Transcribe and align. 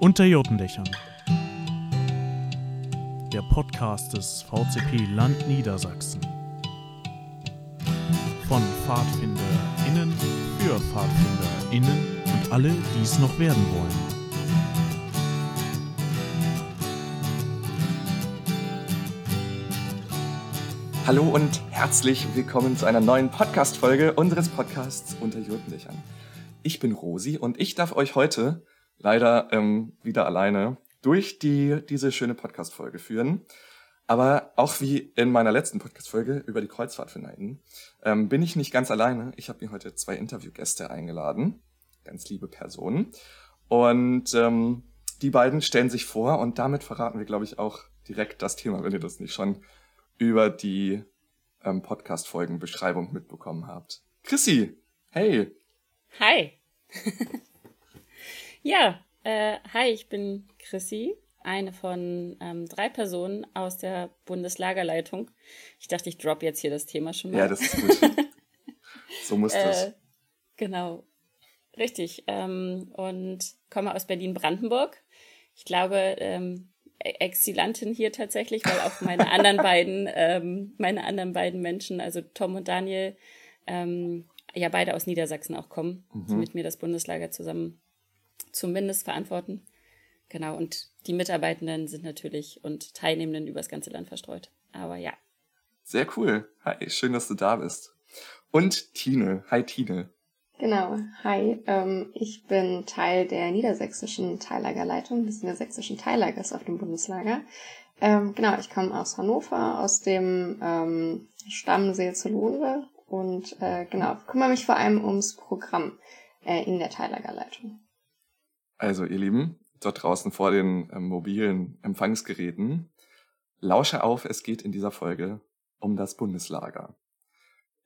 Unter 0.00 0.24
Jotendächern. 0.24 0.88
Der 3.30 3.42
Podcast 3.42 4.14
des 4.16 4.40
VCP 4.40 5.04
Land 5.14 5.46
Niedersachsen. 5.46 6.22
Von 8.48 8.62
PfadfinderInnen 8.86 10.10
für 10.58 10.80
PfadfinderInnen 10.80 12.22
und 12.24 12.50
alle, 12.50 12.70
die 12.70 13.02
es 13.02 13.18
noch 13.18 13.38
werden 13.38 13.62
wollen. 13.74 13.92
Hallo 21.06 21.24
und 21.24 21.60
herzlich 21.72 22.26
willkommen 22.34 22.78
zu 22.78 22.86
einer 22.86 23.00
neuen 23.00 23.28
Podcast-Folge 23.28 24.14
unseres 24.14 24.48
Podcasts 24.48 25.14
Unter 25.20 25.40
Jotendächern. 25.40 26.02
Ich 26.62 26.78
bin 26.78 26.92
Rosi 26.92 27.36
und 27.36 27.60
ich 27.60 27.74
darf 27.74 27.92
euch 27.92 28.14
heute 28.14 28.62
leider 29.00 29.48
ähm, 29.50 29.96
wieder 30.02 30.26
alleine 30.26 30.76
durch 31.02 31.38
die, 31.38 31.80
diese 31.88 32.12
schöne 32.12 32.34
Podcast-Folge 32.34 32.98
führen. 32.98 33.42
Aber 34.06 34.52
auch 34.56 34.80
wie 34.80 34.98
in 34.98 35.30
meiner 35.30 35.52
letzten 35.52 35.78
Podcast-Folge 35.78 36.42
über 36.46 36.60
die 36.60 36.68
Kreuzfahrtfinalten 36.68 37.62
ähm, 38.02 38.28
bin 38.28 38.42
ich 38.42 38.56
nicht 38.56 38.72
ganz 38.72 38.90
alleine. 38.90 39.32
Ich 39.36 39.48
habe 39.48 39.64
mir 39.64 39.70
heute 39.70 39.94
zwei 39.94 40.16
Interviewgäste 40.16 40.90
eingeladen, 40.90 41.62
ganz 42.04 42.28
liebe 42.28 42.48
Personen. 42.48 43.12
Und 43.68 44.34
ähm, 44.34 44.82
die 45.22 45.30
beiden 45.30 45.62
stellen 45.62 45.90
sich 45.90 46.06
vor 46.06 46.40
und 46.40 46.58
damit 46.58 46.82
verraten 46.82 47.18
wir, 47.18 47.26
glaube 47.26 47.44
ich, 47.44 47.58
auch 47.58 47.78
direkt 48.08 48.42
das 48.42 48.56
Thema, 48.56 48.82
wenn 48.82 48.92
ihr 48.92 48.98
das 49.00 49.20
nicht 49.20 49.32
schon 49.32 49.62
über 50.18 50.50
die 50.50 51.04
ähm, 51.62 51.82
Podcast-Folgen-Beschreibung 51.82 53.12
mitbekommen 53.12 53.68
habt. 53.68 54.02
Chrissy, 54.24 54.76
hey. 55.10 55.56
Hi. 56.18 56.52
ja, 58.62 59.04
äh, 59.24 59.58
hi, 59.72 59.88
ich 59.88 60.08
bin 60.08 60.48
Chrissy, 60.58 61.14
eine 61.42 61.72
von 61.72 62.36
ähm, 62.40 62.66
drei 62.66 62.88
Personen 62.88 63.46
aus 63.54 63.78
der 63.78 64.10
Bundeslagerleitung. 64.24 65.30
Ich 65.78 65.88
dachte, 65.88 66.08
ich 66.08 66.18
drop 66.18 66.42
jetzt 66.42 66.60
hier 66.60 66.70
das 66.70 66.86
Thema 66.86 67.12
schon 67.12 67.32
mal. 67.32 67.38
Ja, 67.38 67.48
das 67.48 67.60
ist 67.60 67.76
gut. 67.76 68.16
so 69.24 69.36
muss 69.36 69.52
das. 69.52 69.84
Äh, 69.84 69.92
genau. 70.56 71.04
Richtig. 71.76 72.24
Ähm, 72.26 72.90
und 72.94 73.44
komme 73.70 73.94
aus 73.94 74.06
Berlin-Brandenburg. 74.06 75.02
Ich 75.54 75.64
glaube, 75.64 76.16
ähm, 76.18 76.70
Exilantin 76.98 77.94
hier 77.94 78.12
tatsächlich, 78.12 78.64
weil 78.64 78.80
auch 78.80 79.00
meine 79.00 79.30
anderen 79.30 79.56
beiden, 79.56 80.08
ähm, 80.12 80.74
meine 80.78 81.04
anderen 81.04 81.32
beiden 81.32 81.62
Menschen, 81.62 82.00
also 82.00 82.20
Tom 82.20 82.56
und 82.56 82.68
Daniel, 82.68 83.16
ähm, 83.66 84.28
ja 84.54 84.68
beide 84.68 84.94
aus 84.94 85.06
Niedersachsen 85.06 85.54
auch 85.54 85.68
kommen, 85.68 86.04
mhm. 86.12 86.38
mit 86.38 86.54
mir 86.54 86.64
das 86.64 86.76
Bundeslager 86.76 87.30
zusammen 87.30 87.80
zumindest 88.52 89.04
verantworten. 89.04 89.66
Genau, 90.28 90.56
und 90.56 90.88
die 91.06 91.12
Mitarbeitenden 91.12 91.88
sind 91.88 92.04
natürlich 92.04 92.60
und 92.62 92.94
Teilnehmenden 92.94 93.46
übers 93.46 93.68
ganze 93.68 93.90
Land 93.90 94.08
verstreut. 94.08 94.50
Aber 94.72 94.96
ja. 94.96 95.12
Sehr 95.82 96.06
cool. 96.16 96.48
Hi, 96.64 96.88
schön, 96.88 97.12
dass 97.12 97.26
du 97.28 97.34
da 97.34 97.56
bist. 97.56 97.94
Und 98.52 98.94
Tine. 98.94 99.44
Hi, 99.50 99.64
Tine. 99.64 100.10
Genau, 100.58 100.98
hi. 101.24 101.58
Ähm, 101.66 102.10
ich 102.14 102.46
bin 102.46 102.84
Teil 102.86 103.26
der 103.26 103.50
niedersächsischen 103.50 104.38
Teillagerleitung 104.40 105.24
des 105.24 105.42
niedersächsischen 105.42 105.96
Teillagers 105.96 106.52
auf 106.52 106.64
dem 106.64 106.78
Bundeslager. 106.78 107.40
Ähm, 108.00 108.34
genau, 108.34 108.58
ich 108.58 108.70
komme 108.70 108.98
aus 108.98 109.18
Hannover, 109.18 109.80
aus 109.80 110.00
dem 110.00 110.60
ähm, 110.62 111.28
Stamm 111.48 111.94
Seelzelode 111.94 112.86
und 113.06 113.56
äh, 113.60 113.86
genau, 113.86 114.16
kümmere 114.26 114.50
mich 114.50 114.66
vor 114.66 114.76
allem 114.76 115.04
ums 115.04 115.34
Programm 115.34 115.98
äh, 116.44 116.62
in 116.64 116.78
der 116.78 116.90
Teillagerleitung. 116.90 117.80
Also 118.80 119.04
ihr 119.04 119.18
Lieben, 119.18 119.60
dort 119.78 120.02
draußen 120.02 120.32
vor 120.32 120.52
den 120.52 120.88
ähm, 120.90 121.04
mobilen 121.08 121.78
Empfangsgeräten, 121.82 122.88
lausche 123.58 124.02
auf, 124.02 124.24
es 124.24 124.42
geht 124.42 124.62
in 124.62 124.72
dieser 124.72 124.90
Folge 124.90 125.42
um 125.80 125.96
das 125.96 126.16
Bundeslager. 126.16 126.96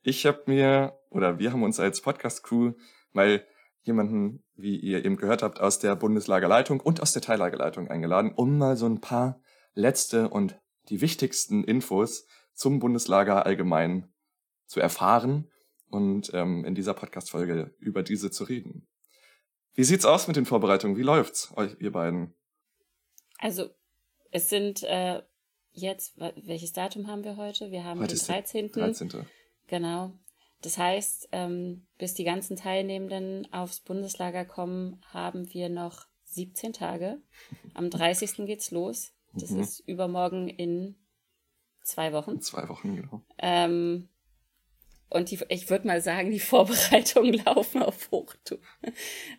Ich 0.03 0.25
habe 0.25 0.43
mir, 0.45 0.97
oder 1.09 1.37
wir 1.37 1.51
haben 1.51 1.63
uns 1.63 1.81
als 1.81 1.99
Podcast-Crew 1.99 2.75
mal 3.11 3.45
jemanden, 3.81 4.45
wie 4.55 4.77
ihr 4.77 5.03
eben 5.03 5.17
gehört 5.17 5.43
habt, 5.43 5.59
aus 5.59 5.79
der 5.79 5.97
Bundeslagerleitung 5.97 6.79
und 6.79 7.01
aus 7.01 7.11
der 7.11 7.21
Teillagerleitung 7.21 7.89
eingeladen, 7.89 8.31
um 8.33 8.57
mal 8.57 8.77
so 8.77 8.85
ein 8.85 9.01
paar 9.01 9.41
letzte 9.73 10.29
und 10.29 10.57
die 10.87 11.01
wichtigsten 11.01 11.65
Infos 11.65 12.25
zum 12.53 12.79
Bundeslager 12.79 13.45
allgemein 13.45 14.07
zu 14.65 14.79
erfahren 14.79 15.51
und 15.89 16.31
ähm, 16.33 16.63
in 16.63 16.73
dieser 16.73 16.93
Podcast-Folge 16.93 17.75
über 17.79 18.01
diese 18.01 18.31
zu 18.31 18.45
reden. 18.45 18.87
Wie 19.75 19.83
sieht's 19.83 20.05
aus 20.05 20.27
mit 20.27 20.37
den 20.37 20.45
Vorbereitungen? 20.45 20.97
Wie 20.97 21.03
läuft's 21.03 21.51
euch, 21.55 21.75
ihr 21.79 21.91
beiden? 21.91 22.33
Also, 23.37 23.69
es 24.31 24.49
sind 24.49 24.83
äh, 24.83 25.21
jetzt, 25.73 26.17
welches 26.17 26.71
Datum 26.71 27.07
haben 27.07 27.25
wir 27.25 27.35
heute? 27.35 27.71
Wir 27.71 27.83
haben 27.83 27.99
heute 27.99 28.15
den 28.15 28.25
13. 28.25 28.71
13. 28.71 29.25
Genau. 29.67 30.13
Das 30.61 30.77
heißt, 30.77 31.29
ähm, 31.33 31.85
bis 31.97 32.13
die 32.13 32.23
ganzen 32.23 32.55
Teilnehmenden 32.55 33.51
aufs 33.53 33.81
Bundeslager 33.81 34.45
kommen, 34.45 35.01
haben 35.11 35.53
wir 35.53 35.69
noch 35.69 36.07
17 36.23 36.73
Tage. 36.73 37.21
Am 37.73 37.89
30. 37.89 38.45
geht's 38.45 38.71
los. 38.71 39.11
Das 39.33 39.51
mhm. 39.51 39.59
ist 39.59 39.81
übermorgen 39.81 40.47
in 40.47 40.95
zwei 41.81 42.13
Wochen. 42.13 42.39
Zwei 42.41 42.67
Wochen, 42.69 42.95
genau. 42.95 43.21
Ähm, 43.37 44.07
und 45.09 45.31
die, 45.31 45.39
ich 45.49 45.69
würde 45.69 45.87
mal 45.87 46.01
sagen, 46.01 46.31
die 46.31 46.39
Vorbereitungen 46.51 47.33
laufen 47.45 47.81
auf 47.81 48.09
Hochtour. 48.11 48.59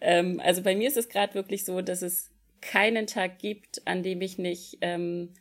ähm, 0.00 0.40
also 0.44 0.62
bei 0.62 0.74
mir 0.74 0.88
ist 0.88 0.96
es 0.96 1.08
gerade 1.08 1.34
wirklich 1.34 1.64
so, 1.64 1.80
dass 1.82 2.02
es 2.02 2.30
keinen 2.60 3.06
Tag 3.06 3.38
gibt, 3.38 3.86
an 3.86 4.02
dem 4.02 4.20
ich 4.22 4.38
nicht 4.38 4.78
ähm, 4.80 5.34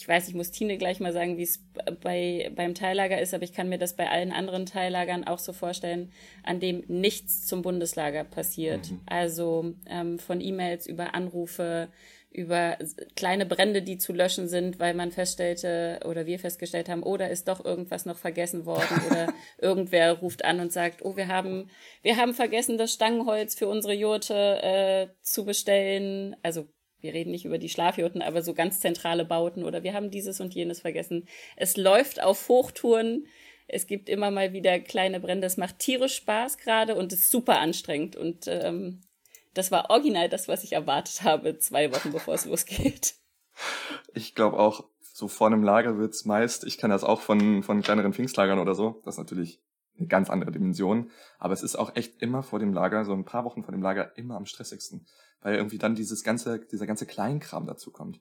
ich 0.00 0.06
weiß, 0.06 0.28
ich 0.28 0.34
muss 0.34 0.50
Tine 0.50 0.78
gleich 0.78 1.00
mal 1.00 1.12
sagen, 1.12 1.38
wie 1.38 1.42
es 1.42 1.60
bei, 2.00 2.52
beim 2.54 2.74
Teillager 2.74 3.20
ist, 3.20 3.34
aber 3.34 3.42
ich 3.42 3.52
kann 3.52 3.68
mir 3.68 3.78
das 3.78 3.96
bei 3.96 4.08
allen 4.08 4.32
anderen 4.32 4.64
Teillagern 4.64 5.24
auch 5.24 5.38
so 5.38 5.52
vorstellen, 5.52 6.12
an 6.44 6.60
dem 6.60 6.84
nichts 6.86 7.46
zum 7.46 7.62
Bundeslager 7.62 8.24
passiert. 8.24 8.90
Mhm. 8.90 9.00
Also 9.06 9.74
ähm, 9.86 10.18
von 10.18 10.40
E-Mails 10.40 10.86
über 10.86 11.14
Anrufe, 11.14 11.88
über 12.30 12.76
kleine 13.16 13.46
Brände, 13.46 13.82
die 13.82 13.98
zu 13.98 14.12
löschen 14.12 14.48
sind, 14.48 14.78
weil 14.78 14.94
man 14.94 15.10
feststellte 15.10 16.00
oder 16.04 16.26
wir 16.26 16.38
festgestellt 16.38 16.88
haben, 16.88 17.02
oder 17.02 17.28
oh, 17.28 17.32
ist 17.32 17.48
doch 17.48 17.64
irgendwas 17.64 18.04
noch 18.04 18.18
vergessen 18.18 18.66
worden 18.66 19.00
oder 19.10 19.32
irgendwer 19.58 20.12
ruft 20.12 20.44
an 20.44 20.60
und 20.60 20.72
sagt, 20.72 21.04
oh, 21.04 21.16
wir 21.16 21.28
haben, 21.28 21.70
wir 22.02 22.16
haben 22.16 22.34
vergessen, 22.34 22.78
das 22.78 22.92
Stangenholz 22.92 23.54
für 23.54 23.68
unsere 23.68 23.94
Jurte 23.94 24.34
äh, 24.34 25.08
zu 25.22 25.44
bestellen. 25.44 26.36
Also 26.42 26.68
wir 27.00 27.14
reden 27.14 27.30
nicht 27.30 27.44
über 27.44 27.58
die 27.58 27.68
Schlafjurten, 27.68 28.22
aber 28.22 28.42
so 28.42 28.54
ganz 28.54 28.80
zentrale 28.80 29.24
Bauten 29.24 29.64
oder 29.64 29.82
wir 29.82 29.94
haben 29.94 30.10
dieses 30.10 30.40
und 30.40 30.54
jenes 30.54 30.80
vergessen. 30.80 31.26
Es 31.56 31.76
läuft 31.76 32.22
auf 32.22 32.48
Hochtouren. 32.48 33.26
Es 33.68 33.86
gibt 33.86 34.08
immer 34.08 34.30
mal 34.30 34.52
wieder 34.52 34.80
kleine 34.80 35.20
Brände. 35.20 35.46
Es 35.46 35.56
macht 35.56 35.78
tierisch 35.78 36.16
Spaß 36.16 36.58
gerade 36.58 36.94
und 36.94 37.12
ist 37.12 37.30
super 37.30 37.60
anstrengend. 37.60 38.16
Und 38.16 38.46
ähm, 38.48 39.00
das 39.54 39.70
war 39.70 39.90
original 39.90 40.28
das, 40.28 40.48
was 40.48 40.64
ich 40.64 40.72
erwartet 40.72 41.22
habe, 41.22 41.58
zwei 41.58 41.92
Wochen 41.94 42.12
bevor 42.12 42.34
es 42.34 42.44
losgeht. 42.44 43.14
Ich 44.14 44.34
glaube 44.34 44.58
auch, 44.58 44.84
so 45.00 45.26
vor 45.26 45.48
einem 45.48 45.62
Lager 45.62 45.98
wird's 45.98 46.24
meist, 46.24 46.64
ich 46.64 46.78
kann 46.78 46.90
das 46.90 47.02
auch 47.02 47.20
von, 47.20 47.62
von 47.62 47.82
kleineren 47.82 48.12
Pfingstlagern 48.12 48.60
oder 48.60 48.74
so, 48.74 49.00
das 49.04 49.14
ist 49.14 49.18
natürlich 49.18 49.60
eine 49.98 50.06
ganz 50.06 50.30
andere 50.30 50.52
Dimension, 50.52 51.10
aber 51.40 51.54
es 51.54 51.64
ist 51.64 51.76
auch 51.76 51.96
echt 51.96 52.22
immer 52.22 52.44
vor 52.44 52.60
dem 52.60 52.72
Lager, 52.72 53.04
so 53.04 53.12
ein 53.12 53.24
paar 53.24 53.44
Wochen 53.44 53.64
vor 53.64 53.72
dem 53.72 53.82
Lager, 53.82 54.16
immer 54.16 54.36
am 54.36 54.46
stressigsten 54.46 55.06
weil 55.40 55.54
irgendwie 55.54 55.78
dann 55.78 55.94
dieses 55.94 56.24
ganze, 56.24 56.60
dieser 56.60 56.86
ganze 56.86 57.06
Kleinkram 57.06 57.66
dazu 57.66 57.90
kommt. 57.90 58.20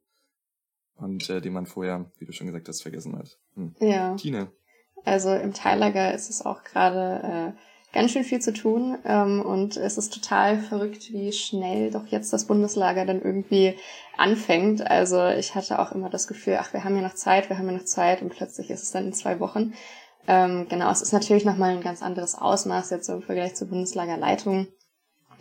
Und 0.96 1.30
äh, 1.30 1.42
den 1.42 1.54
man 1.54 1.68
vorher, 1.68 2.12
wie 2.18 2.26
du 2.26 2.32
schon 2.32 2.48
gesagt 2.48 2.68
hast, 2.68 2.82
vergessen 2.82 3.18
hat. 3.18 3.38
Hm. 3.56 3.76
Ja. 3.80 4.16
Tine. 4.16 4.52
Also 5.06 5.34
im 5.34 5.54
Teillager 5.54 6.14
ist 6.14 6.30
es 6.30 6.44
auch 6.44 6.64
gerade 6.64 7.56
äh, 7.56 7.77
ganz 7.94 8.12
schön 8.12 8.24
viel 8.24 8.40
zu 8.40 8.54
tun 8.54 8.98
ähm, 9.06 9.42
und 9.42 9.78
es 9.78 9.98
ist 9.98 10.14
total 10.14 10.60
verrückt, 10.60 11.12
wie 11.12 11.32
schnell 11.32 11.92
doch 11.92 12.08
jetzt 12.08 12.34
das 12.34 12.46
Bundeslager 12.46 13.06
dann 13.06 13.22
irgendwie 13.22 13.76
anfängt. 14.18 14.86
Also 14.86 15.28
ich 15.28 15.56
hatte 15.56 15.80
auch 15.80 15.92
immer 15.92 16.10
das 16.10 16.28
Gefühl, 16.28 16.58
ach, 16.60 16.74
wir 16.74 16.84
haben 16.84 16.96
ja 16.96 17.02
noch 17.02 17.16
Zeit, 17.16 17.50
wir 17.50 17.58
haben 17.58 17.68
ja 17.68 17.78
noch 17.78 17.86
Zeit 17.86 18.22
und 18.22 18.30
plötzlich 18.30 18.70
ist 18.70 18.84
es 18.84 18.92
dann 18.92 19.08
in 19.08 19.14
zwei 19.14 19.40
Wochen. 19.40 19.74
Ähm, 20.28 20.68
genau, 20.70 20.92
es 20.92 21.02
ist 21.02 21.14
natürlich 21.14 21.46
nochmal 21.46 21.72
ein 21.72 21.82
ganz 21.82 22.02
anderes 22.02 22.36
Ausmaß 22.36 22.90
jetzt 22.90 23.10
im 23.10 23.22
Vergleich 23.22 23.56
zur 23.56 23.70
Bundeslagerleitung 23.70 24.68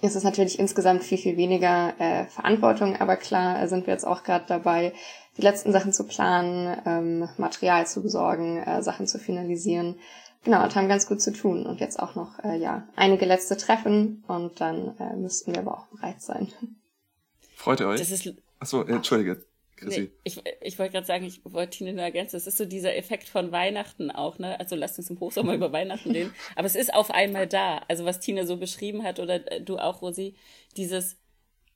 ist 0.03 0.17
es 0.17 0.25
natürlich 0.25 0.59
insgesamt 0.59 1.05
viel, 1.05 1.19
viel 1.19 1.37
weniger 1.37 1.95
äh, 1.99 2.27
Verantwortung, 2.27 2.97
aber 2.97 3.17
klar 3.17 3.67
sind 3.69 3.87
wir 3.87 3.95
jetzt 3.95 4.07
auch 4.07 4.23
gerade 4.25 4.45
dabei, 4.47 4.93
die 5.37 5.43
letzten 5.43 5.73
Sachen 5.73 5.93
zu 5.93 6.05
planen, 6.05 6.77
ähm, 6.87 7.29
Material 7.39 7.87
zu 7.87 8.03
besorgen, 8.03 8.63
äh, 8.63 8.83
Sachen 8.83 9.07
zu 9.07 9.19
finalisieren. 9.19 9.99
Genau, 10.47 10.63
und 10.63 10.77
haben 10.77 10.89
ganz 10.89 11.09
gut 11.09 11.21
zu 11.21 11.33
tun. 11.33 11.67
Und 11.67 11.81
jetzt 11.81 11.99
auch 11.99 12.15
noch, 12.15 12.39
äh, 12.45 12.57
ja, 12.57 12.87
einige 12.95 13.25
letzte 13.25 13.57
Treffen 13.57 14.23
und 14.29 14.61
dann 14.61 14.97
äh, 15.01 15.17
müssten 15.17 15.53
wir 15.53 15.59
aber 15.59 15.77
auch 15.77 15.87
bereit 15.87 16.23
sein. 16.23 16.53
Freut 17.57 17.81
ihr 17.81 17.89
euch? 17.89 17.99
Das 17.99 18.13
ist, 18.13 18.33
Achso, 18.61 18.83
entschuldige. 18.83 19.45
Chrissy. 19.75 20.03
Nee, 20.03 20.11
ich 20.23 20.41
ich 20.63 20.79
wollte 20.79 20.93
gerade 20.93 21.07
sagen, 21.07 21.25
ich 21.25 21.41
wollte 21.45 21.79
Tine 21.79 21.95
nur 21.95 22.05
ergänzen, 22.05 22.37
es 22.37 22.47
ist 22.47 22.59
so 22.59 22.65
dieser 22.65 22.97
Effekt 22.97 23.29
von 23.29 23.51
Weihnachten 23.51 24.13
auch, 24.13 24.39
ne? 24.39 24.59
Also 24.61 24.77
lasst 24.77 24.99
uns 24.99 25.11
im 25.11 25.19
Hochsommer 25.19 25.53
über 25.53 25.73
Weihnachten 25.73 26.13
reden. 26.13 26.33
Aber 26.55 26.67
es 26.67 26.77
ist 26.77 26.95
auf 26.95 27.11
einmal 27.11 27.49
da. 27.49 27.83
Also 27.89 28.05
was 28.05 28.21
Tine 28.21 28.47
so 28.47 28.57
beschrieben 28.57 29.03
hat 29.03 29.19
oder 29.19 29.51
äh, 29.51 29.61
du 29.61 29.79
auch, 29.79 30.01
Rosi, 30.01 30.37
dieses, 30.77 31.17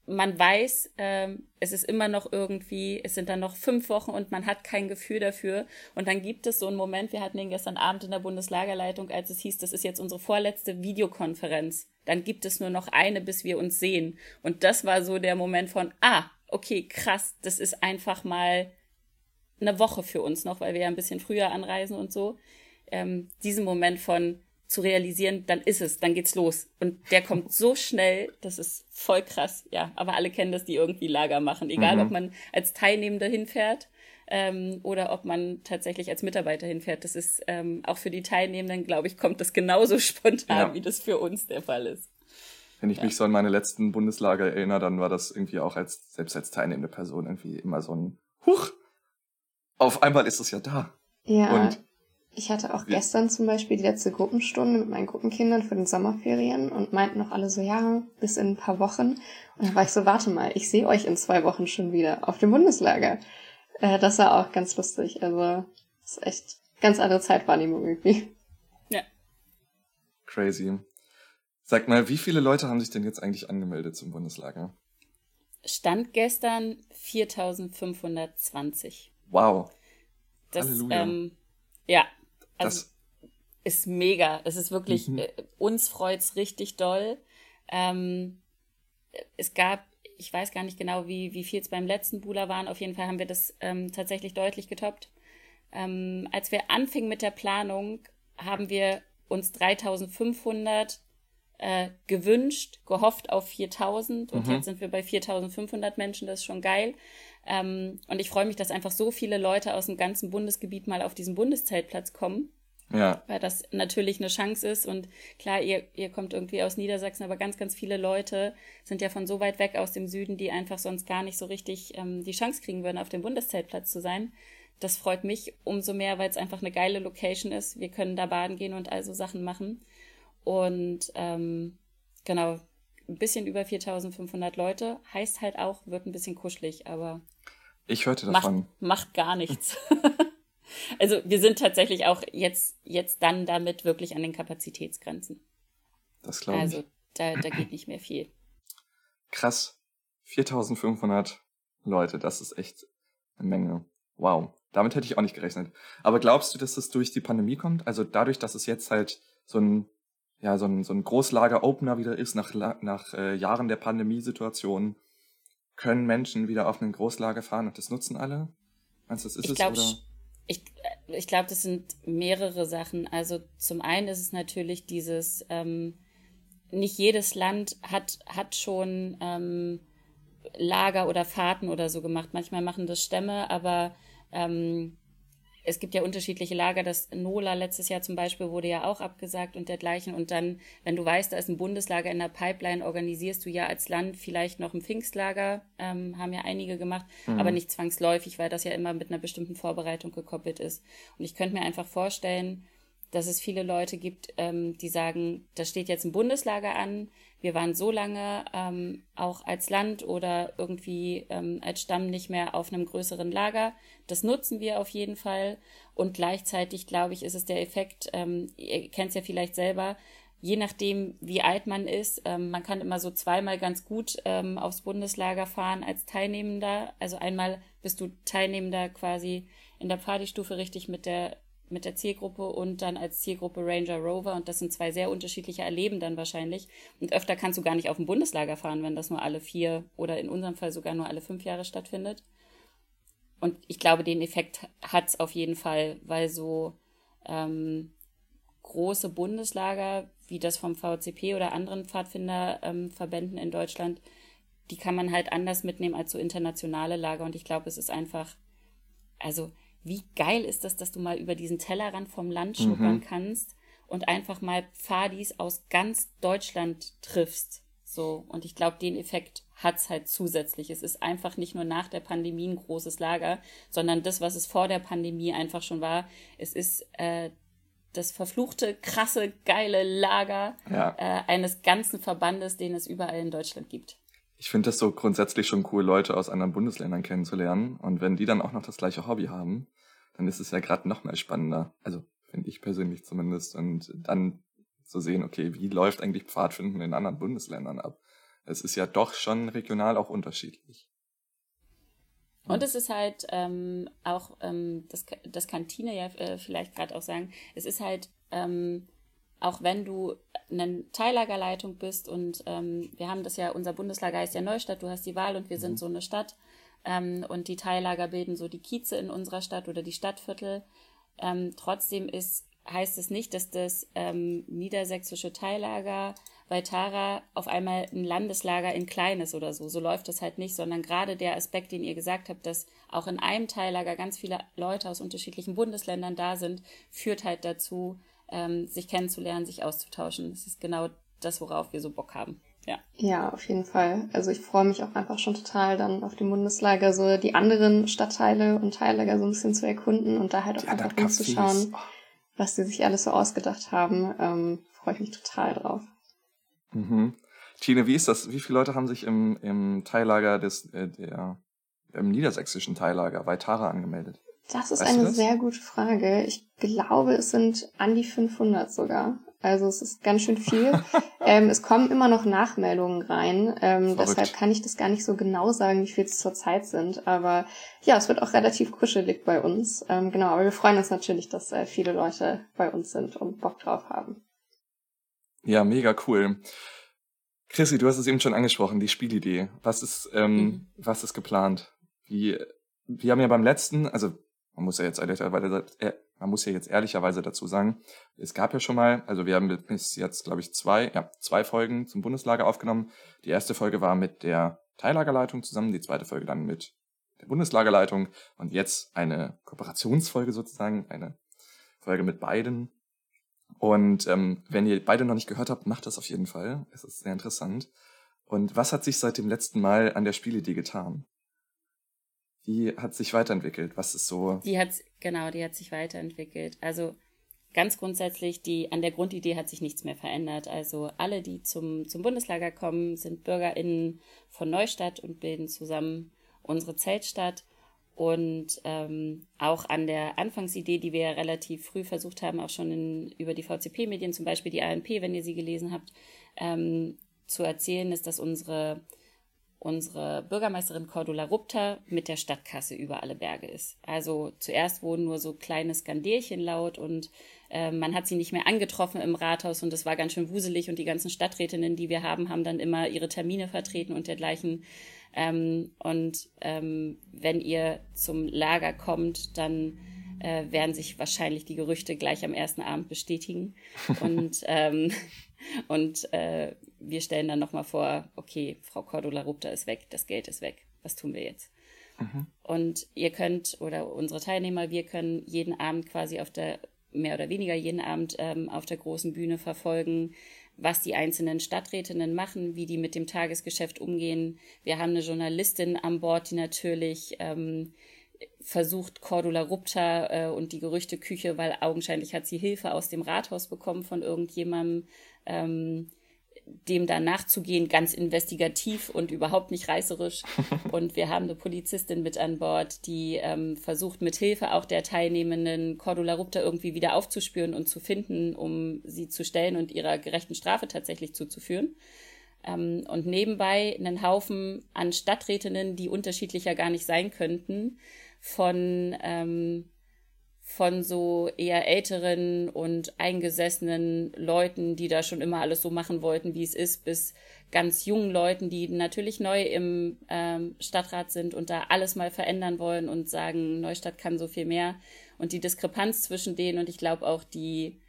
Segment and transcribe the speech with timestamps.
[0.06, 4.30] man weiß, ähm, es ist immer noch irgendwie, es sind dann noch fünf Wochen und
[4.30, 5.66] man hat kein Gefühl dafür.
[5.94, 9.10] Und dann gibt es so einen Moment, wir hatten ihn gestern Abend in der Bundeslagerleitung,
[9.10, 11.88] als es hieß, das ist jetzt unsere vorletzte Videokonferenz.
[12.06, 14.18] Dann gibt es nur noch eine, bis wir uns sehen.
[14.42, 18.72] Und das war so der Moment von, ah, okay, krass, das ist einfach mal
[19.60, 22.38] eine Woche für uns noch, weil wir ja ein bisschen früher anreisen und so.
[22.90, 26.68] Ähm, diesen Moment von, zu realisieren, dann ist es, dann geht's los.
[26.78, 29.90] Und der kommt so schnell, das ist voll krass, ja.
[29.96, 31.70] Aber alle kennen das, die irgendwie Lager machen.
[31.70, 32.02] Egal, mhm.
[32.02, 33.88] ob man als Teilnehmender hinfährt
[34.28, 37.02] ähm, oder ob man tatsächlich als Mitarbeiter hinfährt.
[37.02, 40.74] Das ist ähm, auch für die Teilnehmenden, glaube ich, kommt das genauso spontan, ja.
[40.74, 42.08] wie das für uns der Fall ist.
[42.80, 43.04] Wenn ich ja.
[43.04, 46.52] mich so an meine letzten Bundeslager erinnere, dann war das irgendwie auch als, selbst als
[46.52, 48.70] teilnehmende Person irgendwie immer so ein Huch,
[49.78, 50.94] auf einmal ist es ja da.
[51.24, 51.52] Ja.
[51.54, 51.80] Und
[52.32, 52.96] ich hatte auch ja.
[52.96, 57.32] gestern zum Beispiel die letzte Gruppenstunde mit meinen Gruppenkindern für den Sommerferien und meinten noch
[57.32, 59.16] alle so, ja, bis in ein paar Wochen.
[59.56, 62.28] Und dann war ich so, warte mal, ich sehe euch in zwei Wochen schon wieder
[62.28, 63.18] auf dem Bundeslager.
[63.80, 65.22] Äh, das war auch ganz lustig.
[65.22, 65.64] Also,
[66.02, 68.34] das ist echt ganz andere Zeitwahrnehmung irgendwie.
[68.90, 69.02] Ja.
[70.26, 70.78] Crazy.
[71.64, 74.74] Sag mal, wie viele Leute haben sich denn jetzt eigentlich angemeldet zum Bundeslager?
[75.64, 79.12] Stand gestern 4520.
[79.26, 79.72] Wow.
[80.52, 81.02] Das, Halleluja.
[81.02, 81.32] Ähm,
[81.86, 82.04] ja,
[82.64, 82.92] also das
[83.64, 84.40] ist mega.
[84.44, 85.18] Es ist wirklich, mhm.
[85.18, 85.28] äh,
[85.58, 87.18] uns freut's richtig doll.
[87.70, 88.40] Ähm,
[89.36, 89.84] es gab,
[90.16, 92.68] ich weiß gar nicht genau, wie, wie viel es beim letzten Bula waren.
[92.68, 95.10] Auf jeden Fall haben wir das ähm, tatsächlich deutlich getoppt.
[95.72, 98.00] Ähm, als wir anfingen mit der Planung,
[98.36, 101.00] haben wir uns 3500
[101.58, 104.54] äh, gewünscht, gehofft auf 4000 und mhm.
[104.54, 106.94] jetzt sind wir bei 4500 Menschen, das ist schon geil.
[107.46, 111.02] Ähm, und ich freue mich, dass einfach so viele Leute aus dem ganzen Bundesgebiet mal
[111.02, 112.50] auf diesen Bundeszeltplatz kommen.
[112.92, 113.22] Ja.
[113.28, 114.86] Weil das natürlich eine Chance ist.
[114.86, 115.08] Und
[115.38, 118.54] klar, ihr, ihr kommt irgendwie aus Niedersachsen, aber ganz, ganz viele Leute
[118.84, 121.46] sind ja von so weit weg aus dem Süden, die einfach sonst gar nicht so
[121.46, 124.32] richtig ähm, die Chance kriegen würden, auf dem Bundeszeltplatz zu sein.
[124.80, 127.78] Das freut mich umso mehr, weil es einfach eine geile Location ist.
[127.78, 129.82] Wir können da baden gehen und all so Sachen machen.
[130.42, 131.78] Und ähm,
[132.24, 132.58] genau,
[133.10, 135.00] ein bisschen über 4500 Leute.
[135.12, 137.20] Heißt halt auch, wird ein bisschen kuschelig, aber.
[137.86, 138.68] Ich hörte davon.
[138.78, 139.76] Macht, macht gar nichts.
[140.98, 145.40] also wir sind tatsächlich auch jetzt, jetzt dann damit wirklich an den Kapazitätsgrenzen.
[146.22, 146.62] Das glaube ich.
[146.62, 146.84] Also
[147.14, 148.32] da, da geht nicht mehr viel.
[149.30, 149.76] Krass.
[150.24, 151.40] 4500
[151.84, 152.86] Leute, das ist echt
[153.38, 153.84] eine Menge.
[154.16, 154.52] Wow.
[154.72, 155.72] Damit hätte ich auch nicht gerechnet.
[156.04, 157.88] Aber glaubst du, dass das durch die Pandemie kommt?
[157.88, 159.88] Also dadurch, dass es jetzt halt so ein
[160.40, 164.96] ja, so ein, so ein Großlager-Opener wieder ist nach, nach äh, Jahren der Pandemiesituation,
[165.76, 168.48] können Menschen wieder auf ein Großlager fahren und das nutzen alle?
[169.08, 169.78] Meinst du, das ist ich glaub, es?
[169.78, 169.98] Oder?
[170.46, 170.62] Ich,
[171.08, 173.08] äh, ich glaube, das sind mehrere Sachen.
[173.08, 175.98] Also zum einen ist es natürlich dieses, ähm,
[176.70, 179.80] nicht jedes Land hat, hat schon ähm,
[180.56, 182.30] Lager oder Fahrten oder so gemacht.
[182.32, 183.94] Manchmal machen das Stämme, aber
[184.32, 184.96] ähm,
[185.70, 186.82] es gibt ja unterschiedliche Lager.
[186.82, 190.14] Das NOLA letztes Jahr zum Beispiel wurde ja auch abgesagt und dergleichen.
[190.14, 193.66] Und dann, wenn du weißt, da ist ein Bundeslager in der Pipeline, organisierst du ja
[193.66, 197.38] als Land vielleicht noch ein Pfingstlager, ähm, haben ja einige gemacht, mhm.
[197.38, 200.82] aber nicht zwangsläufig, weil das ja immer mit einer bestimmten Vorbereitung gekoppelt ist.
[201.18, 202.66] Und ich könnte mir einfach vorstellen,
[203.10, 207.08] dass es viele Leute gibt, ähm, die sagen, da steht jetzt ein Bundeslager an,
[207.40, 212.54] wir waren so lange ähm, auch als Land oder irgendwie ähm, als Stamm nicht mehr
[212.54, 213.72] auf einem größeren Lager.
[214.06, 215.56] Das nutzen wir auf jeden Fall.
[215.94, 219.96] Und gleichzeitig, glaube ich, ist es der Effekt, ähm, ihr kennt es ja vielleicht selber,
[220.42, 224.58] je nachdem, wie alt man ist, ähm, man kann immer so zweimal ganz gut ähm,
[224.58, 226.94] aufs Bundeslager fahren als Teilnehmender.
[226.98, 229.48] Also einmal bist du Teilnehmender quasi
[229.78, 231.36] in der Pfadistufe richtig mit der
[231.70, 234.34] mit der Zielgruppe und dann als Zielgruppe Ranger Rover.
[234.34, 236.68] Und das sind zwei sehr unterschiedliche Erleben dann wahrscheinlich.
[237.00, 239.84] Und öfter kannst du gar nicht auf ein Bundeslager fahren, wenn das nur alle vier
[239.96, 242.22] oder in unserem Fall sogar nur alle fünf Jahre stattfindet.
[243.40, 246.74] Und ich glaube, den Effekt hat's auf jeden Fall, weil so
[247.26, 247.92] ähm,
[248.62, 254.00] große Bundeslager wie das vom VCP oder anderen Pfadfinderverbänden ähm, in Deutschland,
[254.70, 257.24] die kann man halt anders mitnehmen als so internationale Lager.
[257.24, 258.36] Und ich glaube, es ist einfach,
[259.18, 259.50] also
[259.82, 263.00] wie geil ist das, dass du mal über diesen Tellerrand vom Land schnuppern mhm.
[263.00, 263.56] kannst
[263.86, 267.62] und einfach mal Pfadis aus ganz Deutschland triffst.
[267.84, 270.70] So, und ich glaube, den Effekt hat's halt zusätzlich.
[270.70, 274.46] Es ist einfach nicht nur nach der Pandemie ein großes Lager, sondern das, was es
[274.46, 276.08] vor der Pandemie einfach schon war.
[276.38, 277.30] Es ist äh,
[277.92, 280.94] das verfluchte, krasse, geile Lager ja.
[280.98, 283.99] äh, eines ganzen Verbandes, den es überall in Deutschland gibt
[284.40, 287.76] ich finde das so grundsätzlich schon cool, Leute aus anderen Bundesländern kennenzulernen.
[287.76, 289.68] Und wenn die dann auch noch das gleiche Hobby haben,
[290.14, 291.74] dann ist es ja gerade noch mehr spannender.
[291.84, 293.54] Also finde ich persönlich zumindest.
[293.54, 294.42] Und dann
[294.82, 298.00] zu sehen, okay, wie läuft eigentlich Pfadfinden in anderen Bundesländern ab?
[298.50, 300.86] es ist ja doch schon regional auch unterschiedlich.
[302.44, 306.96] Und es ist halt ähm, auch, ähm, das, das kann Tina ja äh, vielleicht gerade
[306.96, 308.88] auch sagen, es ist halt, ähm,
[309.40, 310.14] auch wenn du
[310.50, 314.88] eine Teillagerleitung bist und ähm, wir haben das ja, unser Bundeslager heißt ja Neustadt, du
[314.88, 315.62] hast die Wahl und wir mhm.
[315.62, 316.36] sind so eine Stadt
[316.84, 320.62] ähm, und die Teillager bilden so die Kieze in unserer Stadt oder die Stadtviertel.
[321.18, 326.14] Ähm, trotzdem ist, heißt es nicht, dass das ähm, niedersächsische Teillager
[326.48, 329.68] bei Tara auf einmal ein Landeslager in Kleines oder so.
[329.68, 333.06] So läuft das halt nicht, sondern gerade der Aspekt, den ihr gesagt habt, dass auch
[333.06, 338.00] in einem Teillager ganz viele Leute aus unterschiedlichen Bundesländern da sind, führt halt dazu,
[338.30, 340.30] ähm, sich kennenzulernen, sich auszutauschen.
[340.30, 340.88] Das ist genau
[341.20, 342.40] das, worauf wir so Bock haben.
[342.66, 342.78] Ja.
[342.94, 344.08] ja, auf jeden Fall.
[344.12, 347.88] Also ich freue mich auch einfach schon total dann auf dem Bundeslager so die anderen
[347.88, 351.74] Stadtteile und Teillager so ein bisschen zu erkunden und da halt auch ja, einfach hinzuschauen,
[352.36, 354.14] was sie sich alles so ausgedacht haben.
[354.18, 355.82] Ähm, freue ich mich total drauf.
[356.72, 357.14] Mhm.
[357.60, 358.30] Tine, wie ist das?
[358.30, 361.38] Wie viele Leute haben sich im, im Teillager des, äh, der,
[361.92, 364.20] im niedersächsischen Teillager Weitara angemeldet?
[364.52, 366.24] Das ist weißt eine sehr gute Frage.
[366.24, 369.18] Ich glaube, es sind an die 500 sogar.
[369.42, 370.72] Also es ist ganz schön viel.
[371.20, 373.54] ähm, es kommen immer noch Nachmeldungen rein.
[373.62, 377.06] Ähm, deshalb kann ich das gar nicht so genau sagen, wie viel es zurzeit sind.
[377.06, 377.46] Aber
[377.82, 379.84] ja, es wird auch relativ kuschelig bei uns.
[379.88, 383.40] Ähm, genau, aber wir freuen uns natürlich, dass äh, viele Leute bei uns sind und
[383.40, 384.22] Bock drauf haben.
[385.42, 386.40] Ja, mega cool.
[387.48, 389.48] Chrissy, du hast es eben schon angesprochen, die Spielidee.
[389.62, 390.66] Was ist, ähm, mhm.
[390.76, 391.72] was ist geplant?
[392.04, 392.38] Wie,
[392.86, 394.12] wir haben ja beim letzten, also
[394.54, 397.80] man muss ja jetzt ehrlicherweise, äh, man muss ja jetzt ehrlicherweise dazu sagen,
[398.16, 401.44] es gab ja schon mal, also wir haben bis jetzt, glaube ich, zwei, ja, zwei
[401.44, 402.90] Folgen zum Bundeslager aufgenommen.
[403.24, 406.74] Die erste Folge war mit der Teillagerleitung zusammen, die zweite Folge dann mit
[407.20, 411.18] der Bundeslagerleitung und jetzt eine Kooperationsfolge sozusagen, eine
[411.80, 412.70] Folge mit beiden
[413.58, 416.66] und ähm, wenn ihr beide noch nicht gehört habt, macht das auf jeden Fall.
[416.70, 417.68] Es ist sehr interessant.
[418.24, 421.04] Und was hat sich seit dem letzten Mal an der Spielidee getan?
[422.50, 423.76] Wie hat sich weiterentwickelt?
[423.76, 424.40] Was ist so?
[424.44, 426.58] Die hat genau, die hat sich weiterentwickelt.
[426.60, 426.96] Also
[427.54, 430.48] ganz grundsätzlich die an der Grundidee hat sich nichts mehr verändert.
[430.48, 436.10] Also alle, die zum zum Bundeslager kommen, sind BürgerInnen von Neustadt und bilden zusammen
[436.42, 437.44] unsere Zeltstadt.
[437.94, 442.72] Und ähm, auch an der Anfangsidee, die wir ja relativ früh versucht haben, auch schon
[442.72, 445.92] in, über die VCP-Medien, zum Beispiel die ANP, wenn ihr sie gelesen habt,
[446.36, 448.80] ähm, zu erzählen, ist, dass unsere,
[449.60, 453.76] unsere Bürgermeisterin Cordula Rupta mit der Stadtkasse über alle Berge ist.
[453.86, 457.10] Also zuerst wurden nur so kleine Skandierchen laut und
[457.50, 460.70] äh, man hat sie nicht mehr angetroffen im Rathaus und es war ganz schön wuselig
[460.70, 464.64] und die ganzen Stadträtinnen, die wir haben, haben dann immer ihre Termine vertreten und dergleichen.
[465.14, 469.78] Ähm, und ähm, wenn ihr zum Lager kommt, dann
[470.20, 473.54] äh, werden sich wahrscheinlich die Gerüchte gleich am ersten Abend bestätigen.
[474.00, 474.90] und ähm,
[475.68, 480.28] und äh, wir stellen dann nochmal vor, okay, Frau Cordula Rupta ist weg, das Geld
[480.28, 480.66] ist weg.
[480.82, 481.50] Was tun wir jetzt?
[481.98, 482.26] Mhm.
[482.42, 486.58] Und ihr könnt, oder unsere Teilnehmer, wir können jeden Abend quasi auf der,
[486.92, 490.14] mehr oder weniger jeden Abend ähm, auf der großen Bühne verfolgen,
[490.56, 494.38] was die einzelnen Stadträtinnen machen, wie die mit dem Tagesgeschäft umgehen.
[494.62, 497.72] Wir haben eine Journalistin an Bord, die natürlich ähm,
[498.40, 503.48] versucht, Cordula Rupta äh, und die Gerüchteküche, weil augenscheinlich hat sie Hilfe aus dem Rathaus
[503.48, 504.88] bekommen von irgendjemandem,
[505.26, 505.90] ähm,
[506.68, 510.22] dem da nachzugehen, ganz investigativ und überhaupt nicht reißerisch.
[510.72, 514.82] Und wir haben eine Polizistin mit an Bord, die ähm, versucht, mit Hilfe auch der
[514.82, 519.98] Teilnehmenden Cordula Rupta irgendwie wieder aufzuspüren und zu finden, um sie zu stellen und ihrer
[519.98, 521.74] gerechten Strafe tatsächlich zuzuführen.
[522.44, 527.78] Ähm, und nebenbei einen Haufen an Stadträtinnen, die unterschiedlicher gar nicht sein könnten,
[528.20, 529.69] von ähm,
[530.56, 536.34] von so eher älteren und eingesessenen Leuten, die da schon immer alles so machen wollten,
[536.34, 537.14] wie es ist, bis
[537.52, 542.58] ganz jungen Leuten, die natürlich neu im ähm, Stadtrat sind und da alles mal verändern
[542.58, 544.74] wollen und sagen, Neustadt kann so viel mehr.
[545.18, 547.80] Und die Diskrepanz zwischen denen und ich glaube auch die,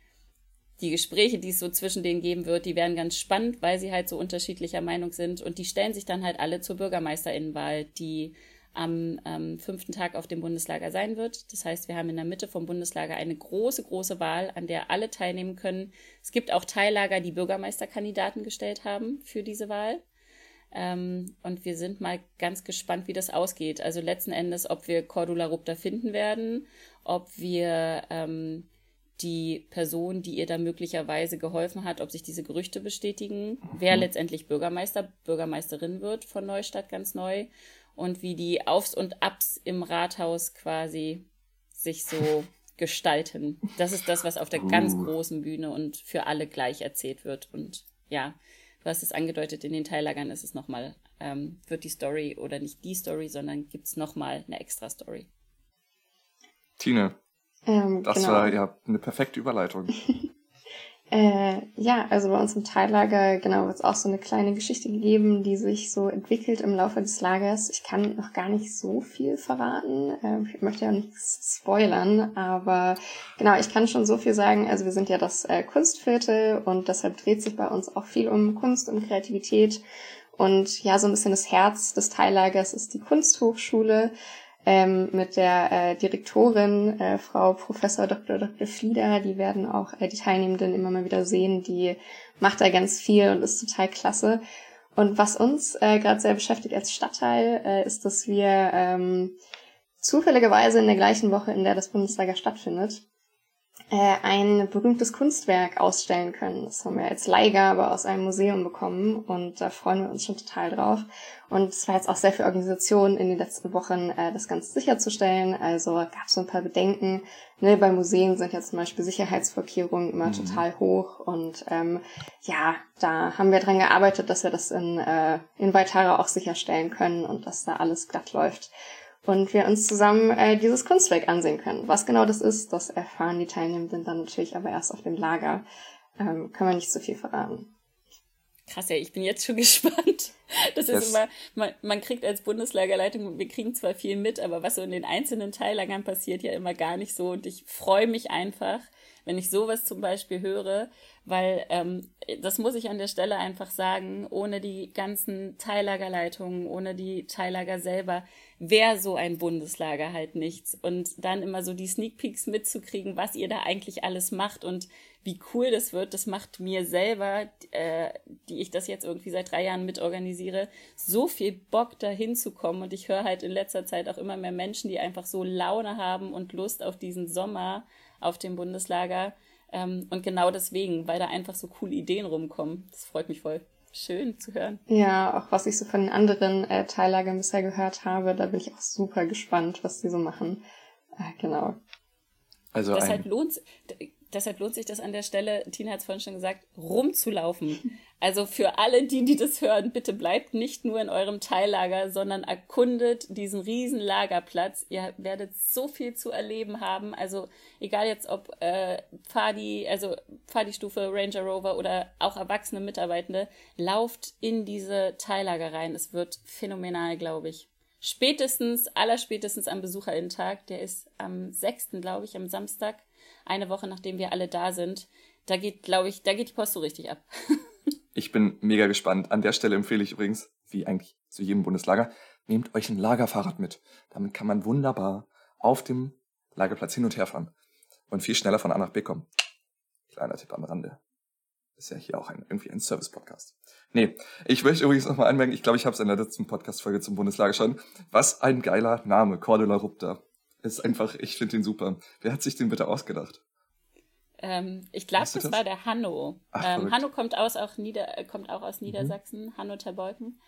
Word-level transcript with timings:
die 0.81 0.91
Gespräche, 0.91 1.39
die 1.39 1.49
es 1.49 1.59
so 1.59 1.69
zwischen 1.69 2.03
denen 2.03 2.21
geben 2.21 2.45
wird, 2.45 2.67
die 2.67 2.75
werden 2.75 2.95
ganz 2.95 3.17
spannend, 3.17 3.61
weil 3.63 3.79
sie 3.79 3.91
halt 3.91 4.07
so 4.07 4.19
unterschiedlicher 4.19 4.81
Meinung 4.81 5.13
sind. 5.13 5.41
Und 5.41 5.57
die 5.57 5.65
stellen 5.65 5.95
sich 5.95 6.05
dann 6.05 6.23
halt 6.23 6.39
alle 6.39 6.61
zur 6.61 6.77
Bürgermeisterinnenwahl, 6.77 7.85
die 7.85 8.35
am 8.73 9.19
ähm, 9.25 9.59
fünften 9.59 9.91
Tag 9.91 10.15
auf 10.15 10.27
dem 10.27 10.41
Bundeslager 10.41 10.91
sein 10.91 11.17
wird. 11.17 11.51
Das 11.51 11.65
heißt, 11.65 11.87
wir 11.87 11.95
haben 11.95 12.09
in 12.09 12.15
der 12.15 12.25
Mitte 12.25 12.47
vom 12.47 12.65
Bundeslager 12.65 13.15
eine 13.15 13.35
große, 13.35 13.83
große 13.83 14.19
Wahl, 14.19 14.51
an 14.55 14.67
der 14.67 14.89
alle 14.89 15.09
teilnehmen 15.09 15.55
können. 15.55 15.91
Es 16.21 16.31
gibt 16.31 16.53
auch 16.53 16.63
Teillager, 16.63 17.19
die 17.19 17.31
Bürgermeisterkandidaten 17.31 18.43
gestellt 18.43 18.85
haben 18.85 19.19
für 19.23 19.43
diese 19.43 19.67
Wahl. 19.67 20.01
Ähm, 20.73 21.35
und 21.43 21.65
wir 21.65 21.75
sind 21.75 21.99
mal 21.99 22.19
ganz 22.39 22.63
gespannt, 22.63 23.07
wie 23.07 23.13
das 23.13 23.29
ausgeht. 23.29 23.81
Also 23.81 23.99
letzten 23.99 24.31
Endes, 24.31 24.69
ob 24.69 24.87
wir 24.87 25.05
Cordula 25.05 25.47
Rupta 25.47 25.75
finden 25.75 26.13
werden, 26.13 26.65
ob 27.03 27.37
wir 27.37 28.03
ähm, 28.09 28.69
die 29.21 29.67
Person, 29.69 30.21
die 30.21 30.37
ihr 30.37 30.45
da 30.45 30.57
möglicherweise 30.57 31.37
geholfen 31.37 31.83
hat, 31.83 32.01
ob 32.01 32.11
sich 32.11 32.23
diese 32.23 32.43
Gerüchte 32.43 32.79
bestätigen, 32.79 33.59
wer 33.77 33.95
mhm. 33.95 34.01
letztendlich 34.01 34.47
Bürgermeister, 34.47 35.11
Bürgermeisterin 35.25 36.01
wird 36.01 36.25
von 36.25 36.45
Neustadt 36.45 36.89
ganz 36.89 37.13
neu 37.13 37.45
und 37.95 38.21
wie 38.21 38.35
die 38.35 38.67
Aufs 38.67 38.93
und 38.93 39.21
Abs 39.21 39.59
im 39.63 39.83
Rathaus 39.83 40.53
quasi 40.53 41.25
sich 41.71 42.05
so 42.05 42.43
gestalten. 42.77 43.59
Das 43.77 43.91
ist 43.91 44.07
das, 44.07 44.23
was 44.23 44.37
auf 44.37 44.49
der 44.49 44.63
uh. 44.63 44.67
ganz 44.67 44.97
großen 44.97 45.41
Bühne 45.41 45.69
und 45.69 45.97
für 45.97 46.25
alle 46.25 46.47
gleich 46.47 46.81
erzählt 46.81 47.25
wird. 47.25 47.49
Und 47.53 47.85
ja, 48.09 48.33
du 48.83 48.89
hast 48.89 49.03
es 49.03 49.11
angedeutet, 49.11 49.63
in 49.63 49.73
den 49.73 49.83
Teillagern 49.83 50.31
ist 50.31 50.43
es 50.43 50.53
nochmal, 50.53 50.95
ähm, 51.19 51.59
wird 51.67 51.83
die 51.83 51.89
Story 51.89 52.37
oder 52.39 52.59
nicht 52.59 52.83
die 52.83 52.95
Story, 52.95 53.29
sondern 53.29 53.69
gibt 53.69 53.87
es 53.87 53.97
nochmal 53.97 54.43
eine 54.47 54.59
extra 54.59 54.89
Story. 54.89 55.27
Tine, 56.79 57.15
ähm, 57.67 58.01
das 58.03 58.15
genau. 58.15 58.29
war 58.29 58.51
ja 58.51 58.77
eine 58.87 58.99
perfekte 58.99 59.39
Überleitung. 59.39 59.87
Äh, 61.13 61.63
ja, 61.75 62.05
also 62.09 62.29
bei 62.29 62.39
uns 62.39 62.55
im 62.55 62.63
Teillager, 62.63 63.37
genau, 63.39 63.65
wird 63.65 63.75
es 63.75 63.83
auch 63.83 63.95
so 63.95 64.07
eine 64.07 64.17
kleine 64.17 64.53
Geschichte 64.53 64.89
gegeben, 64.89 65.43
die 65.43 65.57
sich 65.57 65.91
so 65.91 66.07
entwickelt 66.07 66.61
im 66.61 66.73
Laufe 66.73 67.01
des 67.01 67.19
Lagers. 67.19 67.69
Ich 67.69 67.83
kann 67.83 68.15
noch 68.15 68.31
gar 68.31 68.47
nicht 68.47 68.73
so 68.77 69.01
viel 69.01 69.35
verraten. 69.35 70.11
Äh, 70.23 70.55
ich 70.55 70.61
möchte 70.61 70.85
ja 70.85 70.93
nichts 70.93 71.57
spoilern, 71.59 72.31
aber 72.35 72.95
genau, 73.37 73.59
ich 73.59 73.73
kann 73.73 73.89
schon 73.89 74.05
so 74.05 74.17
viel 74.17 74.33
sagen. 74.33 74.69
Also 74.69 74.85
wir 74.85 74.93
sind 74.93 75.09
ja 75.09 75.17
das 75.17 75.43
äh, 75.43 75.63
Kunstviertel 75.63 76.61
und 76.63 76.87
deshalb 76.87 77.17
dreht 77.17 77.43
sich 77.43 77.57
bei 77.57 77.67
uns 77.67 77.93
auch 77.93 78.05
viel 78.05 78.29
um 78.29 78.55
Kunst 78.55 78.87
und 78.87 79.05
Kreativität. 79.05 79.81
Und 80.37 80.81
ja, 80.81 80.97
so 80.97 81.07
ein 81.07 81.11
bisschen 81.11 81.31
das 81.31 81.51
Herz 81.51 81.93
des 81.93 82.09
Teillagers 82.09 82.73
ist 82.73 82.93
die 82.93 82.99
Kunsthochschule 82.99 84.11
ähm, 84.65 85.09
mit 85.11 85.37
der 85.37 85.71
äh, 85.71 85.95
Direktorin, 85.95 86.99
äh, 86.99 87.17
Frau 87.17 87.53
Professor 87.53 88.07
Dr. 88.07 88.37
Dr. 88.37 88.67
Flieder. 88.67 89.19
Die 89.19 89.37
werden 89.37 89.65
auch 89.65 89.93
äh, 89.99 90.07
die 90.07 90.17
Teilnehmenden 90.17 90.75
immer 90.75 90.91
mal 90.91 91.05
wieder 91.05 91.25
sehen. 91.25 91.63
Die 91.63 91.95
macht 92.39 92.61
da 92.61 92.69
ganz 92.69 92.99
viel 92.99 93.29
und 93.29 93.41
ist 93.41 93.59
total 93.59 93.87
klasse. 93.87 94.41
Und 94.95 95.17
was 95.17 95.35
uns 95.35 95.75
äh, 95.81 95.99
gerade 95.99 96.19
sehr 96.19 96.33
beschäftigt 96.33 96.75
als 96.75 96.91
Stadtteil, 96.91 97.61
äh, 97.65 97.85
ist, 97.85 98.05
dass 98.05 98.27
wir 98.27 98.71
ähm, 98.73 99.31
zufälligerweise 99.97 100.79
in 100.79 100.87
der 100.87 100.95
gleichen 100.95 101.31
Woche, 101.31 101.53
in 101.53 101.63
der 101.63 101.75
das 101.75 101.89
Bundeslager 101.89 102.35
stattfindet, 102.35 103.03
äh, 103.91 104.15
ein 104.23 104.69
berühmtes 104.69 105.11
Kunstwerk 105.11 105.81
ausstellen 105.81 106.31
können. 106.31 106.63
Das 106.63 106.85
haben 106.85 106.97
wir 106.97 107.09
als 107.09 107.27
Leihgabe 107.27 107.91
aus 107.91 108.05
einem 108.05 108.23
Museum 108.23 108.63
bekommen 108.63 109.17
und 109.17 109.59
da 109.59 109.69
freuen 109.69 110.03
wir 110.03 110.09
uns 110.09 110.23
schon 110.23 110.37
total 110.37 110.71
drauf. 110.71 110.99
Und 111.49 111.67
es 111.67 111.89
war 111.89 111.95
jetzt 111.95 112.07
auch 112.07 112.15
sehr 112.15 112.31
viel 112.31 112.45
Organisation 112.45 113.17
in 113.17 113.27
den 113.27 113.37
letzten 113.37 113.73
Wochen, 113.73 114.11
äh, 114.11 114.31
das 114.31 114.47
Ganze 114.47 114.71
sicherzustellen. 114.71 115.53
Also 115.53 115.95
gab 115.95 116.27
es 116.27 116.35
so 116.35 116.39
ein 116.39 116.47
paar 116.47 116.61
Bedenken. 116.61 117.23
Ne, 117.59 117.75
bei 117.75 117.91
Museen 117.91 118.37
sind 118.37 118.53
ja 118.53 118.61
zum 118.61 118.79
Beispiel 118.79 119.03
Sicherheitsvorkehrungen 119.03 120.11
immer 120.11 120.27
mhm. 120.27 120.33
total 120.33 120.79
hoch. 120.79 121.19
Und 121.19 121.65
ähm, 121.69 121.99
ja, 122.43 122.75
da 123.01 123.37
haben 123.37 123.51
wir 123.51 123.59
dran 123.59 123.79
gearbeitet, 123.79 124.29
dass 124.29 124.45
wir 124.45 124.51
das 124.51 124.71
in, 124.71 124.99
äh, 124.99 125.39
in 125.57 125.73
Weitara 125.73 126.17
auch 126.17 126.29
sicherstellen 126.29 126.91
können 126.91 127.25
und 127.25 127.45
dass 127.45 127.65
da 127.65 127.75
alles 127.75 128.07
glatt 128.07 128.31
läuft 128.31 128.71
und 129.25 129.53
wir 129.53 129.65
uns 129.65 129.87
zusammen 129.87 130.31
äh, 130.31 130.57
dieses 130.57 130.85
Kunstwerk 130.85 131.27
ansehen 131.27 131.59
können. 131.59 131.87
Was 131.87 132.05
genau 132.05 132.25
das 132.25 132.41
ist, 132.41 132.73
das 132.73 132.89
erfahren 132.89 133.39
die 133.39 133.45
Teilnehmenden 133.45 134.03
dann 134.03 134.19
natürlich 134.19 134.55
aber 134.55 134.69
erst 134.69 134.91
auf 134.91 135.03
dem 135.03 135.15
Lager. 135.15 135.63
Ähm, 136.19 136.51
können 136.51 136.71
wir 136.71 136.75
nicht 136.75 136.91
so 136.91 136.99
viel 136.99 137.15
verraten. 137.15 137.75
Krass, 138.67 138.89
ja, 138.89 138.95
ich 138.95 139.11
bin 139.11 139.23
jetzt 139.23 139.45
schon 139.45 139.55
gespannt. 139.57 140.31
Das 140.75 140.89
ist 140.89 140.89
yes. 140.89 141.09
immer, 141.09 141.27
man, 141.55 141.73
man 141.81 142.01
kriegt 142.01 142.25
als 142.25 142.41
Bundeslagerleitung, 142.41 143.37
wir 143.37 143.47
kriegen 143.47 143.75
zwar 143.75 143.93
viel 143.93 144.15
mit, 144.15 144.39
aber 144.39 144.63
was 144.63 144.75
so 144.75 144.81
in 144.81 144.91
den 144.91 145.05
einzelnen 145.05 145.51
Teillagern 145.51 146.03
passiert, 146.03 146.43
ja 146.43 146.51
immer 146.53 146.73
gar 146.73 146.97
nicht 146.97 147.15
so. 147.15 147.31
Und 147.31 147.45
ich 147.45 147.63
freue 147.65 148.07
mich 148.07 148.31
einfach, 148.31 148.79
wenn 149.25 149.37
ich 149.37 149.49
sowas 149.49 149.85
zum 149.85 150.01
Beispiel 150.01 150.41
höre, 150.41 150.89
weil 151.25 151.65
ähm, 151.69 152.09
das 152.41 152.57
muss 152.57 152.75
ich 152.75 152.89
an 152.89 152.97
der 152.97 153.07
Stelle 153.07 153.37
einfach 153.37 153.69
sagen, 153.69 154.27
ohne 154.29 154.61
die 154.61 154.91
ganzen 154.93 155.57
Teillagerleitungen, 155.57 156.67
ohne 156.67 156.95
die 156.95 157.27
Teillager 157.27 157.79
selber, 157.79 158.23
wäre 158.59 158.97
so 158.97 159.15
ein 159.15 159.37
Bundeslager 159.37 160.13
halt 160.13 160.35
nichts. 160.35 160.77
Und 160.81 161.09
dann 161.17 161.43
immer 161.43 161.63
so 161.63 161.73
die 161.73 161.87
Sneak 161.87 162.17
Peeks 162.17 162.47
mitzukriegen, 162.47 163.17
was 163.17 163.35
ihr 163.35 163.47
da 163.47 163.63
eigentlich 163.63 164.03
alles 164.03 164.31
macht 164.31 164.63
und 164.65 164.87
wie 165.23 165.39
cool 165.53 165.69
das 165.69 165.93
wird, 165.93 166.15
das 166.15 166.25
macht 166.25 166.59
mir 166.59 166.85
selber, 166.85 167.47
äh, 167.69 168.09
die 168.49 168.59
ich 168.59 168.71
das 168.71 168.87
jetzt 168.87 169.05
irgendwie 169.05 169.29
seit 169.29 169.51
drei 169.51 169.63
Jahren 169.63 169.85
mitorganisiere, 169.85 170.67
so 170.95 171.27
viel 171.27 171.51
Bock 171.51 171.99
da 171.99 172.09
hinzukommen. 172.09 172.81
Und 172.81 172.93
ich 172.93 173.07
höre 173.07 173.23
halt 173.23 173.43
in 173.43 173.51
letzter 173.51 173.85
Zeit 173.85 174.09
auch 174.09 174.17
immer 174.17 174.37
mehr 174.37 174.51
Menschen, 174.51 174.89
die 174.89 174.99
einfach 174.99 175.25
so 175.25 175.43
Laune 175.43 175.97
haben 175.97 176.33
und 176.33 176.53
Lust 176.53 176.81
auf 176.81 176.97
diesen 176.97 177.27
Sommer 177.27 177.85
auf 178.21 178.37
dem 178.37 178.55
Bundeslager. 178.55 179.33
Ähm, 179.71 180.07
und 180.09 180.23
genau 180.23 180.51
deswegen, 180.51 181.07
weil 181.07 181.19
da 181.19 181.27
einfach 181.27 181.55
so 181.55 181.67
coole 181.67 181.93
Ideen 181.93 182.25
rumkommen. 182.25 182.87
Das 182.91 183.05
freut 183.05 183.29
mich 183.29 183.41
voll. 183.41 183.61
Schön 183.93 184.39
zu 184.39 184.53
hören. 184.53 184.79
Ja, 184.87 185.37
auch 185.37 185.51
was 185.51 185.65
ich 185.65 185.77
so 185.77 185.83
von 185.83 186.01
den 186.01 186.09
anderen 186.09 186.63
äh, 186.69 186.85
Teillagern 186.85 187.37
bisher 187.37 187.61
gehört 187.61 188.05
habe, 188.05 188.35
da 188.35 188.45
bin 188.45 188.59
ich 188.59 188.73
auch 188.73 188.79
super 188.79 189.25
gespannt, 189.25 189.83
was 189.83 189.99
die 189.99 190.09
so 190.09 190.17
machen. 190.17 190.63
Äh, 191.17 191.41
genau. 191.41 191.75
Also 192.71 192.95
deshalb 192.95 193.25
lohnt 193.25 193.59
deshalb 194.33 194.59
lohnt 194.59 194.75
sich 194.75 194.85
das 194.85 194.99
an 194.99 195.11
der 195.11 195.23
Stelle, 195.23 195.63
Tina 195.71 195.91
hat 195.91 195.99
es 195.99 196.05
vorhin 196.05 196.21
schon 196.21 196.35
gesagt, 196.35 196.65
rumzulaufen. 196.77 197.99
Also 198.23 198.45
für 198.45 198.77
alle, 198.77 199.07
die, 199.07 199.25
die 199.25 199.35
das 199.35 199.61
hören, 199.61 199.91
bitte 199.91 200.13
bleibt 200.13 200.53
nicht 200.53 200.85
nur 200.85 201.01
in 201.01 201.09
eurem 201.09 201.39
Teillager, 201.39 202.11
sondern 202.11 202.43
erkundet 202.43 203.25
diesen 203.35 203.61
riesen 203.61 203.99
Lagerplatz. 203.99 204.85
Ihr 204.89 205.15
werdet 205.17 205.55
so 205.55 205.87
viel 205.87 206.13
zu 206.13 206.29
erleben 206.29 206.81
haben. 206.81 207.15
Also 207.15 207.49
egal 207.79 208.05
jetzt 208.05 208.29
ob 208.29 208.55
äh, 208.59 209.01
Pfadi, 209.23 209.87
also 209.89 210.15
Pfadi-Stufe, 210.47 211.09
Ranger 211.11 211.41
Rover 211.41 211.77
oder 211.77 212.11
auch 212.19 212.37
erwachsene 212.37 212.79
Mitarbeitende, 212.79 213.47
lauft 213.75 214.35
in 214.39 214.65
diese 214.65 215.15
Teillager 215.17 215.73
rein. 215.73 215.95
Es 215.95 216.13
wird 216.13 216.39
phänomenal, 216.45 217.17
glaube 217.17 217.49
ich. 217.49 217.69
Spätestens, 217.99 218.87
allerspätestens 218.95 219.67
am 219.67 219.81
Besucherinnentag, 219.81 220.67
der 220.67 220.81
ist 220.81 221.09
am 221.17 221.51
6., 221.51 222.01
glaube 222.01 222.25
ich, 222.25 222.35
am 222.35 222.47
Samstag 222.47 222.97
eine 223.45 223.69
Woche 223.69 223.87
nachdem 223.87 224.17
wir 224.17 224.31
alle 224.31 224.47
da 224.47 224.71
sind. 224.71 225.07
Da 225.45 225.57
geht, 225.57 225.83
glaube 225.83 226.07
ich, 226.07 226.23
da 226.23 226.33
geht 226.33 226.49
die 226.49 226.53
Post 226.53 226.73
so 226.73 226.79
richtig 226.79 227.09
ab. 227.09 227.23
ich 228.13 228.31
bin 228.31 228.57
mega 228.61 228.87
gespannt. 228.87 229.31
An 229.31 229.41
der 229.41 229.53
Stelle 229.53 229.75
empfehle 229.75 230.03
ich 230.03 230.11
übrigens, 230.11 230.51
wie 230.69 230.85
eigentlich 230.85 231.17
zu 231.29 231.43
jedem 231.43 231.63
Bundeslager, 231.63 232.11
nehmt 232.47 232.75
euch 232.75 232.89
ein 232.89 232.97
Lagerfahrrad 232.97 233.59
mit. 233.59 233.81
Damit 234.09 234.33
kann 234.33 234.47
man 234.47 234.65
wunderbar 234.65 235.27
auf 235.57 235.83
dem 235.83 236.13
Lagerplatz 236.53 236.93
hin 236.93 237.05
und 237.05 237.17
her 237.17 237.27
fahren 237.27 237.51
und 238.09 238.21
viel 238.21 238.35
schneller 238.35 238.59
von 238.59 238.71
A 238.71 238.77
nach 238.77 238.89
B 238.89 239.01
kommen. 239.01 239.25
Kleiner 240.11 240.35
Tipp 240.35 240.53
am 240.53 240.63
Rande. 240.63 240.99
Ist 241.77 241.89
ja 241.89 241.97
hier 241.97 242.19
auch 242.19 242.29
ein, 242.29 242.45
irgendwie 242.47 242.69
ein 242.69 242.79
Service-Podcast. 242.79 243.55
Nee, 243.93 244.15
ich 244.45 244.63
möchte 244.63 244.83
übrigens 244.83 245.07
nochmal 245.07 245.27
anmerken, 245.27 245.53
ich 245.53 245.63
glaube, 245.63 245.77
ich 245.77 245.85
habe 245.85 245.93
es 245.93 245.99
in 245.99 246.07
der 246.07 246.17
letzten 246.17 246.45
Podcast-Folge 246.45 246.99
zum 246.99 247.15
Bundeslager 247.15 247.53
schon. 247.53 247.79
Was 248.11 248.41
ein 248.41 248.61
geiler 248.61 249.01
Name, 249.05 249.39
Cordula 249.39 249.75
Rupta. 249.75 250.21
Ist 250.63 250.79
einfach, 250.81 251.15
ich 251.15 251.37
finde 251.37 251.57
ihn 251.57 251.63
super. 251.63 251.97
Wer 252.21 252.33
hat 252.33 252.43
sich 252.43 252.55
den 252.55 252.69
bitte 252.69 252.87
ausgedacht? 252.87 253.41
Ähm, 254.37 254.87
ich 254.91 255.07
glaube, 255.07 255.23
das, 255.23 255.33
das, 255.33 255.51
war 255.51 255.63
der 255.63 255.85
Hanno. 255.85 256.39
Ach, 256.51 256.63
ähm, 256.65 256.91
Hanno 256.91 257.09
kommt, 257.09 257.37
aus 257.37 257.55
auch 257.55 257.77
Nieder 257.77 258.17
äh, 258.17 258.25
kommt 258.25 258.49
auch 258.49 258.61
aus 258.61 258.81
mhm. 258.81 258.87
Niedersachsen, 258.87 259.45
mhm. 259.45 259.57
Hanno 259.57 259.77
Terbeuken. 259.77 260.39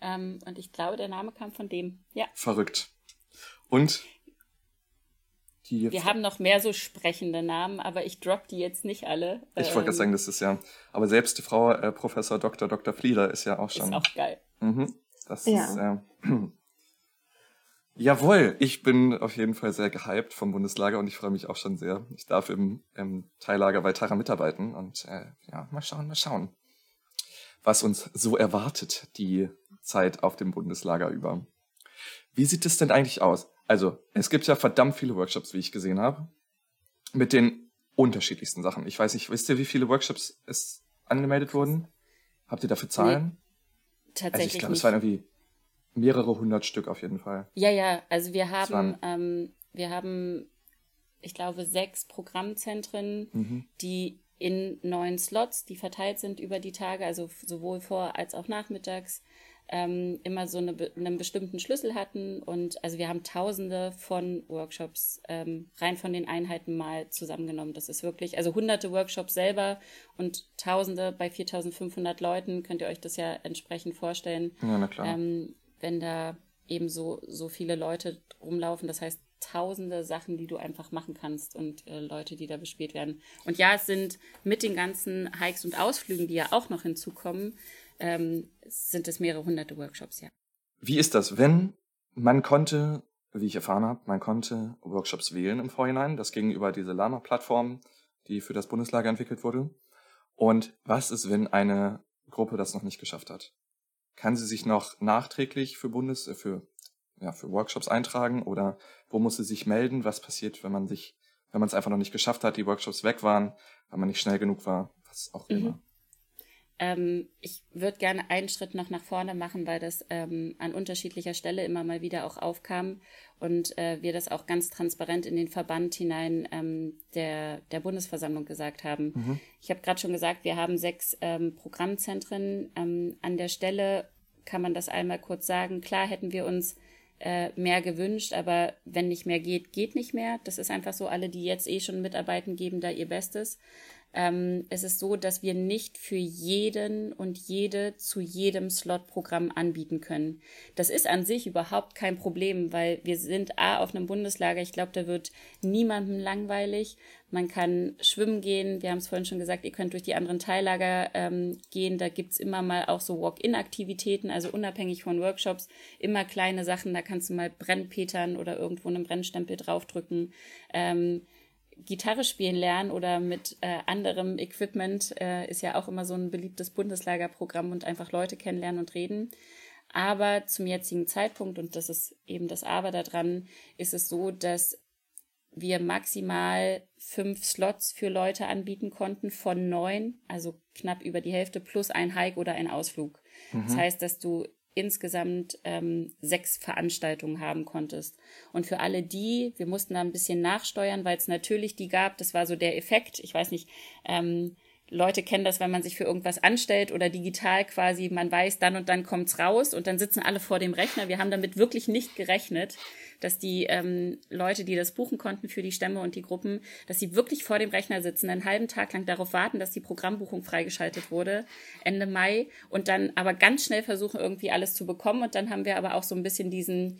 Ähm, 0.00 0.38
und 0.46 0.58
ich 0.58 0.72
glaube, 0.72 0.96
der 0.96 1.08
Name 1.08 1.32
kam 1.32 1.52
von 1.52 1.68
dem. 1.68 2.04
Ja. 2.12 2.26
Verrückt. 2.34 2.90
Und 3.68 4.02
die 5.66 5.90
Wir 5.90 6.04
haben 6.04 6.20
noch 6.20 6.38
mehr 6.38 6.60
so 6.60 6.72
sprechende 6.72 7.42
Namen, 7.42 7.80
aber 7.80 8.04
ich 8.04 8.20
drop 8.20 8.48
die 8.48 8.58
jetzt 8.58 8.84
nicht 8.84 9.06
alle. 9.06 9.40
Ich 9.54 9.66
wollte 9.74 9.84
gerade 9.86 9.92
sagen, 9.92 10.10
ähm, 10.10 10.14
das 10.14 10.26
ist 10.26 10.40
ja. 10.40 10.58
Aber 10.92 11.06
selbst 11.06 11.38
die 11.38 11.42
Frau 11.42 11.70
äh, 11.72 11.92
Professor 11.92 12.38
Dr. 12.38 12.66
Dr. 12.66 12.92
Flieder 12.92 13.30
ist 13.30 13.44
ja 13.44 13.58
auch 13.58 13.70
schon. 13.70 13.88
Ist 13.88 13.94
auch 13.94 14.14
geil. 14.14 14.40
Mhm. 14.60 14.94
Das 15.26 15.46
ja. 15.46 15.64
ist. 15.64 15.76
Äh, 15.76 16.28
Jawohl, 18.00 18.56
ich 18.60 18.82
bin 18.82 19.12
auf 19.12 19.36
jeden 19.36 19.52
Fall 19.52 19.74
sehr 19.74 19.90
gehypt 19.90 20.32
vom 20.32 20.52
Bundeslager 20.52 20.98
und 20.98 21.06
ich 21.06 21.18
freue 21.18 21.28
mich 21.28 21.50
auch 21.50 21.56
schon 21.56 21.76
sehr. 21.76 22.06
Ich 22.14 22.24
darf 22.24 22.48
im, 22.48 22.82
im 22.94 23.28
Teillager 23.40 23.82
bei 23.82 23.92
Tara 23.92 24.14
mitarbeiten 24.14 24.74
und 24.74 25.04
äh, 25.04 25.26
ja, 25.52 25.68
mal 25.70 25.82
schauen, 25.82 26.08
mal 26.08 26.14
schauen, 26.14 26.48
was 27.62 27.82
uns 27.82 28.08
so 28.14 28.38
erwartet, 28.38 29.08
die 29.18 29.50
Zeit 29.82 30.22
auf 30.22 30.36
dem 30.36 30.52
Bundeslager 30.52 31.10
über. 31.10 31.44
Wie 32.32 32.46
sieht 32.46 32.64
es 32.64 32.78
denn 32.78 32.90
eigentlich 32.90 33.20
aus? 33.20 33.48
Also, 33.66 33.98
es 34.14 34.30
gibt 34.30 34.46
ja 34.46 34.56
verdammt 34.56 34.94
viele 34.94 35.14
Workshops, 35.14 35.52
wie 35.52 35.58
ich 35.58 35.70
gesehen 35.70 36.00
habe, 36.00 36.26
mit 37.12 37.34
den 37.34 37.70
unterschiedlichsten 37.96 38.62
Sachen. 38.62 38.86
Ich 38.86 38.98
weiß 38.98 39.12
nicht, 39.12 39.28
wisst 39.28 39.50
ihr, 39.50 39.58
wie 39.58 39.66
viele 39.66 39.88
Workshops 39.88 40.40
es 40.46 40.86
angemeldet 41.04 41.52
wurden? 41.52 41.86
Habt 42.48 42.62
ihr 42.62 42.68
dafür 42.70 42.88
Zahlen? 42.88 43.36
Nee, 44.06 44.12
tatsächlich. 44.14 44.32
Also 44.32 44.54
ich 44.54 44.58
glaube, 44.58 44.74
es 44.74 44.84
waren 44.84 44.94
irgendwie 44.94 45.29
mehrere 45.94 46.38
hundert 46.38 46.64
Stück 46.64 46.88
auf 46.88 47.02
jeden 47.02 47.18
Fall. 47.18 47.46
Ja, 47.54 47.70
ja, 47.70 48.02
also 48.08 48.32
wir 48.32 48.50
haben, 48.50 48.96
ähm, 49.02 49.52
wir 49.72 49.90
haben, 49.90 50.46
ich 51.20 51.34
glaube, 51.34 51.66
sechs 51.66 52.04
Programmzentren, 52.04 53.28
mhm. 53.32 53.64
die 53.80 54.20
in 54.38 54.78
neun 54.82 55.18
Slots, 55.18 55.66
die 55.66 55.76
verteilt 55.76 56.18
sind 56.18 56.40
über 56.40 56.60
die 56.60 56.72
Tage, 56.72 57.04
also 57.04 57.28
sowohl 57.44 57.80
vor 57.80 58.16
als 58.16 58.34
auch 58.34 58.48
nachmittags, 58.48 59.22
ähm, 59.72 60.18
immer 60.24 60.48
so 60.48 60.58
eine, 60.58 60.74
einen 60.96 61.16
bestimmten 61.16 61.60
Schlüssel 61.60 61.94
hatten. 61.94 62.42
Und 62.42 62.82
also 62.82 62.98
wir 62.98 63.08
haben 63.08 63.22
tausende 63.22 63.92
von 63.92 64.42
Workshops 64.48 65.22
ähm, 65.28 65.70
rein 65.78 65.96
von 65.96 66.12
den 66.12 66.26
Einheiten 66.26 66.76
mal 66.76 67.08
zusammengenommen. 67.10 67.72
Das 67.72 67.88
ist 67.88 68.02
wirklich, 68.02 68.36
also 68.36 68.54
hunderte 68.54 68.90
Workshops 68.90 69.34
selber 69.34 69.78
und 70.16 70.48
tausende 70.56 71.12
bei 71.12 71.30
4500 71.30 72.20
Leuten, 72.20 72.62
könnt 72.64 72.80
ihr 72.80 72.88
euch 72.88 73.00
das 73.00 73.16
ja 73.16 73.34
entsprechend 73.44 73.94
vorstellen. 73.94 74.52
Ja, 74.60 74.78
na 74.78 74.88
klar. 74.88 75.06
Ähm, 75.06 75.54
wenn 75.80 76.00
da 76.00 76.36
eben 76.68 76.88
so, 76.88 77.20
so 77.26 77.48
viele 77.48 77.74
Leute 77.74 78.22
rumlaufen. 78.40 78.86
Das 78.86 79.00
heißt, 79.00 79.20
tausende 79.40 80.04
Sachen, 80.04 80.36
die 80.36 80.46
du 80.46 80.56
einfach 80.56 80.92
machen 80.92 81.14
kannst 81.14 81.56
und 81.56 81.86
äh, 81.86 82.00
Leute, 82.00 82.36
die 82.36 82.46
da 82.46 82.56
bespielt 82.56 82.94
werden. 82.94 83.20
Und 83.44 83.58
ja, 83.58 83.74
es 83.74 83.86
sind 83.86 84.18
mit 84.44 84.62
den 84.62 84.74
ganzen 84.74 85.30
Hikes 85.40 85.64
und 85.64 85.78
Ausflügen, 85.78 86.28
die 86.28 86.34
ja 86.34 86.48
auch 86.50 86.68
noch 86.68 86.82
hinzukommen, 86.82 87.58
ähm, 87.98 88.50
sind 88.66 89.08
es 89.08 89.18
mehrere 89.18 89.44
hunderte 89.44 89.76
Workshops, 89.76 90.20
ja. 90.20 90.28
Wie 90.80 90.98
ist 90.98 91.14
das, 91.14 91.36
wenn 91.36 91.74
man 92.14 92.42
konnte, 92.42 93.02
wie 93.32 93.46
ich 93.46 93.54
erfahren 93.54 93.84
habe, 93.84 94.00
man 94.06 94.20
konnte 94.20 94.76
Workshops 94.82 95.34
wählen 95.34 95.58
im 95.58 95.70
Vorhinein, 95.70 96.16
das 96.16 96.32
ging 96.32 96.50
über 96.50 96.72
diese 96.72 96.92
Lama-Plattform, 96.92 97.80
die 98.28 98.40
für 98.40 98.54
das 98.54 98.68
Bundeslager 98.68 99.08
entwickelt 99.08 99.44
wurde. 99.44 99.70
Und 100.34 100.74
was 100.84 101.10
ist, 101.10 101.28
wenn 101.28 101.48
eine 101.48 102.02
Gruppe 102.30 102.56
das 102.56 102.72
noch 102.74 102.82
nicht 102.82 102.98
geschafft 102.98 103.30
hat? 103.30 103.52
Kann 104.16 104.36
sie 104.36 104.46
sich 104.46 104.66
noch 104.66 105.00
nachträglich 105.00 105.78
für 105.78 105.88
Bundes, 105.88 106.26
äh, 106.26 106.34
für, 106.34 106.66
ja, 107.20 107.32
für 107.32 107.50
Workshops 107.50 107.88
eintragen 107.88 108.42
oder 108.42 108.78
wo 109.08 109.18
muss 109.18 109.36
sie 109.36 109.44
sich 109.44 109.66
melden? 109.66 110.04
Was 110.04 110.20
passiert, 110.20 110.62
wenn 110.62 110.72
man 110.72 110.88
sich, 110.88 111.16
wenn 111.52 111.60
man 111.60 111.66
es 111.66 111.74
einfach 111.74 111.90
noch 111.90 111.96
nicht 111.96 112.12
geschafft 112.12 112.44
hat, 112.44 112.56
die 112.56 112.66
Workshops 112.66 113.04
weg 113.04 113.22
waren, 113.22 113.52
weil 113.88 113.98
man 113.98 114.08
nicht 114.08 114.20
schnell 114.20 114.38
genug 114.38 114.66
war, 114.66 114.94
was 115.08 115.32
auch 115.34 115.48
mhm. 115.48 115.56
immer? 115.56 115.82
Ähm, 116.80 117.28
ich 117.42 117.62
würde 117.74 117.98
gerne 117.98 118.30
einen 118.30 118.48
Schritt 118.48 118.74
noch 118.74 118.88
nach 118.88 119.02
vorne 119.02 119.34
machen, 119.34 119.66
weil 119.66 119.78
das 119.78 120.04
ähm, 120.08 120.56
an 120.58 120.72
unterschiedlicher 120.72 121.34
Stelle 121.34 121.62
immer 121.62 121.84
mal 121.84 122.00
wieder 122.00 122.24
auch 122.24 122.38
aufkam 122.38 123.02
und 123.38 123.76
äh, 123.76 123.98
wir 124.00 124.14
das 124.14 124.28
auch 124.28 124.46
ganz 124.46 124.70
transparent 124.70 125.26
in 125.26 125.36
den 125.36 125.48
Verband 125.48 125.94
hinein 125.94 126.48
ähm, 126.50 126.94
der, 127.14 127.58
der 127.70 127.80
Bundesversammlung 127.80 128.46
gesagt 128.46 128.82
haben. 128.82 129.12
Mhm. 129.14 129.40
Ich 129.60 129.70
habe 129.70 129.82
gerade 129.82 130.00
schon 130.00 130.12
gesagt, 130.12 130.44
wir 130.44 130.56
haben 130.56 130.78
sechs 130.78 131.16
ähm, 131.20 131.54
Programmzentren. 131.54 132.72
Ähm, 132.74 133.18
an 133.20 133.36
der 133.36 133.48
Stelle 133.48 134.08
kann 134.46 134.62
man 134.62 134.72
das 134.72 134.88
einmal 134.88 135.18
kurz 135.18 135.46
sagen. 135.46 135.82
Klar 135.82 136.08
hätten 136.08 136.32
wir 136.32 136.46
uns 136.46 136.76
äh, 137.18 137.50
mehr 137.56 137.82
gewünscht, 137.82 138.32
aber 138.32 138.72
wenn 138.86 139.08
nicht 139.08 139.26
mehr 139.26 139.40
geht, 139.40 139.72
geht 139.72 139.94
nicht 139.94 140.14
mehr. 140.14 140.40
Das 140.44 140.56
ist 140.56 140.70
einfach 140.70 140.94
so, 140.94 141.08
alle, 141.08 141.28
die 141.28 141.44
jetzt 141.44 141.68
eh 141.68 141.80
schon 141.80 142.00
mitarbeiten, 142.00 142.56
geben 142.56 142.80
da 142.80 142.90
ihr 142.90 143.06
Bestes. 143.06 143.58
Ähm, 144.12 144.66
es 144.70 144.82
ist 144.82 144.98
so, 144.98 145.16
dass 145.16 145.42
wir 145.42 145.54
nicht 145.54 145.96
für 145.96 146.16
jeden 146.16 147.12
und 147.12 147.38
jede 147.38 147.96
zu 147.96 148.20
jedem 148.20 148.68
Slot-Programm 148.68 149.52
anbieten 149.54 150.00
können. 150.00 150.40
Das 150.74 150.90
ist 150.90 151.06
an 151.06 151.24
sich 151.24 151.46
überhaupt 151.46 151.94
kein 151.94 152.18
Problem, 152.18 152.72
weil 152.72 153.00
wir 153.04 153.16
sind 153.16 153.58
A 153.58 153.78
auf 153.78 153.94
einem 153.94 154.06
Bundeslager. 154.06 154.60
Ich 154.60 154.72
glaube, 154.72 154.90
da 154.92 155.06
wird 155.06 155.30
niemandem 155.62 156.18
langweilig. 156.18 156.96
Man 157.30 157.46
kann 157.46 157.94
schwimmen 158.00 158.40
gehen. 158.40 158.82
Wir 158.82 158.90
haben 158.90 158.98
es 158.98 159.06
vorhin 159.06 159.24
schon 159.24 159.38
gesagt, 159.38 159.64
ihr 159.64 159.70
könnt 159.70 159.92
durch 159.92 160.02
die 160.02 160.16
anderen 160.16 160.40
Teillager 160.40 161.10
ähm, 161.14 161.58
gehen. 161.70 161.96
Da 161.96 162.08
gibt's 162.08 162.40
immer 162.40 162.62
mal 162.62 162.86
auch 162.86 163.00
so 163.00 163.20
Walk-in-Aktivitäten, 163.20 164.30
also 164.30 164.48
unabhängig 164.50 165.04
von 165.04 165.20
Workshops, 165.20 165.68
immer 166.00 166.24
kleine 166.24 166.64
Sachen. 166.64 166.92
Da 166.92 167.02
kannst 167.02 167.30
du 167.30 167.34
mal 167.34 167.50
Brennpetern 167.50 168.36
oder 168.36 168.58
irgendwo 168.58 168.88
einen 168.88 169.04
Brennstempel 169.04 169.56
draufdrücken. 169.56 170.32
Ähm, 170.74 171.22
Gitarre 171.84 172.24
spielen 172.24 172.56
lernen 172.56 172.90
oder 172.90 173.20
mit 173.20 173.56
äh, 173.60 173.78
anderem 173.86 174.38
Equipment 174.38 175.14
äh, 175.20 175.48
ist 175.48 175.62
ja 175.62 175.74
auch 175.74 175.88
immer 175.88 176.04
so 176.04 176.14
ein 176.14 176.30
beliebtes 176.30 176.70
Bundeslagerprogramm 176.70 177.72
und 177.72 177.84
einfach 177.84 178.12
Leute 178.12 178.36
kennenlernen 178.36 178.80
und 178.80 178.94
reden. 178.94 179.30
Aber 179.92 180.46
zum 180.46 180.66
jetzigen 180.66 181.06
Zeitpunkt, 181.06 181.58
und 181.58 181.74
das 181.74 181.88
ist 181.88 182.16
eben 182.26 182.46
das 182.48 182.62
Aber 182.62 182.90
daran, 182.90 183.48
ist 183.76 183.94
es 183.94 184.08
so, 184.08 184.30
dass 184.30 184.80
wir 185.52 185.80
maximal 185.80 186.86
fünf 186.96 187.44
Slots 187.44 187.92
für 187.92 188.08
Leute 188.08 188.46
anbieten 188.46 188.90
konnten 188.90 189.30
von 189.30 189.68
neun, 189.68 190.20
also 190.28 190.60
knapp 190.74 191.02
über 191.02 191.20
die 191.20 191.32
Hälfte, 191.32 191.60
plus 191.60 191.90
ein 191.90 192.14
Hike 192.14 192.38
oder 192.38 192.52
ein 192.52 192.70
Ausflug. 192.70 193.20
Mhm. 193.52 193.64
Das 193.66 193.76
heißt, 193.76 194.02
dass 194.02 194.18
du 194.20 194.46
insgesamt 194.74 195.58
ähm, 195.64 196.12
sechs 196.20 196.56
Veranstaltungen 196.56 197.40
haben 197.40 197.64
konntest. 197.64 198.16
Und 198.52 198.66
für 198.66 198.80
alle 198.80 199.02
die, 199.02 199.52
wir 199.56 199.66
mussten 199.66 199.94
da 199.94 200.00
ein 200.00 200.12
bisschen 200.12 200.40
nachsteuern, 200.40 201.04
weil 201.04 201.16
es 201.16 201.28
natürlich 201.28 201.76
die 201.76 201.88
gab, 201.88 202.18
das 202.18 202.34
war 202.34 202.46
so 202.46 202.56
der 202.56 202.76
Effekt, 202.76 203.18
ich 203.18 203.34
weiß 203.34 203.50
nicht, 203.50 203.68
ähm, 204.04 204.56
Leute 204.90 205.22
kennen 205.22 205.44
das, 205.44 205.60
wenn 205.60 205.70
man 205.70 205.82
sich 205.82 205.96
für 205.96 206.04
irgendwas 206.04 206.42
anstellt 206.42 206.90
oder 206.92 207.08
digital 207.08 207.64
quasi, 207.64 208.08
man 208.10 208.30
weiß, 208.30 208.58
dann 208.58 208.74
und 208.76 208.88
dann 208.88 209.04
kommt's 209.04 209.38
raus 209.38 209.72
und 209.72 209.86
dann 209.86 209.98
sitzen 209.98 210.20
alle 210.20 210.40
vor 210.40 210.58
dem 210.58 210.74
Rechner. 210.74 211.08
Wir 211.08 211.18
haben 211.18 211.30
damit 211.30 211.56
wirklich 211.56 211.86
nicht 211.86 212.16
gerechnet, 212.16 212.76
dass 213.20 213.38
die 213.38 213.66
ähm, 213.68 214.18
Leute, 214.30 214.64
die 214.64 214.74
das 214.74 214.92
buchen 214.92 215.18
konnten 215.18 215.48
für 215.48 215.62
die 215.62 215.72
Stämme 215.72 216.00
und 216.00 216.16
die 216.16 216.22
Gruppen, 216.22 216.60
dass 216.86 216.98
sie 216.98 217.14
wirklich 217.14 217.44
vor 217.44 217.58
dem 217.58 217.70
Rechner 217.70 218.02
sitzen, 218.02 218.30
einen 218.30 218.44
halben 218.44 218.66
Tag 218.66 218.92
lang 218.92 219.06
darauf 219.06 219.32
warten, 219.32 219.60
dass 219.60 219.70
die 219.70 219.80
Programmbuchung 219.80 220.42
freigeschaltet 220.42 221.10
wurde, 221.10 221.44
Ende 221.84 222.06
Mai, 222.06 222.48
und 222.68 222.88
dann 222.88 223.12
aber 223.14 223.34
ganz 223.34 223.66
schnell 223.66 223.82
versuchen, 223.82 224.18
irgendwie 224.18 224.50
alles 224.50 224.74
zu 224.74 224.86
bekommen. 224.86 225.22
Und 225.22 225.34
dann 225.34 225.50
haben 225.50 225.64
wir 225.64 225.76
aber 225.76 225.94
auch 225.94 226.02
so 226.02 226.14
ein 226.14 226.22
bisschen 226.22 226.50
diesen 226.50 226.98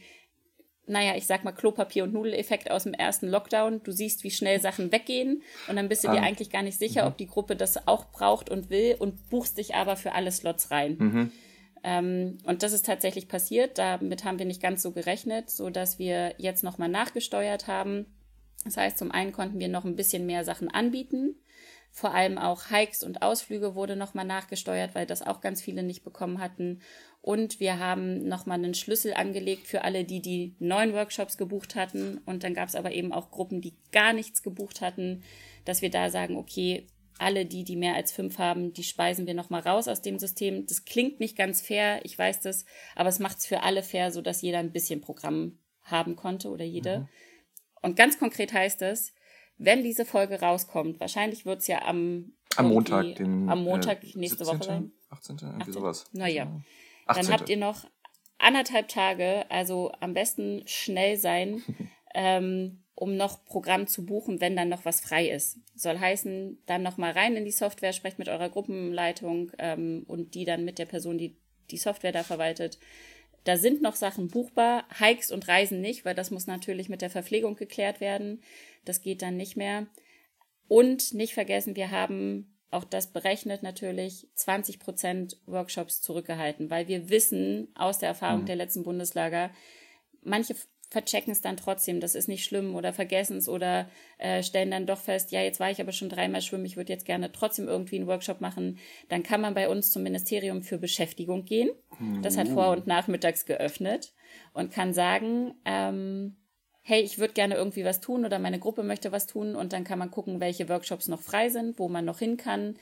naja, 0.90 1.14
ich 1.16 1.26
sag 1.26 1.44
mal 1.44 1.52
Klopapier- 1.52 2.02
und 2.02 2.12
Nudeleffekt 2.12 2.70
aus 2.70 2.82
dem 2.82 2.94
ersten 2.94 3.28
Lockdown. 3.28 3.82
Du 3.82 3.92
siehst, 3.92 4.24
wie 4.24 4.30
schnell 4.30 4.60
Sachen 4.60 4.92
weggehen 4.92 5.42
und 5.68 5.76
dann 5.76 5.88
bist 5.88 6.04
du 6.04 6.08
ah. 6.08 6.14
dir 6.14 6.22
eigentlich 6.22 6.50
gar 6.50 6.62
nicht 6.62 6.78
sicher, 6.78 7.02
mhm. 7.02 7.08
ob 7.08 7.16
die 7.16 7.26
Gruppe 7.26 7.56
das 7.56 7.86
auch 7.86 8.06
braucht 8.06 8.50
und 8.50 8.70
will 8.70 8.96
und 8.98 9.30
buchst 9.30 9.58
dich 9.58 9.74
aber 9.74 9.96
für 9.96 10.12
alle 10.12 10.32
Slots 10.32 10.70
rein. 10.70 10.96
Mhm. 10.98 11.32
Ähm, 11.82 12.38
und 12.44 12.62
das 12.62 12.72
ist 12.72 12.86
tatsächlich 12.86 13.28
passiert. 13.28 13.78
Damit 13.78 14.24
haben 14.24 14.38
wir 14.38 14.46
nicht 14.46 14.60
ganz 14.60 14.82
so 14.82 14.92
gerechnet, 14.92 15.50
so 15.50 15.70
dass 15.70 15.98
wir 15.98 16.34
jetzt 16.38 16.64
nochmal 16.64 16.88
nachgesteuert 16.88 17.68
haben. 17.68 18.06
Das 18.64 18.76
heißt, 18.76 18.98
zum 18.98 19.10
einen 19.10 19.32
konnten 19.32 19.58
wir 19.58 19.68
noch 19.68 19.84
ein 19.84 19.96
bisschen 19.96 20.26
mehr 20.26 20.44
Sachen 20.44 20.68
anbieten. 20.68 21.36
Vor 21.92 22.14
allem 22.14 22.38
auch 22.38 22.70
Hikes 22.70 23.02
und 23.02 23.22
Ausflüge 23.22 23.74
wurde 23.74 23.96
nochmal 23.96 24.24
nachgesteuert, 24.24 24.94
weil 24.94 25.06
das 25.06 25.22
auch 25.22 25.40
ganz 25.40 25.60
viele 25.60 25.82
nicht 25.82 26.04
bekommen 26.04 26.40
hatten. 26.40 26.80
Und 27.22 27.60
wir 27.60 27.78
haben 27.78 28.26
nochmal 28.26 28.58
einen 28.58 28.74
Schlüssel 28.74 29.12
angelegt 29.12 29.66
für 29.66 29.84
alle, 29.84 30.04
die 30.04 30.22
die 30.22 30.54
neuen 30.58 30.94
Workshops 30.94 31.36
gebucht 31.36 31.74
hatten. 31.74 32.18
Und 32.24 32.44
dann 32.44 32.54
gab 32.54 32.68
es 32.68 32.74
aber 32.74 32.92
eben 32.92 33.12
auch 33.12 33.30
Gruppen, 33.30 33.60
die 33.60 33.74
gar 33.92 34.12
nichts 34.12 34.42
gebucht 34.42 34.80
hatten, 34.80 35.22
dass 35.66 35.82
wir 35.82 35.90
da 35.90 36.08
sagen, 36.08 36.36
okay, 36.36 36.86
alle 37.18 37.44
die, 37.44 37.64
die 37.64 37.76
mehr 37.76 37.94
als 37.94 38.12
fünf 38.12 38.38
haben, 38.38 38.72
die 38.72 38.82
speisen 38.82 39.26
wir 39.26 39.34
nochmal 39.34 39.60
raus 39.60 39.88
aus 39.88 40.00
dem 40.00 40.18
System. 40.18 40.66
Das 40.66 40.86
klingt 40.86 41.20
nicht 41.20 41.36
ganz 41.36 41.60
fair, 41.60 42.00
ich 42.04 42.18
weiß 42.18 42.40
das, 42.40 42.64
aber 42.96 43.10
es 43.10 43.18
macht 43.18 43.38
es 43.38 43.46
für 43.46 43.62
alle 43.62 43.82
fair, 43.82 44.10
so 44.10 44.22
dass 44.22 44.40
jeder 44.40 44.58
ein 44.58 44.72
bisschen 44.72 45.02
Programm 45.02 45.58
haben 45.82 46.16
konnte 46.16 46.48
oder 46.48 46.64
jede. 46.64 47.00
Mhm. 47.00 47.08
Und 47.82 47.96
ganz 47.96 48.18
konkret 48.18 48.54
heißt 48.54 48.80
es, 48.82 49.12
wenn 49.58 49.82
diese 49.84 50.06
Folge 50.06 50.40
rauskommt, 50.40 50.98
wahrscheinlich 51.00 51.44
wird 51.44 51.60
es 51.60 51.66
ja 51.66 51.82
am, 51.82 52.32
am 52.56 52.68
Montag, 52.68 53.16
den, 53.16 53.50
am 53.50 53.64
Montag 53.64 54.02
äh, 54.02 54.18
nächste 54.18 54.46
17. 54.46 54.46
Woche 54.46 54.64
sein. 54.64 54.92
18. 55.10 55.36
Irgendwie 55.42 55.60
18. 55.60 55.72
sowas. 55.74 56.04
Naja. 56.12 56.62
18. 57.06 57.24
Dann 57.24 57.32
habt 57.32 57.48
ihr 57.48 57.56
noch 57.56 57.86
anderthalb 58.38 58.88
Tage, 58.88 59.44
also 59.50 59.92
am 60.00 60.14
besten 60.14 60.62
schnell 60.66 61.16
sein, 61.16 61.62
ähm, 62.14 62.82
um 62.94 63.16
noch 63.16 63.44
Programm 63.44 63.86
zu 63.86 64.04
buchen, 64.04 64.40
wenn 64.40 64.56
dann 64.56 64.68
noch 64.68 64.84
was 64.84 65.00
frei 65.00 65.28
ist. 65.28 65.58
Soll 65.74 65.98
heißen, 65.98 66.62
dann 66.66 66.82
noch 66.82 66.98
mal 66.98 67.12
rein 67.12 67.36
in 67.36 67.44
die 67.44 67.50
Software, 67.50 67.92
sprecht 67.92 68.18
mit 68.18 68.28
eurer 68.28 68.50
Gruppenleitung 68.50 69.52
ähm, 69.58 70.04
und 70.06 70.34
die 70.34 70.44
dann 70.44 70.64
mit 70.64 70.78
der 70.78 70.86
Person, 70.86 71.16
die 71.16 71.36
die 71.70 71.78
Software 71.78 72.12
da 72.12 72.22
verwaltet. 72.22 72.78
Da 73.44 73.56
sind 73.56 73.80
noch 73.80 73.96
Sachen 73.96 74.28
buchbar, 74.28 74.84
Hikes 74.98 75.30
und 75.30 75.48
Reisen 75.48 75.80
nicht, 75.80 76.04
weil 76.04 76.14
das 76.14 76.30
muss 76.30 76.46
natürlich 76.46 76.90
mit 76.90 77.00
der 77.00 77.10
Verpflegung 77.10 77.56
geklärt 77.56 78.00
werden. 78.00 78.42
Das 78.84 79.00
geht 79.00 79.22
dann 79.22 79.36
nicht 79.36 79.56
mehr. 79.56 79.86
Und 80.68 81.14
nicht 81.14 81.32
vergessen, 81.32 81.74
wir 81.74 81.90
haben 81.90 82.59
auch 82.70 82.84
das 82.84 83.12
berechnet 83.12 83.62
natürlich 83.62 84.28
20 84.34 84.78
Prozent 84.78 85.36
Workshops 85.46 86.00
zurückgehalten, 86.00 86.70
weil 86.70 86.88
wir 86.88 87.10
wissen 87.10 87.68
aus 87.74 87.98
der 87.98 88.08
Erfahrung 88.08 88.42
mhm. 88.42 88.46
der 88.46 88.56
letzten 88.56 88.84
Bundeslager, 88.84 89.50
manche 90.22 90.54
verchecken 90.90 91.32
es 91.32 91.40
dann 91.40 91.56
trotzdem, 91.56 92.00
das 92.00 92.16
ist 92.16 92.26
nicht 92.26 92.44
schlimm 92.44 92.74
oder 92.74 92.92
vergessen 92.92 93.38
es 93.38 93.48
oder 93.48 93.88
äh, 94.18 94.42
stellen 94.42 94.72
dann 94.72 94.86
doch 94.86 94.98
fest, 94.98 95.30
ja, 95.30 95.40
jetzt 95.40 95.60
war 95.60 95.70
ich 95.70 95.80
aber 95.80 95.92
schon 95.92 96.08
dreimal 96.08 96.42
schwimmen, 96.42 96.64
ich 96.64 96.76
würde 96.76 96.92
jetzt 96.92 97.06
gerne 97.06 97.30
trotzdem 97.30 97.68
irgendwie 97.68 97.96
einen 97.96 98.08
Workshop 98.08 98.40
machen, 98.40 98.78
dann 99.08 99.22
kann 99.22 99.40
man 99.40 99.54
bei 99.54 99.68
uns 99.68 99.92
zum 99.92 100.02
Ministerium 100.02 100.62
für 100.62 100.78
Beschäftigung 100.78 101.44
gehen. 101.44 101.70
Das 102.22 102.36
hat 102.36 102.48
vor- 102.48 102.70
und 102.70 102.86
nachmittags 102.86 103.44
geöffnet 103.44 104.12
und 104.52 104.72
kann 104.72 104.92
sagen, 104.92 105.54
ähm, 105.64 106.36
hey, 106.82 107.02
ich 107.02 107.18
würde 107.18 107.34
gerne 107.34 107.54
irgendwie 107.54 107.84
was 107.84 108.00
tun 108.00 108.24
oder 108.24 108.38
meine 108.38 108.58
Gruppe 108.58 108.82
möchte 108.82 109.12
was 109.12 109.26
tun 109.26 109.54
und 109.54 109.72
dann 109.72 109.84
kann 109.84 109.98
man 109.98 110.10
gucken, 110.10 110.40
welche 110.40 110.68
Workshops 110.68 111.08
noch 111.08 111.20
frei 111.20 111.48
sind, 111.48 111.78
wo 111.78 111.88
man 111.88 112.04
noch 112.04 112.18
hin 112.18 112.36
kann 112.36 112.76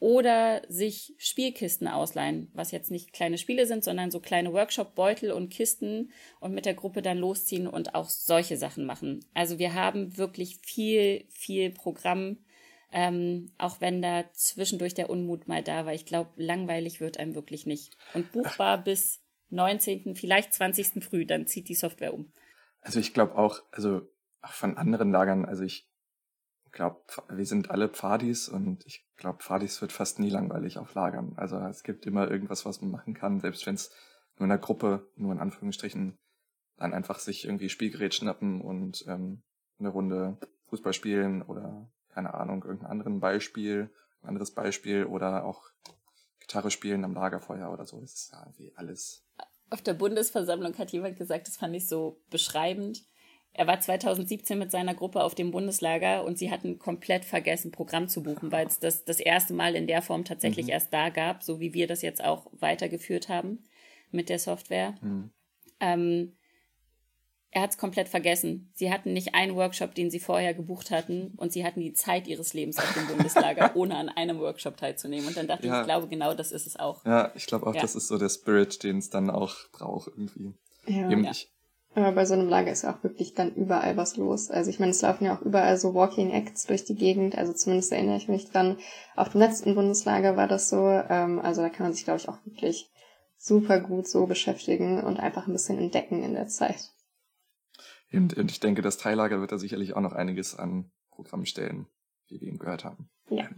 oder 0.00 0.60
sich 0.68 1.14
Spielkisten 1.16 1.88
ausleihen, 1.88 2.50
was 2.52 2.72
jetzt 2.72 2.90
nicht 2.90 3.12
kleine 3.12 3.38
Spiele 3.38 3.66
sind, 3.66 3.84
sondern 3.84 4.10
so 4.10 4.20
kleine 4.20 4.52
Workshop-Beutel 4.52 5.32
und 5.32 5.48
Kisten 5.48 6.12
und 6.40 6.52
mit 6.52 6.66
der 6.66 6.74
Gruppe 6.74 7.00
dann 7.00 7.16
losziehen 7.16 7.66
und 7.66 7.94
auch 7.94 8.10
solche 8.10 8.56
Sachen 8.56 8.84
machen. 8.84 9.24
Also 9.34 9.58
wir 9.58 9.72
haben 9.72 10.18
wirklich 10.18 10.58
viel, 10.62 11.24
viel 11.30 11.70
Programm, 11.70 12.38
ähm, 12.92 13.52
auch 13.56 13.80
wenn 13.80 14.02
da 14.02 14.24
zwischendurch 14.34 14.94
der 14.94 15.10
Unmut 15.10 15.48
mal 15.48 15.62
da 15.62 15.86
war. 15.86 15.94
Ich 15.94 16.06
glaube, 16.06 16.30
langweilig 16.36 17.00
wird 17.00 17.18
einem 17.18 17.34
wirklich 17.34 17.64
nicht. 17.64 17.96
Und 18.12 18.30
buchbar 18.32 18.84
bis 18.84 19.22
19., 19.50 20.16
vielleicht 20.16 20.52
20. 20.52 21.02
früh, 21.02 21.24
dann 21.24 21.46
zieht 21.46 21.68
die 21.68 21.74
Software 21.74 22.12
um. 22.12 22.30
Also 22.84 23.00
ich 23.00 23.12
glaube 23.12 23.36
auch, 23.36 23.60
also 23.72 24.02
auch 24.42 24.52
von 24.52 24.76
anderen 24.76 25.10
Lagern, 25.10 25.44
also 25.44 25.64
ich 25.64 25.90
glaube, 26.70 27.00
wir 27.28 27.46
sind 27.46 27.70
alle 27.70 27.88
Pfadis 27.88 28.48
und 28.48 28.84
ich 28.86 29.06
glaube, 29.16 29.42
Pfadis 29.42 29.80
wird 29.80 29.90
fast 29.90 30.18
nie 30.18 30.30
langweilig 30.30 30.78
auf 30.78 30.94
Lagern. 30.94 31.32
Also 31.36 31.56
es 31.58 31.82
gibt 31.82 32.06
immer 32.06 32.30
irgendwas, 32.30 32.64
was 32.64 32.80
man 32.80 32.90
machen 32.90 33.14
kann, 33.14 33.40
selbst 33.40 33.66
wenn 33.66 33.74
es 33.74 33.90
nur 34.36 34.44
in 34.44 34.50
der 34.50 34.58
Gruppe, 34.58 35.08
nur 35.16 35.32
in 35.32 35.38
Anführungsstrichen, 35.40 36.18
dann 36.76 36.92
einfach 36.92 37.18
sich 37.18 37.44
irgendwie 37.44 37.68
Spielgerät 37.68 38.14
schnappen 38.14 38.60
und 38.60 39.04
ähm, 39.08 39.42
eine 39.78 39.88
Runde 39.88 40.38
Fußball 40.68 40.92
spielen 40.92 41.42
oder 41.42 41.88
keine 42.08 42.34
Ahnung, 42.34 42.62
irgendein 42.64 42.90
anderen 42.90 43.20
Beispiel, 43.20 43.90
ein 44.22 44.28
anderes 44.28 44.52
Beispiel 44.52 45.04
oder 45.04 45.44
auch 45.44 45.70
Gitarre 46.40 46.70
spielen 46.70 47.04
am 47.04 47.14
Lagerfeuer 47.14 47.72
oder 47.72 47.86
so. 47.86 48.00
Das 48.00 48.14
ist 48.14 48.32
ja 48.32 48.40
irgendwie 48.40 48.72
alles. 48.76 49.24
Auf 49.70 49.82
der 49.82 49.94
Bundesversammlung 49.94 50.76
hat 50.78 50.92
jemand 50.92 51.16
gesagt, 51.16 51.48
das 51.48 51.56
fand 51.56 51.74
ich 51.74 51.88
so 51.88 52.20
beschreibend. 52.30 53.02
Er 53.52 53.68
war 53.68 53.80
2017 53.80 54.58
mit 54.58 54.72
seiner 54.72 54.94
Gruppe 54.94 55.22
auf 55.22 55.34
dem 55.34 55.52
Bundeslager 55.52 56.24
und 56.24 56.38
sie 56.38 56.50
hatten 56.50 56.78
komplett 56.78 57.24
vergessen, 57.24 57.70
Programm 57.70 58.08
zu 58.08 58.22
buchen, 58.22 58.50
weil 58.50 58.66
es 58.66 58.80
das 58.80 59.04
das 59.04 59.20
erste 59.20 59.54
Mal 59.54 59.76
in 59.76 59.86
der 59.86 60.02
Form 60.02 60.24
tatsächlich 60.24 60.66
mhm. 60.66 60.72
erst 60.72 60.92
da 60.92 61.08
gab, 61.08 61.42
so 61.42 61.60
wie 61.60 61.72
wir 61.72 61.86
das 61.86 62.02
jetzt 62.02 62.22
auch 62.22 62.46
weitergeführt 62.52 63.28
haben 63.28 63.62
mit 64.10 64.28
der 64.28 64.40
Software. 64.40 64.96
Mhm. 65.00 65.30
Ähm, 65.78 66.36
er 67.54 67.62
hat 67.62 67.70
es 67.70 67.78
komplett 67.78 68.08
vergessen. 68.08 68.68
Sie 68.74 68.92
hatten 68.92 69.12
nicht 69.12 69.34
einen 69.34 69.54
Workshop, 69.54 69.94
den 69.94 70.10
sie 70.10 70.18
vorher 70.18 70.54
gebucht 70.54 70.90
hatten 70.90 71.32
und 71.36 71.52
sie 71.52 71.64
hatten 71.64 71.80
die 71.80 71.92
Zeit 71.92 72.26
ihres 72.26 72.52
Lebens 72.52 72.78
auf 72.78 72.92
dem 72.94 73.06
Bundeslager, 73.06 73.70
ohne 73.76 73.96
an 73.96 74.08
einem 74.08 74.40
Workshop 74.40 74.76
teilzunehmen. 74.76 75.28
Und 75.28 75.36
dann 75.36 75.46
dachte 75.46 75.66
ja. 75.66 75.76
ich, 75.76 75.80
ich 75.82 75.86
glaube, 75.86 76.08
genau 76.08 76.34
das 76.34 76.50
ist 76.50 76.66
es 76.66 76.76
auch. 76.76 77.04
Ja, 77.06 77.30
ich 77.36 77.46
glaube 77.46 77.66
auch, 77.68 77.74
ja. 77.74 77.80
das 77.80 77.94
ist 77.94 78.08
so 78.08 78.18
der 78.18 78.28
Spirit, 78.28 78.82
den 78.82 78.98
es 78.98 79.08
dann 79.08 79.30
auch 79.30 79.54
braucht 79.70 80.08
irgendwie. 80.08 80.54
Ja. 80.86 81.08
Eben, 81.08 81.22
ja. 81.22 81.30
Ich, 81.30 81.48
aber 81.94 82.10
bei 82.10 82.26
so 82.26 82.34
einem 82.34 82.48
Lager 82.48 82.72
ist 82.72 82.82
ja 82.82 82.92
auch 82.92 83.04
wirklich 83.04 83.34
dann 83.34 83.54
überall 83.54 83.96
was 83.96 84.16
los. 84.16 84.50
Also 84.50 84.68
ich 84.68 84.80
meine, 84.80 84.90
es 84.90 85.02
laufen 85.02 85.24
ja 85.24 85.36
auch 85.36 85.42
überall 85.42 85.76
so 85.76 85.94
Walking 85.94 86.32
Acts 86.32 86.66
durch 86.66 86.84
die 86.84 86.96
Gegend. 86.96 87.38
Also 87.38 87.52
zumindest 87.52 87.92
erinnere 87.92 88.16
ich 88.16 88.26
mich 88.26 88.50
dran. 88.50 88.78
Auf 89.14 89.28
dem 89.28 89.40
letzten 89.40 89.76
Bundeslager 89.76 90.36
war 90.36 90.48
das 90.48 90.68
so. 90.68 90.88
Ähm, 90.88 91.38
also 91.38 91.62
da 91.62 91.68
kann 91.68 91.86
man 91.86 91.92
sich, 91.92 92.02
glaube 92.02 92.18
ich, 92.18 92.28
auch 92.28 92.38
wirklich 92.44 92.90
super 93.38 93.78
gut 93.78 94.08
so 94.08 94.26
beschäftigen 94.26 95.04
und 95.04 95.20
einfach 95.20 95.46
ein 95.46 95.52
bisschen 95.52 95.78
entdecken 95.78 96.24
in 96.24 96.34
der 96.34 96.48
Zeit. 96.48 96.93
Und, 98.16 98.34
und 98.36 98.50
ich 98.50 98.60
denke, 98.60 98.82
das 98.82 98.98
Teillager 98.98 99.40
wird 99.40 99.52
da 99.52 99.58
sicherlich 99.58 99.94
auch 99.94 100.00
noch 100.00 100.12
einiges 100.12 100.56
an 100.56 100.90
Programmen 101.10 101.46
stellen, 101.46 101.86
wie 102.28 102.40
wir 102.40 102.48
eben 102.48 102.58
gehört 102.58 102.84
haben. 102.84 103.08
Ja, 103.28 103.48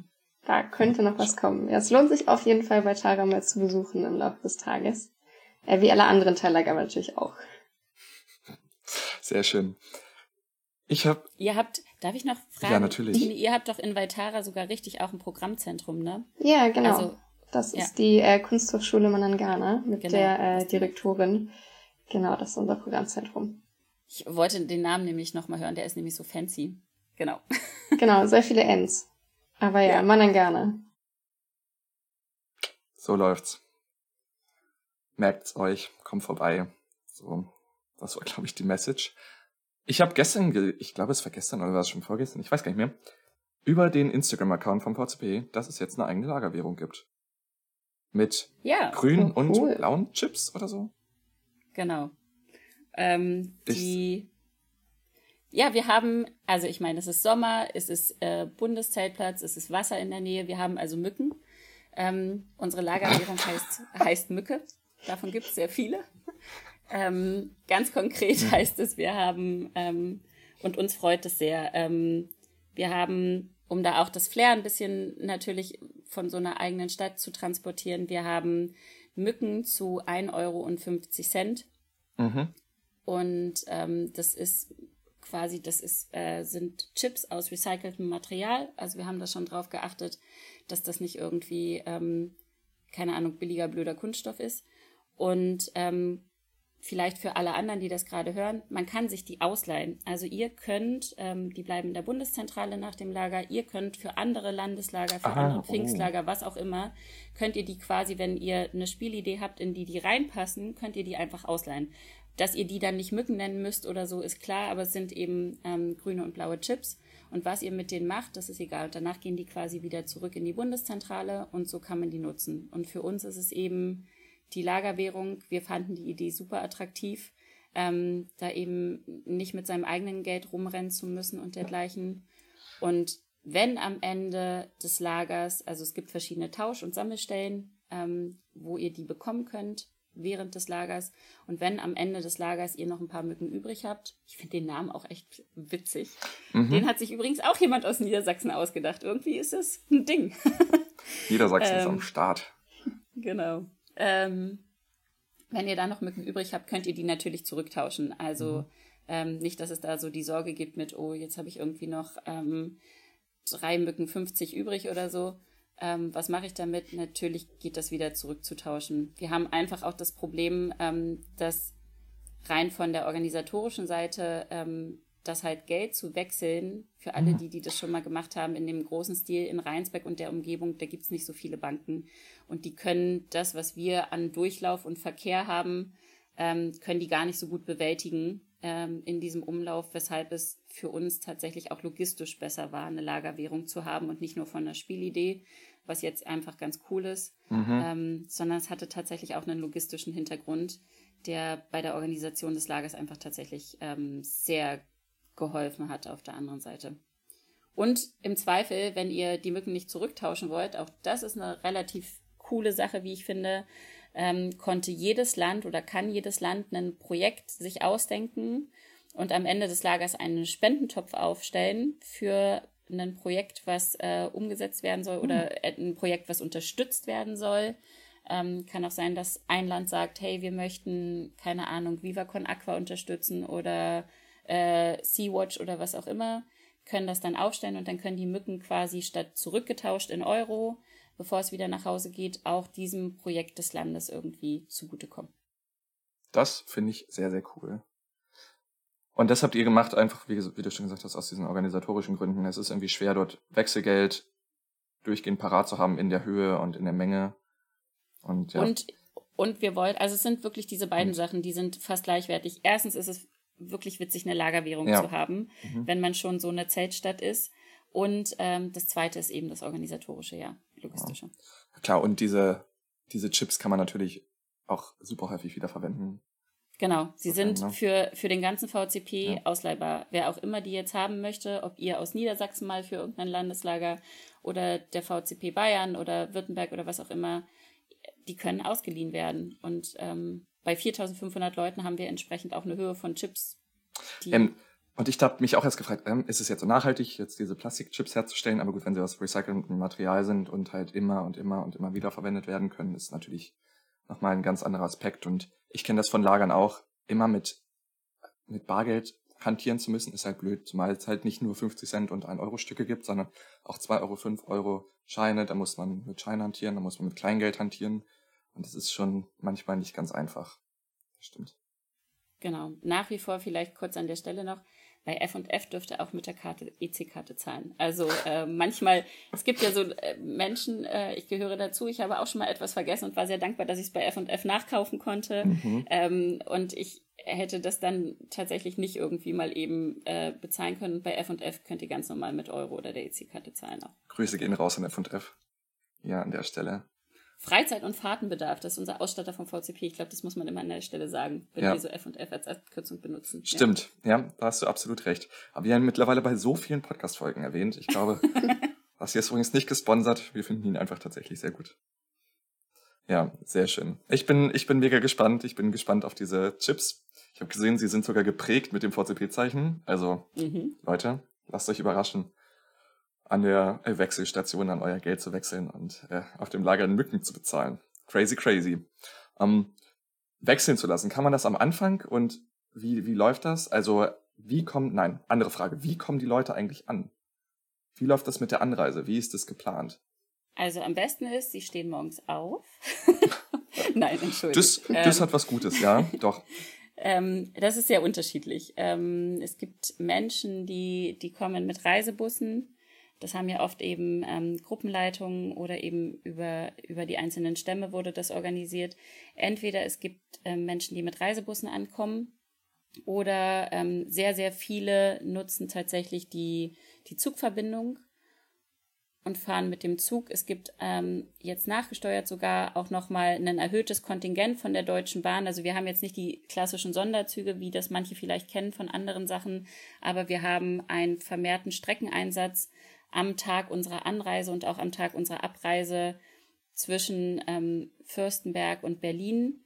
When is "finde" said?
144.37-144.59, 213.24-213.66, 246.66-246.90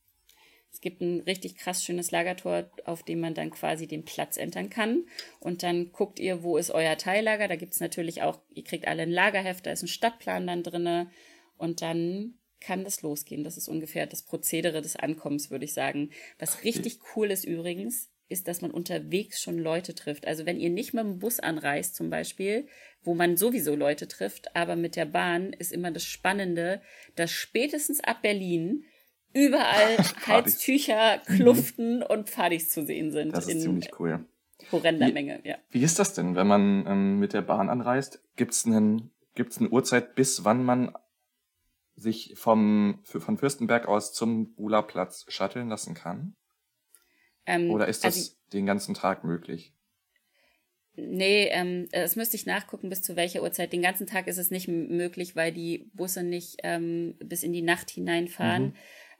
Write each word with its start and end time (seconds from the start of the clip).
Es 0.76 0.82
gibt 0.82 1.00
ein 1.00 1.22
richtig 1.22 1.56
krass 1.56 1.86
schönes 1.86 2.12
Lagertor, 2.12 2.70
auf 2.84 3.02
dem 3.04 3.22
man 3.22 3.34
dann 3.34 3.50
quasi 3.50 3.88
den 3.88 4.04
Platz 4.04 4.36
entern 4.36 4.70
kann. 4.70 5.06
Und 5.40 5.64
dann 5.64 5.94
guckt 5.94 6.20
ihr, 6.20 6.44
wo 6.44 6.58
ist 6.58 6.70
euer 6.70 6.98
Teillager. 6.98 7.48
Da 7.48 7.56
gibt 7.56 7.72
es 7.72 7.80
natürlich 7.80 8.24
auch, 8.24 8.40
ihr 8.54 8.66
kriegt 8.66 8.86
alle 8.86 9.04
ein 9.04 9.12
Lagerheft, 9.12 9.66
da 9.66 9.72
ist 9.72 9.84
ein 9.84 9.88
Stadtplan 9.88 10.46
dann 10.46 10.64
drinne. 10.64 11.10
Und 11.58 11.82
dann 11.82 12.34
kann 12.60 12.84
das 12.84 13.04
losgehen. 13.04 13.46
Das 13.46 13.56
ist 13.56 13.70
ungefähr 13.70 14.06
das 14.06 14.24
Prozedere 14.24 14.82
des 14.82 14.98
Ankommens, 14.98 15.50
würde 15.50 15.64
ich 15.64 15.74
sagen. 15.74 16.10
Was 16.40 16.66
richtig 16.66 17.00
cool 17.16 17.32
ist 17.32 17.46
übrigens, 17.46 18.10
ist, 18.28 18.48
dass 18.48 18.62
man 18.62 18.72
unterwegs 18.72 19.42
schon 19.42 19.60
Leute 19.60 19.94
trifft. 19.94 20.28
Also 20.28 20.46
wenn 20.46 20.60
ihr 20.60 20.70
nicht 20.70 20.94
mit 20.94 21.04
dem 21.04 21.20
Bus 21.20 21.40
anreist 21.40 21.96
zum 21.96 22.10
Beispiel, 22.10 22.68
wo 23.04 23.14
man 23.14 23.38
sowieso 23.38 23.76
Leute 23.76 24.08
trifft, 24.08 24.56
aber 24.56 24.76
mit 24.76 24.96
der 24.96 25.06
Bahn 25.06 25.54
ist 25.54 25.72
immer 25.72 25.92
das 25.92 26.06
Spannende, 26.06 26.82
dass 27.16 27.32
spätestens 27.32 28.04
ab 28.04 28.22
Berlin 28.24 28.86
überall 29.34 29.98
Halstücher, 30.28 31.22
mhm. 31.28 31.36
Kluften 31.36 32.04
und 32.04 32.30
Pfadis 32.30 32.70
zu 32.70 32.86
sehen 32.86 33.12
sind. 33.12 33.36
Das 33.36 33.48
ist 33.48 33.62
ziemlich 33.62 33.92
cool. 34.00 34.26
Horrender 34.72 35.12
Menge, 35.12 35.42
ja. 35.44 35.58
Wie 35.70 35.84
ist 35.84 36.00
das 36.00 36.14
denn, 36.14 36.36
wenn 36.36 36.48
man 36.48 36.88
ähm, 36.88 37.20
mit 37.20 37.34
der 37.34 37.42
Bahn 37.42 37.70
anreist? 37.70 38.24
Gibt 38.36 38.54
es 38.54 38.66
einen, 38.66 39.12
gibt's 39.36 39.60
eine 39.60 39.70
Uhrzeit, 39.70 40.16
bis 40.16 40.44
wann 40.44 40.64
man 40.64 40.96
sich 41.96 42.34
vom, 42.36 43.00
von 43.04 43.38
Fürstenberg 43.38 43.88
aus 43.88 44.14
zum 44.14 44.54
Bula-Platz 44.56 45.26
shutteln 45.28 45.70
lassen 45.70 45.94
kann? 45.94 46.36
Ähm, 47.46 47.72
Oder 47.72 47.88
ist 47.88 48.04
das 48.04 48.16
also, 48.16 48.32
den 48.54 48.66
ganzen 48.66 48.94
Tag 48.94 49.24
möglich? 49.24 49.74
Nee, 50.98 51.50
ähm, 51.52 51.88
das 51.92 52.16
müsste 52.16 52.38
ich 52.38 52.46
nachgucken, 52.46 52.90
bis 52.90 53.02
zu 53.02 53.16
welcher 53.16 53.44
Uhrzeit. 53.44 53.74
Den 53.74 53.82
ganzen 53.82 54.08
Tag 54.08 54.28
ist 54.28 54.38
es 54.38 54.50
nicht 54.50 54.68
möglich, 54.68 55.36
weil 55.36 55.52
die 55.52 55.90
Busse 55.94 56.24
nicht 56.24 56.58
ähm, 56.64 57.16
bis 57.20 57.44
in 57.44 57.52
die 57.52 57.62
Nacht 57.62 57.90
hineinfahren. 57.90 58.68
Mhm. 58.68 58.74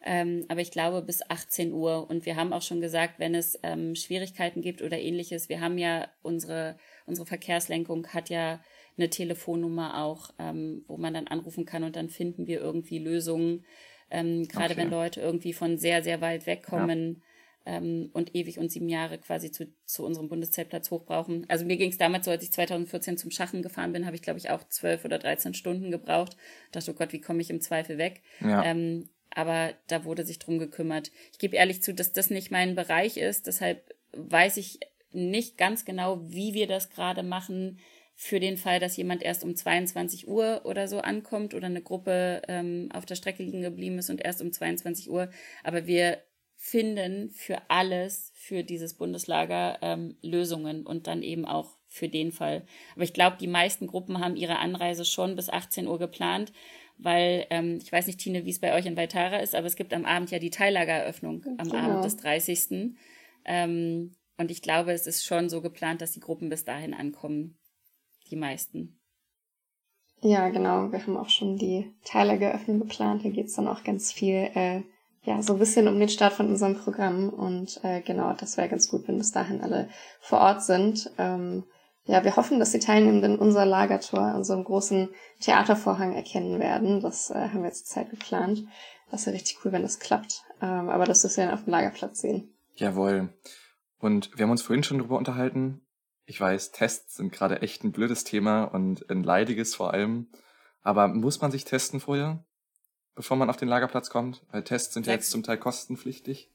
Ähm, 0.08 0.46
aber 0.48 0.62
ich 0.62 0.72
glaube 0.72 1.02
bis 1.02 1.28
18 1.30 1.74
Uhr. 1.74 2.10
Und 2.10 2.26
wir 2.26 2.38
haben 2.38 2.54
auch 2.54 2.62
schon 2.62 2.80
gesagt, 2.80 3.20
wenn 3.20 3.36
es 3.36 3.60
ähm, 3.64 3.96
Schwierigkeiten 3.96 4.62
gibt 4.62 4.82
oder 4.82 5.00
ähnliches, 5.00 5.50
wir 5.50 5.60
haben 5.60 5.78
ja 5.78 6.08
unsere, 6.22 6.78
unsere 7.06 7.26
Verkehrslenkung 7.28 8.08
hat 8.08 8.30
ja 8.30 8.62
eine 8.98 9.10
Telefonnummer 9.10 10.02
auch, 10.04 10.30
ähm, 10.40 10.86
wo 10.88 10.96
man 10.98 11.14
dann 11.14 11.28
anrufen 11.28 11.66
kann 11.66 11.84
und 11.84 11.98
dann 11.98 12.10
finden 12.10 12.48
wir 12.48 12.62
irgendwie 12.62 13.00
Lösungen. 13.00 13.66
Ähm, 14.10 14.48
Gerade 14.48 14.74
okay. 14.74 14.78
wenn 14.78 14.92
Leute 14.92 15.20
irgendwie 15.20 15.54
von 15.54 15.78
sehr, 15.78 16.04
sehr 16.04 16.22
weit 16.22 16.46
wegkommen. 16.46 17.16
Ja 17.16 17.22
ähm, 17.66 18.10
und 18.14 18.36
ewig 18.36 18.60
und 18.60 18.72
sieben 18.72 18.90
Jahre 18.90 19.18
quasi 19.18 19.52
zu, 19.52 19.68
zu 19.86 20.06
unserem 20.06 20.30
Bundeszeltplatz 20.30 20.92
hochbrauchen. 20.92 21.46
Also 21.50 21.66
mir 21.66 21.78
ging 21.78 21.90
es 21.90 21.98
damals 21.98 22.26
so, 22.26 22.32
als 22.32 22.44
ich 22.44 22.52
2014 22.52 23.18
zum 23.18 23.32
Schachen 23.32 23.62
gefahren 23.62 23.94
bin, 23.94 24.06
habe 24.06 24.16
ich, 24.16 24.22
glaube 24.22 24.40
ich, 24.40 24.50
auch 24.50 24.64
zwölf 24.70 25.06
oder 25.06 25.20
dreizehn 25.20 25.54
Stunden 25.54 25.92
gebraucht. 25.92 26.38
Dachte, 26.72 26.92
oh 26.92 26.94
Gott, 26.94 27.14
wie 27.14 27.22
komme 27.22 27.42
ich 27.42 27.50
im 27.50 27.62
Zweifel 27.62 27.98
weg? 27.98 28.22
Ja. 28.42 28.64
Ähm, 28.64 29.10
aber 29.32 29.74
da 29.88 30.06
wurde 30.06 30.26
sich 30.26 30.40
drum 30.40 30.60
gekümmert. 30.60 31.12
Ich 31.32 31.40
gebe 31.40 31.56
ehrlich 31.56 31.84
zu, 31.84 31.94
dass 31.94 32.14
das 32.14 32.30
nicht 32.30 32.52
mein 32.52 32.76
Bereich 32.76 33.18
ist. 33.18 33.48
Deshalb 33.48 33.94
weiß 34.14 34.58
ich 34.58 34.80
nicht 35.12 35.58
ganz 35.58 35.86
genau, 35.86 36.22
wie 36.30 36.54
wir 36.54 36.68
das 36.68 36.90
gerade 36.90 37.24
machen 37.24 37.80
für 38.16 38.40
den 38.40 38.56
Fall, 38.56 38.80
dass 38.80 38.96
jemand 38.96 39.24
erst 39.24 39.44
um 39.44 39.56
22 39.56 40.28
Uhr 40.28 40.62
oder 40.64 40.88
so 40.88 41.00
ankommt 41.00 41.54
oder 41.54 41.66
eine 41.66 41.82
Gruppe 41.82 42.42
ähm, 42.48 42.90
auf 42.94 43.06
der 43.06 43.16
Strecke 43.16 43.44
liegen 43.44 43.62
geblieben 43.62 43.98
ist 43.98 44.10
und 44.10 44.24
erst 44.24 44.42
um 44.42 44.54
22 44.54 45.10
Uhr. 45.10 45.30
Aber 45.64 45.86
wir 45.86 46.20
finden 46.56 47.32
für 47.32 47.70
alles, 47.70 48.32
für 48.34 48.64
dieses 48.64 48.96
Bundeslager 48.96 49.78
ähm, 49.82 50.18
Lösungen 50.22 50.86
und 50.86 51.08
dann 51.08 51.22
eben 51.22 51.46
auch 51.46 51.78
für 51.88 52.10
den 52.10 52.32
Fall. 52.32 52.66
Aber 52.94 53.04
ich 53.04 53.14
glaube, 53.14 53.38
die 53.40 53.48
meisten 53.48 53.88
Gruppen 53.88 54.20
haben 54.20 54.36
ihre 54.36 54.60
Anreise 54.60 55.06
schon 55.06 55.36
bis 55.36 55.50
18 55.50 55.88
Uhr 55.88 56.00
geplant, 56.00 56.52
weil 56.98 57.46
ähm, 57.50 57.80
ich 57.82 57.92
weiß 57.92 58.08
nicht, 58.08 58.20
Tine, 58.20 58.46
wie 58.46 58.50
es 58.50 58.60
bei 58.60 58.74
euch 58.74 58.86
in 58.86 58.98
Weitara 58.98 59.38
ist, 59.38 59.56
aber 59.56 59.68
es 59.68 59.76
gibt 59.76 59.94
am 59.94 60.06
Abend 60.06 60.32
ja 60.32 60.40
die 60.40 60.50
Teillagereröffnung 60.50 61.46
am 61.58 61.70
genau. 61.70 61.84
Abend 61.84 62.06
des 62.06 62.18
30. 62.18 62.96
Ähm, 63.46 64.16
und 64.38 64.52
ich 64.52 64.62
glaube, 64.62 64.92
es 64.92 65.08
ist 65.08 65.26
schon 65.26 65.50
so 65.50 65.62
geplant, 65.62 66.02
dass 66.02 66.12
die 66.12 66.20
Gruppen 66.20 66.50
bis 66.50 66.66
dahin 66.66 66.94
ankommen. 66.94 67.58
Die 68.32 68.36
meisten. 68.36 69.00
Ja, 70.22 70.50
genau. 70.50 70.92
Wir 70.92 71.00
haben 71.00 71.18
auch 71.18 71.30
schon 71.30 71.58
die 71.58 71.94
Teillageröffnung 72.04 72.80
geplant. 72.80 73.24
Da 73.24 73.30
geht 73.30 73.48
es 73.48 73.54
dann 73.54 73.68
auch 73.68 73.84
ganz 73.84 74.12
viel 74.12 74.50
äh, 74.56 74.82
ja, 75.26 75.42
so 75.42 75.54
ein 75.54 75.60
bisschen 75.60 75.88
um 75.88 76.00
den 76.00 76.10
Start 76.10 76.34
von 76.34 76.48
unserem 76.48 76.76
Programm. 76.76 77.30
Und 77.30 77.80
äh, 77.84 78.02
genau, 78.02 78.34
das 78.34 78.58
wäre 78.58 78.70
ganz 78.70 78.90
gut, 78.90 79.08
wenn 79.08 79.18
bis 79.18 79.32
dahin 79.32 79.62
alle 79.62 79.90
vor 80.22 80.40
Ort 80.40 80.64
sind. 80.64 81.12
Ähm, 81.18 81.64
ja, 82.06 82.24
wir 82.24 82.36
hoffen, 82.36 82.60
dass 82.60 82.72
die 82.72 82.80
Teilnehmenden 82.80 83.40
unser 83.40 83.66
Lagertor, 83.66 84.36
unseren 84.36 84.64
großen 84.64 85.10
Theatervorhang 85.42 86.14
erkennen 86.14 86.60
werden. 86.60 87.02
Das 87.02 87.32
äh, 87.32 87.50
haben 87.50 87.62
wir 87.62 87.70
jetzt 87.70 87.88
Zeit 87.88 88.12
geplant. 88.12 88.64
Das 89.10 89.26
wäre 89.26 89.36
richtig 89.36 89.58
cool, 89.66 89.72
wenn 89.72 89.82
das 89.82 90.00
klappt. 90.00 90.44
Ähm, 90.62 90.90
aber 90.90 91.06
das 91.06 91.24
wirst 91.24 91.38
du 91.38 91.42
dann 91.42 91.54
auf 91.54 91.64
dem 91.64 91.72
Lagerplatz 91.72 92.22
sehen. 92.22 92.54
Jawohl. 92.76 93.34
Und 93.98 94.30
wir 94.38 94.44
haben 94.44 94.52
uns 94.52 94.62
vorhin 94.62 94.84
schon 94.84 95.00
darüber 95.00 95.18
unterhalten. 95.18 95.82
Ich 96.26 96.40
weiß, 96.40 96.72
Tests 96.72 97.16
sind 97.16 97.32
gerade 97.32 97.64
echt 97.64 97.84
ein 97.84 97.92
blödes 97.92 98.24
Thema 98.24 98.66
und 98.66 99.10
ein 99.10 99.24
leidiges 99.24 99.74
vor 99.74 99.94
allem. 99.94 100.28
Aber 100.82 101.08
muss 101.08 101.42
man 101.42 101.50
sich 101.50 101.66
testen 101.66 102.00
vorher? 102.00 102.45
Bevor 103.16 103.38
man 103.38 103.50
auf 103.50 103.58
den 103.58 103.68
Lagerplatz 103.68 104.10
kommt? 104.10 104.42
Weil 104.52 104.64
Tests 104.64 104.94
sind 104.94 105.08
ja 105.08 105.14
jetzt 105.14 105.32
zum 105.32 105.44
Teil 105.44 105.58
kostenpflichtig. 105.58 106.50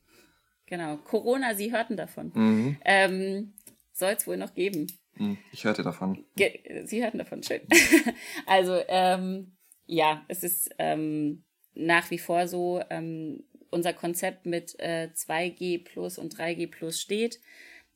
Genau. 0.67 0.97
Corona, 0.99 1.55
Sie 1.55 1.73
hörten 1.73 1.97
davon. 1.97 2.31
Mhm. 2.35 2.77
Ähm, 2.85 3.53
Soll 3.93 4.15
es 4.17 4.27
wohl 4.27 4.37
noch 4.37 4.55
geben. 4.55 4.87
Mhm. 5.17 5.39
Ich 5.53 5.65
hörte 5.65 5.83
davon. 5.83 6.25
Ge 6.37 6.87
Sie 6.87 7.03
hörten 7.03 7.19
davon, 7.19 7.43
schön. 7.43 7.61
also, 8.47 8.81
ähm, 8.89 9.57
ja, 9.87 10.25
es 10.29 10.45
ist 10.45 10.71
ähm, 10.79 11.45
nach 11.75 12.11
wie 12.11 12.19
vor 12.19 12.47
so, 12.47 12.81
ähm, 12.89 13.43
unser 13.71 13.93
Konzept 13.93 14.47
mit 14.47 14.79
äh, 14.79 15.09
2G 15.15 15.85
plus 15.85 16.19
und 16.19 16.35
3G 16.35 16.71
plus 16.71 17.01
steht. 17.01 17.41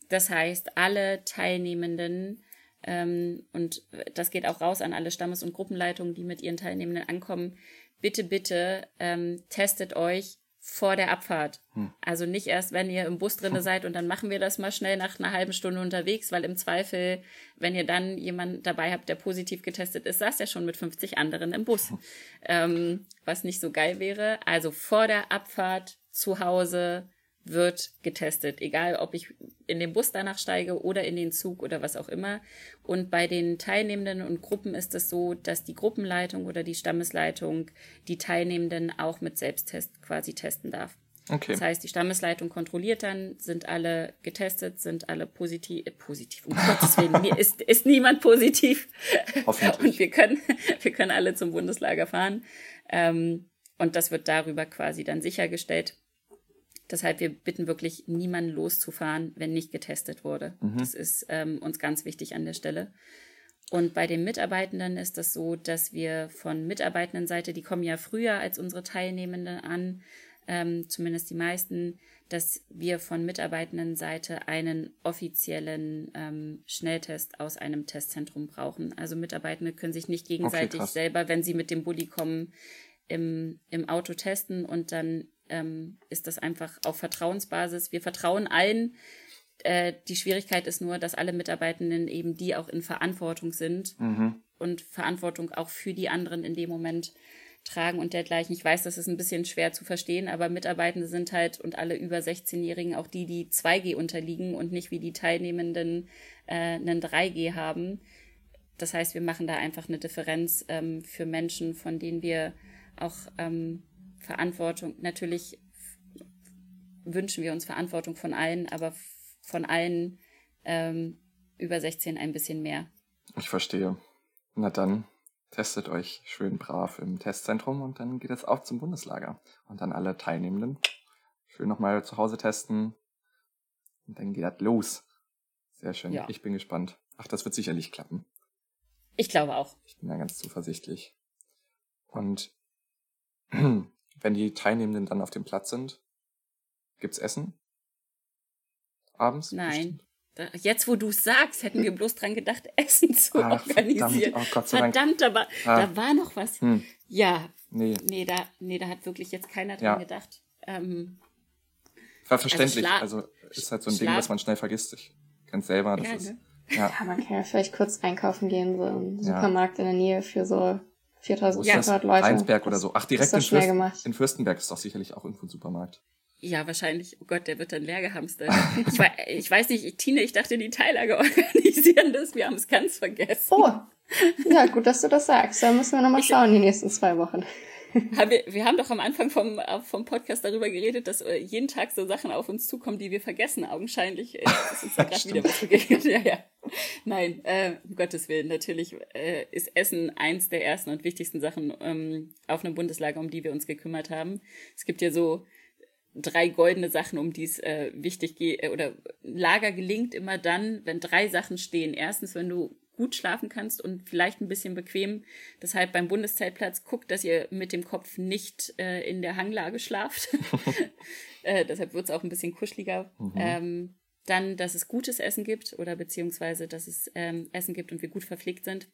Das 0.09 0.31
heißt, 0.31 0.77
alle 0.77 1.25
Teilnehmenden 1.25 2.45
ähm, 2.87 3.45
und 3.53 3.83
das 4.15 4.31
geht 4.31 4.47
auch 4.47 4.61
raus 4.61 4.83
an 4.83 4.93
alle 4.93 5.11
Stammes- 5.11 5.43
und 5.43 5.55
Gruppenleitungen, 5.55 6.15
die 6.15 6.25
mit 6.25 6.43
ihren 6.43 6.57
Teilnehmenden 6.57 7.09
ankommen, 7.09 7.57
bitte, 8.05 8.23
bitte 8.23 8.87
ähm, 8.99 9.43
testet 9.49 9.97
euch 9.97 10.37
vor 10.61 10.95
der 10.95 11.11
Abfahrt. 11.11 11.63
Hm. 11.73 11.91
Also 12.03 12.27
nicht 12.27 12.49
erst, 12.49 12.73
wenn 12.73 12.91
ihr 12.91 13.07
im 13.07 13.17
Bus 13.17 13.39
drinne 13.39 13.63
seid 13.71 13.87
und 13.87 13.95
dann 13.95 14.07
machen 14.07 14.29
wir 14.29 14.39
das 14.39 14.59
mal 14.59 14.73
schnell 14.73 14.99
nach 14.99 15.19
einer 15.19 15.33
halben 15.33 15.55
Stunde 15.55 15.81
unterwegs, 15.81 16.31
weil 16.31 16.45
im 16.45 16.55
Zweifel, 16.55 17.23
wenn 17.57 17.75
ihr 17.75 17.87
dann 17.87 18.19
jemanden 18.19 18.63
dabei 18.63 18.93
habt, 18.93 19.09
der 19.09 19.15
positiv 19.15 19.63
getestet 19.63 20.05
ist, 20.05 20.19
saß 20.19 20.39
er 20.39 20.47
schon 20.47 20.67
mit 20.67 20.77
50 20.77 21.17
anderen 21.17 21.55
im 21.55 21.65
Bus. 21.65 21.89
Hm. 21.89 21.99
Ähm, 22.43 23.07
was 23.25 23.43
nicht 23.43 23.59
so 23.59 23.73
geil 23.73 24.01
wäre. 24.01 24.39
Also 24.45 24.71
vor 24.71 25.07
der 25.07 25.33
Abfahrt 25.33 25.97
zu 26.11 26.41
Hause 26.41 27.09
wird 27.45 27.93
getestet, 28.03 28.61
egal 28.63 28.97
ob 28.97 29.15
ich 29.15 29.35
in 29.67 29.79
den 29.79 29.93
Bus 29.93 30.13
danach 30.13 30.39
steige 30.39 30.83
oder 30.83 31.05
in 31.05 31.17
den 31.17 31.33
Zug 31.33 31.63
oder 31.63 31.83
was 31.83 31.97
auch 31.97 32.09
immer. 32.09 32.41
Und 32.83 33.11
bei 33.11 33.27
den 33.27 33.59
Teilnehmenden 33.59 34.23
und 34.23 34.41
Gruppen 34.41 34.75
ist 34.75 34.95
es 34.95 35.11
so, 35.11 35.35
dass 35.35 35.65
die 35.65 35.75
Gruppenleitung 35.75 36.47
oder 36.47 36.63
die 36.63 36.75
Stammesleitung 36.75 37.71
die 38.09 38.19
Teilnehmenden 38.19 38.99
auch 38.99 39.21
mit 39.21 39.39
Selbsttest 39.39 40.03
quasi 40.03 40.35
testen 40.35 40.71
darf. 40.71 40.97
Okay. 41.31 41.53
Das 41.53 41.63
heißt, 41.63 41.83
die 41.83 41.89
Stammesleitung 41.89 42.51
kontrolliert 42.51 43.03
dann, 43.03 43.39
sind 43.39 43.67
alle 43.67 44.13
getestet, 44.23 44.81
sind 44.81 45.09
alle 45.09 45.27
positiv, 45.27 45.87
äh, 45.87 45.91
positiv, 45.91 46.47
um 46.47 46.55
Gottes 46.55 46.99
Willen, 46.99 47.25
ist, 47.39 47.63
ist 47.63 47.87
niemand 47.87 48.21
positiv. 48.21 48.89
Hoffentlich. 49.47 49.93
Und 49.93 49.99
wir 49.99 50.11
können, 50.11 50.39
wir 50.81 50.93
können 50.93 51.11
alle 51.11 51.35
zum 51.35 51.53
Bundeslager 51.53 52.07
fahren. 52.07 52.45
Ähm, 52.91 53.49
und 53.79 53.97
das 53.97 54.11
wird 54.11 54.29
darüber 54.29 54.67
quasi 54.67 55.03
dann 55.03 55.23
sichergestellt. 55.23 55.97
Deshalb, 56.91 57.21
wir 57.21 57.31
bitten 57.31 57.67
wirklich 57.67 58.05
niemanden 58.07 58.51
loszufahren, 58.51 59.33
wenn 59.37 59.53
nicht 59.53 59.73
getestet 59.73 60.25
wurde. 60.25 60.55
Mhm. 60.61 60.79
Das 60.79 60.95
ist 60.95 61.27
ähm, 61.29 61.59
uns 61.59 61.79
ganz 61.79 62.05
wichtig 62.05 62.35
an 62.35 62.45
der 62.45 62.53
Stelle. 62.53 62.93
Und 63.71 63.95
bei 63.95 64.07
den 64.07 64.25
Mitarbeitenden 64.25 64.99
ist 64.99 65.17
das 65.17 65.33
so, 65.33 65.57
dass 65.57 65.93
wir 65.93 66.29
von 66.29 66.67
Mitarbeitendenseite, 66.67 67.53
die 67.53 67.63
kommen 67.63 67.83
ja 67.83 67.97
früher 67.97 68.35
als 68.35 68.59
unsere 68.59 68.83
Teilnehmenden 68.83 69.61
an, 69.61 70.03
ähm, 70.47 70.89
zumindest 70.91 71.31
die 71.31 71.35
meisten, 71.35 71.99
dass 72.29 72.65
wir 72.69 72.99
von 72.99 73.25
Mitarbeitendenseite 73.25 74.49
einen 74.49 74.91
offiziellen 75.03 76.11
ähm, 76.15 76.63
Schnelltest 76.67 77.41
aus 77.41 77.57
einem 77.57 77.87
Testzentrum 77.87 78.47
brauchen. 78.47 78.97
Also 78.99 79.17
Mitarbeitende 79.17 79.73
können 79.73 79.93
sich 79.93 80.09
nicht 80.09 80.27
gegenseitig 80.27 80.81
okay, 80.81 80.91
selber, 80.91 81.29
wenn 81.29 81.43
sie 81.43 81.55
mit 81.55 81.71
dem 81.71 81.85
Bulli 81.85 82.07
kommen, 82.07 82.53
im, 83.09 83.61
im 83.71 83.89
Auto 83.89 84.15
testen 84.15 84.65
und 84.65 84.91
dann 84.93 85.29
ähm, 85.49 85.99
ist 86.11 86.27
das 86.27 86.39
einfach 86.39 86.79
auf 86.85 86.97
Vertrauensbasis. 86.97 87.93
Wir 87.93 88.01
vertrauen 88.01 88.47
allen. 88.47 88.95
Äh, 89.63 89.95
die 90.09 90.17
Schwierigkeit 90.17 90.67
ist 90.67 90.81
nur, 90.81 90.99
dass 90.99 91.15
alle 91.15 91.33
Mitarbeitenden 91.33 92.09
eben 92.09 92.37
die 92.37 92.57
auch 92.57 92.69
in 92.69 92.83
Verantwortung 92.83 93.53
sind 93.53 93.99
mhm. 94.01 94.37
und 94.59 94.81
Verantwortung 94.81 95.51
auch 95.53 95.69
für 95.69 95.95
die 95.95 96.09
anderen 96.09 96.45
in 96.45 96.55
dem 96.55 96.71
Moment 96.71 97.13
tragen 97.65 97.99
und 97.99 98.13
dergleichen. 98.13 98.55
Ich 98.55 98.65
weiß, 98.65 98.83
das 98.83 98.99
ist 98.99 99.09
ein 99.09 99.17
bisschen 99.17 99.45
schwer 99.45 99.73
zu 99.73 99.85
verstehen, 99.85 100.29
aber 100.29 100.49
Mitarbeitende 100.49 101.09
sind 101.09 101.33
halt 101.33 101.61
und 101.61 101.79
alle 101.79 101.97
über 101.97 102.19
16-Jährigen 102.19 102.95
auch 102.95 103.07
die, 103.07 103.27
die 103.27 103.47
2G 103.47 103.95
unterliegen 103.97 104.55
und 104.55 104.71
nicht 104.71 104.91
wie 104.91 104.99
die 104.99 105.13
Teilnehmenden 105.13 106.09
äh, 106.47 106.55
einen 106.75 107.01
3G 107.01 107.55
haben. 107.55 108.01
Das 108.77 108.93
heißt, 108.93 109.15
wir 109.15 109.23
machen 109.23 109.47
da 109.47 109.55
einfach 109.57 109.89
eine 109.89 109.99
Differenz 109.99 110.65
ähm, 110.69 111.03
für 111.05 111.27
Menschen, 111.27 111.75
von 111.75 111.99
denen 111.99 112.23
wir 112.23 112.53
auch 112.97 113.17
ähm, 113.39 113.83
Verantwortung, 114.25 114.97
natürlich 115.01 115.61
wünschen 117.05 117.45
wir 117.45 117.53
uns 117.53 117.65
Verantwortung 117.65 118.17
von 118.17 118.35
allen, 118.35 118.69
aber 118.69 118.95
von 119.43 119.65
allen 119.65 120.19
ähm, 120.65 121.21
über 121.59 121.81
16 121.81 122.19
ein 122.19 122.33
bisschen 122.33 122.63
mehr. 122.63 122.87
Ich 123.37 123.49
verstehe. 123.49 123.97
Na 124.55 124.71
dann, 124.71 125.05
testet 125.51 125.89
euch 125.89 126.23
schön 126.25 126.59
brav 126.59 126.99
im 126.99 127.19
Testzentrum 127.19 127.83
und 127.83 128.01
dann 128.01 128.19
geht 128.19 128.31
es 128.31 128.45
auch 128.45 128.63
zum 128.63 128.79
Bundeslager. 128.79 129.41
Und 129.67 129.81
dann 129.81 129.93
alle 129.93 130.17
Teilnehmenden 130.17 130.79
schön 131.47 131.69
nochmal 131.69 132.05
zu 132.05 132.17
Hause 132.17 132.37
testen. 132.37 132.95
Und 134.07 134.19
dann 134.19 134.33
geht 134.33 134.45
das 134.45 134.61
los. 134.61 135.05
Sehr 135.75 135.95
schön. 135.95 136.13
Ja. 136.13 136.27
Ich 136.29 136.43
bin 136.43 136.53
gespannt. 136.53 136.99
Ach, 137.17 137.27
das 137.27 137.45
wird 137.45 137.55
sicherlich 137.55 137.93
klappen. 137.93 138.25
Ich 139.17 139.29
glaube 139.29 139.55
auch. 139.55 139.77
Ich 139.85 139.97
bin 139.99 140.09
da 140.09 140.17
ganz 140.17 140.37
zuversichtlich. 140.37 141.15
Und 142.09 142.53
wenn 144.21 144.35
die 144.35 144.55
Teilnehmenden 144.55 145.07
dann 145.07 145.21
auf 145.21 145.31
dem 145.31 145.45
Platz 145.45 145.71
sind, 145.71 146.01
gibt's 146.99 147.19
Essen? 147.19 147.55
Abends? 149.17 149.53
Nein. 149.53 150.01
Da, 150.35 150.49
jetzt, 150.55 150.89
wo 150.89 150.97
du 150.97 151.09
es 151.09 151.23
sagst, 151.23 151.63
hätten 151.63 151.83
wir 151.83 151.93
bloß 151.93 152.17
dran 152.17 152.35
gedacht, 152.35 152.69
Essen 152.77 153.15
zu 153.15 153.39
Ach, 153.39 153.67
organisieren. 153.67 154.33
Verdammt, 154.33 154.37
oh 154.37 154.55
Gott 154.55 154.69
sei 154.69 154.79
verdammt 154.79 155.21
Dank. 155.21 155.37
aber 155.37 155.49
ah. 155.65 155.87
da 155.87 155.97
war 155.97 156.15
noch 156.15 156.35
was. 156.35 156.61
Hm. 156.61 156.83
Ja. 157.09 157.49
Nee. 157.71 157.97
Nee 158.09 158.25
da, 158.25 158.37
nee, 158.59 158.79
da 158.79 158.89
hat 158.89 159.07
wirklich 159.07 159.31
jetzt 159.31 159.49
keiner 159.49 159.77
dran 159.77 159.85
ja. 159.85 159.95
gedacht. 159.97 160.43
Ähm, 160.67 161.19
war 162.29 162.39
verständlich. 162.39 162.89
Also, 162.89 163.19
also, 163.19 163.29
ist 163.51 163.71
halt 163.71 163.83
so 163.83 163.91
ein 163.91 163.97
Schla 163.97 164.07
Ding, 164.07 164.17
was 164.17 164.29
man 164.29 164.39
schnell 164.39 164.57
vergisst. 164.57 164.95
Ich 164.95 165.15
kenn's 165.47 165.67
selber. 165.67 165.97
Das 165.97 166.09
ja, 166.09 166.15
ist, 166.15 166.31
ne? 166.31 166.39
ja. 166.71 166.93
ja, 166.99 167.05
man 167.05 167.23
kann 167.23 167.37
ja 167.37 167.43
vielleicht 167.43 167.75
kurz 167.75 168.01
einkaufen 168.03 168.49
gehen, 168.49 168.77
so 168.77 168.87
im 168.87 169.23
Supermarkt 169.23 169.79
in 169.79 169.85
der 169.85 169.95
Nähe 169.95 170.23
für 170.23 170.47
so 170.47 170.81
4500 171.25 172.03
ja. 172.03 172.07
Leute. 172.07 172.25
Rheinsberg 172.25 172.67
oder 172.67 172.79
so. 172.79 172.93
Ach, 172.95 173.05
direkt 173.07 173.33
in, 173.33 173.41
Fürst, 173.41 174.07
in 174.07 174.13
Fürstenberg 174.13 174.59
ist 174.59 174.71
doch 174.71 174.77
sicherlich 174.77 175.15
auch 175.15 175.25
irgendwo 175.25 175.47
ein 175.47 175.49
Supermarkt. 175.49 176.03
Ja, 176.39 176.67
wahrscheinlich. 176.67 177.17
Oh 177.21 177.25
Gott, 177.27 177.47
der 177.47 177.59
wird 177.59 177.73
dann 177.73 177.83
leer 177.83 178.03
gehamstert. 178.03 178.51
ich, 178.87 178.99
weiß, 178.99 179.11
ich 179.29 179.51
weiß 179.51 179.69
nicht, 179.71 179.99
Tine, 179.99 180.21
ich 180.21 180.33
dachte, 180.33 180.59
die 180.59 180.69
Teillager 180.69 181.17
organisieren 181.19 182.13
das. 182.13 182.35
Wir 182.35 182.47
haben 182.47 182.57
es 182.57 182.69
ganz 182.69 182.99
vergessen. 182.99 183.55
Oh, 183.55 183.71
ja, 184.51 184.67
gut, 184.67 184.87
dass 184.87 185.01
du 185.01 185.09
das 185.09 185.27
sagst. 185.27 185.63
Da 185.63 185.73
müssen 185.73 185.93
wir 185.93 186.03
nochmal 186.03 186.23
schauen, 186.23 186.53
die 186.53 186.59
nächsten 186.59 186.91
zwei 186.91 187.17
Wochen 187.17 187.43
wir, 188.29 188.45
wir 188.47 188.65
haben 188.65 188.77
doch 188.77 188.91
am 188.91 189.01
Anfang 189.01 189.31
vom, 189.31 189.59
äh, 189.59 189.81
vom 189.81 190.05
Podcast 190.05 190.45
darüber 190.45 190.69
geredet, 190.69 191.07
dass 191.07 191.21
äh, 191.21 191.37
jeden 191.37 191.69
Tag 191.69 191.93
so 191.93 192.07
Sachen 192.07 192.33
auf 192.33 192.49
uns 192.49 192.67
zukommen, 192.67 192.99
die 192.99 193.11
wir 193.11 193.21
vergessen. 193.21 193.65
Augenscheinlich 193.65 194.39
äh, 194.39 194.45
ist 194.73 194.83
uns 194.83 194.97
da 194.97 195.05
gerade 195.05 195.29
wieder 195.29 195.45
was 195.45 195.61
begegnet. 195.61 196.05
Ja, 196.15 196.19
ja. 196.21 196.45
Nein, 197.05 197.45
äh, 197.45 197.77
um 197.85 197.95
Gottes 197.95 198.29
Willen, 198.29 198.49
natürlich 198.49 198.97
äh, 199.15 199.47
ist 199.53 199.71
Essen 199.75 200.11
eins 200.17 200.49
der 200.49 200.65
ersten 200.65 200.91
und 200.91 201.05
wichtigsten 201.05 201.41
Sachen 201.41 201.73
ähm, 201.81 202.35
auf 202.47 202.65
einem 202.65 202.75
Bundeslager, 202.75 203.21
um 203.21 203.31
die 203.31 203.45
wir 203.45 203.53
uns 203.53 203.67
gekümmert 203.67 204.11
haben. 204.11 204.41
Es 204.77 204.85
gibt 204.85 205.01
ja 205.01 205.11
so 205.11 205.47
drei 206.15 206.49
goldene 206.49 206.91
Sachen, 206.91 207.19
um 207.19 207.33
die 207.33 207.45
es 207.45 207.59
äh, 207.59 207.91
wichtig 207.95 208.37
geht, 208.37 208.63
äh, 208.63 208.69
oder 208.69 208.95
Lager 209.23 209.73
gelingt 209.73 210.15
immer 210.15 210.39
dann, 210.39 210.83
wenn 210.85 211.01
drei 211.01 211.29
Sachen 211.29 211.59
stehen. 211.59 211.95
Erstens, 211.95 212.35
wenn 212.35 212.49
du 212.49 212.77
gut 212.97 213.15
schlafen 213.15 213.49
kannst 213.49 213.83
und 213.83 214.09
vielleicht 214.09 214.41
ein 214.41 214.49
bisschen 214.49 214.75
bequem. 214.75 215.25
Deshalb 215.61 215.93
beim 215.93 216.09
Bundeszeltplatz 216.09 216.85
guckt, 216.85 217.11
dass 217.11 217.25
ihr 217.25 217.49
mit 217.51 217.73
dem 217.73 217.85
Kopf 217.85 218.19
nicht 218.19 218.75
äh, 218.79 219.03
in 219.09 219.23
der 219.23 219.37
Hanglage 219.37 219.79
schlaft. 219.79 220.29
äh, 221.43 221.65
deshalb 221.65 221.95
wird 221.95 222.05
es 222.05 222.11
auch 222.11 222.23
ein 222.23 222.29
bisschen 222.29 222.55
kuscheliger. 222.55 223.13
Mhm. 223.19 223.33
Ähm, 223.37 223.95
dann, 224.27 224.57
dass 224.57 224.75
es 224.75 224.89
gutes 224.89 225.19
Essen 225.19 225.45
gibt 225.45 225.75
oder 225.79 225.97
beziehungsweise, 225.97 226.67
dass 226.67 226.87
es 226.87 227.11
ähm, 227.15 227.49
Essen 227.53 227.75
gibt 227.75 227.93
und 227.93 228.01
wir 228.01 228.09
gut 228.09 228.25
verpflegt 228.25 228.65
sind, 228.65 228.89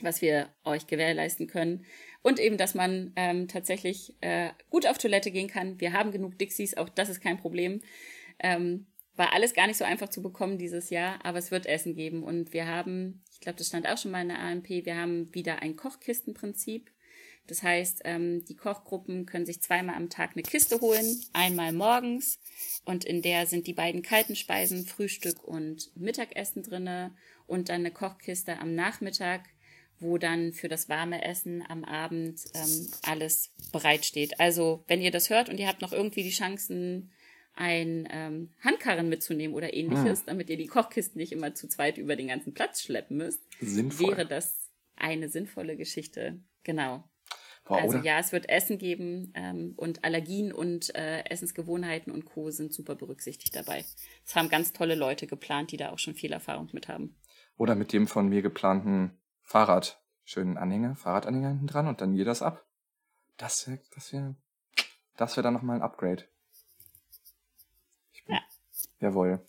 was 0.00 0.20
wir 0.20 0.54
euch 0.64 0.86
gewährleisten 0.86 1.46
können. 1.46 1.84
Und 2.22 2.38
eben, 2.38 2.58
dass 2.58 2.74
man 2.74 3.12
ähm, 3.16 3.48
tatsächlich 3.48 4.16
äh, 4.20 4.50
gut 4.70 4.86
auf 4.86 4.98
Toilette 4.98 5.30
gehen 5.30 5.48
kann. 5.48 5.80
Wir 5.80 5.92
haben 5.92 6.12
genug 6.12 6.38
Dixies, 6.38 6.76
auch 6.76 6.88
das 6.88 7.08
ist 7.08 7.20
kein 7.20 7.38
Problem. 7.38 7.80
Ähm, 8.38 8.86
war 9.18 9.32
alles 9.32 9.52
gar 9.52 9.66
nicht 9.66 9.76
so 9.76 9.84
einfach 9.84 10.08
zu 10.08 10.22
bekommen 10.22 10.58
dieses 10.58 10.90
Jahr, 10.90 11.18
aber 11.24 11.38
es 11.38 11.50
wird 11.50 11.66
Essen 11.66 11.94
geben. 11.94 12.22
Und 12.22 12.52
wir 12.52 12.66
haben 12.66 13.24
ich 13.38 13.44
glaube, 13.44 13.58
das 13.58 13.68
stand 13.68 13.86
auch 13.86 13.96
schon 13.96 14.10
mal 14.10 14.22
in 14.22 14.28
der 14.28 14.40
AMP, 14.40 14.68
wir 14.68 14.96
haben 14.96 15.32
wieder 15.32 15.62
ein 15.62 15.76
Kochkistenprinzip. 15.76 16.90
Das 17.46 17.62
heißt, 17.62 18.02
ähm, 18.04 18.44
die 18.44 18.56
Kochgruppen 18.56 19.26
können 19.26 19.46
sich 19.46 19.62
zweimal 19.62 19.94
am 19.94 20.10
Tag 20.10 20.32
eine 20.32 20.42
Kiste 20.42 20.80
holen, 20.80 21.18
einmal 21.32 21.72
morgens 21.72 22.40
und 22.84 23.04
in 23.04 23.22
der 23.22 23.46
sind 23.46 23.68
die 23.68 23.72
beiden 23.72 24.02
kalten 24.02 24.34
Speisen, 24.34 24.84
Frühstück 24.84 25.42
und 25.44 25.96
Mittagessen 25.96 26.64
drinne 26.64 27.14
und 27.46 27.68
dann 27.68 27.82
eine 27.82 27.92
Kochkiste 27.92 28.58
am 28.58 28.74
Nachmittag, 28.74 29.48
wo 30.00 30.18
dann 30.18 30.52
für 30.52 30.68
das 30.68 30.88
warme 30.88 31.24
Essen 31.24 31.64
am 31.66 31.84
Abend 31.84 32.40
ähm, 32.54 32.90
alles 33.02 33.52
bereitsteht. 33.72 34.40
Also 34.40 34.84
wenn 34.88 35.00
ihr 35.00 35.12
das 35.12 35.30
hört 35.30 35.48
und 35.48 35.58
ihr 35.58 35.68
habt 35.68 35.80
noch 35.80 35.92
irgendwie 35.92 36.24
die 36.24 36.30
Chancen, 36.30 37.12
ein 37.58 38.06
ähm, 38.10 38.50
Handkarren 38.62 39.08
mitzunehmen 39.08 39.56
oder 39.56 39.74
ähnliches, 39.74 40.20
ah. 40.20 40.24
damit 40.26 40.48
ihr 40.48 40.56
die 40.56 40.68
Kochkisten 40.68 41.18
nicht 41.18 41.32
immer 41.32 41.54
zu 41.54 41.68
zweit 41.68 41.98
über 41.98 42.14
den 42.14 42.28
ganzen 42.28 42.54
Platz 42.54 42.82
schleppen 42.82 43.16
müsst, 43.16 43.42
Sinnvoll. 43.60 44.10
wäre 44.10 44.26
das 44.26 44.70
eine 44.94 45.28
sinnvolle 45.28 45.76
Geschichte. 45.76 46.40
Genau. 46.62 47.02
Boah, 47.64 47.82
also 47.82 47.98
ja, 47.98 48.20
es 48.20 48.30
wird 48.32 48.48
Essen 48.48 48.78
geben 48.78 49.32
ähm, 49.34 49.74
und 49.76 50.04
Allergien 50.04 50.52
und 50.52 50.94
äh, 50.94 51.24
Essensgewohnheiten 51.24 52.12
und 52.12 52.24
Co. 52.24 52.50
sind 52.50 52.72
super 52.72 52.94
berücksichtigt 52.94 53.56
dabei. 53.56 53.84
Es 54.24 54.36
haben 54.36 54.48
ganz 54.48 54.72
tolle 54.72 54.94
Leute 54.94 55.26
geplant, 55.26 55.72
die 55.72 55.76
da 55.76 55.90
auch 55.90 55.98
schon 55.98 56.14
viel 56.14 56.32
Erfahrung 56.32 56.70
mit 56.72 56.88
haben. 56.88 57.16
Oder 57.56 57.74
mit 57.74 57.92
dem 57.92 58.06
von 58.06 58.28
mir 58.28 58.40
geplanten 58.40 59.18
Fahrrad. 59.42 60.00
Schönen 60.24 60.56
Anhänger, 60.56 60.94
Fahrradanhänger 60.94 61.48
hinten 61.48 61.66
dran 61.66 61.88
und 61.88 62.00
dann 62.00 62.14
geht 62.14 62.26
das 62.26 62.40
ab. 62.40 62.64
Das 63.36 63.66
wäre 63.66 63.80
das 63.94 64.12
wär, 64.12 64.36
das 65.16 65.36
wär 65.36 65.42
dann 65.42 65.54
nochmal 65.54 65.76
ein 65.76 65.82
Upgrade. 65.82 66.24
Jawohl. 69.00 69.40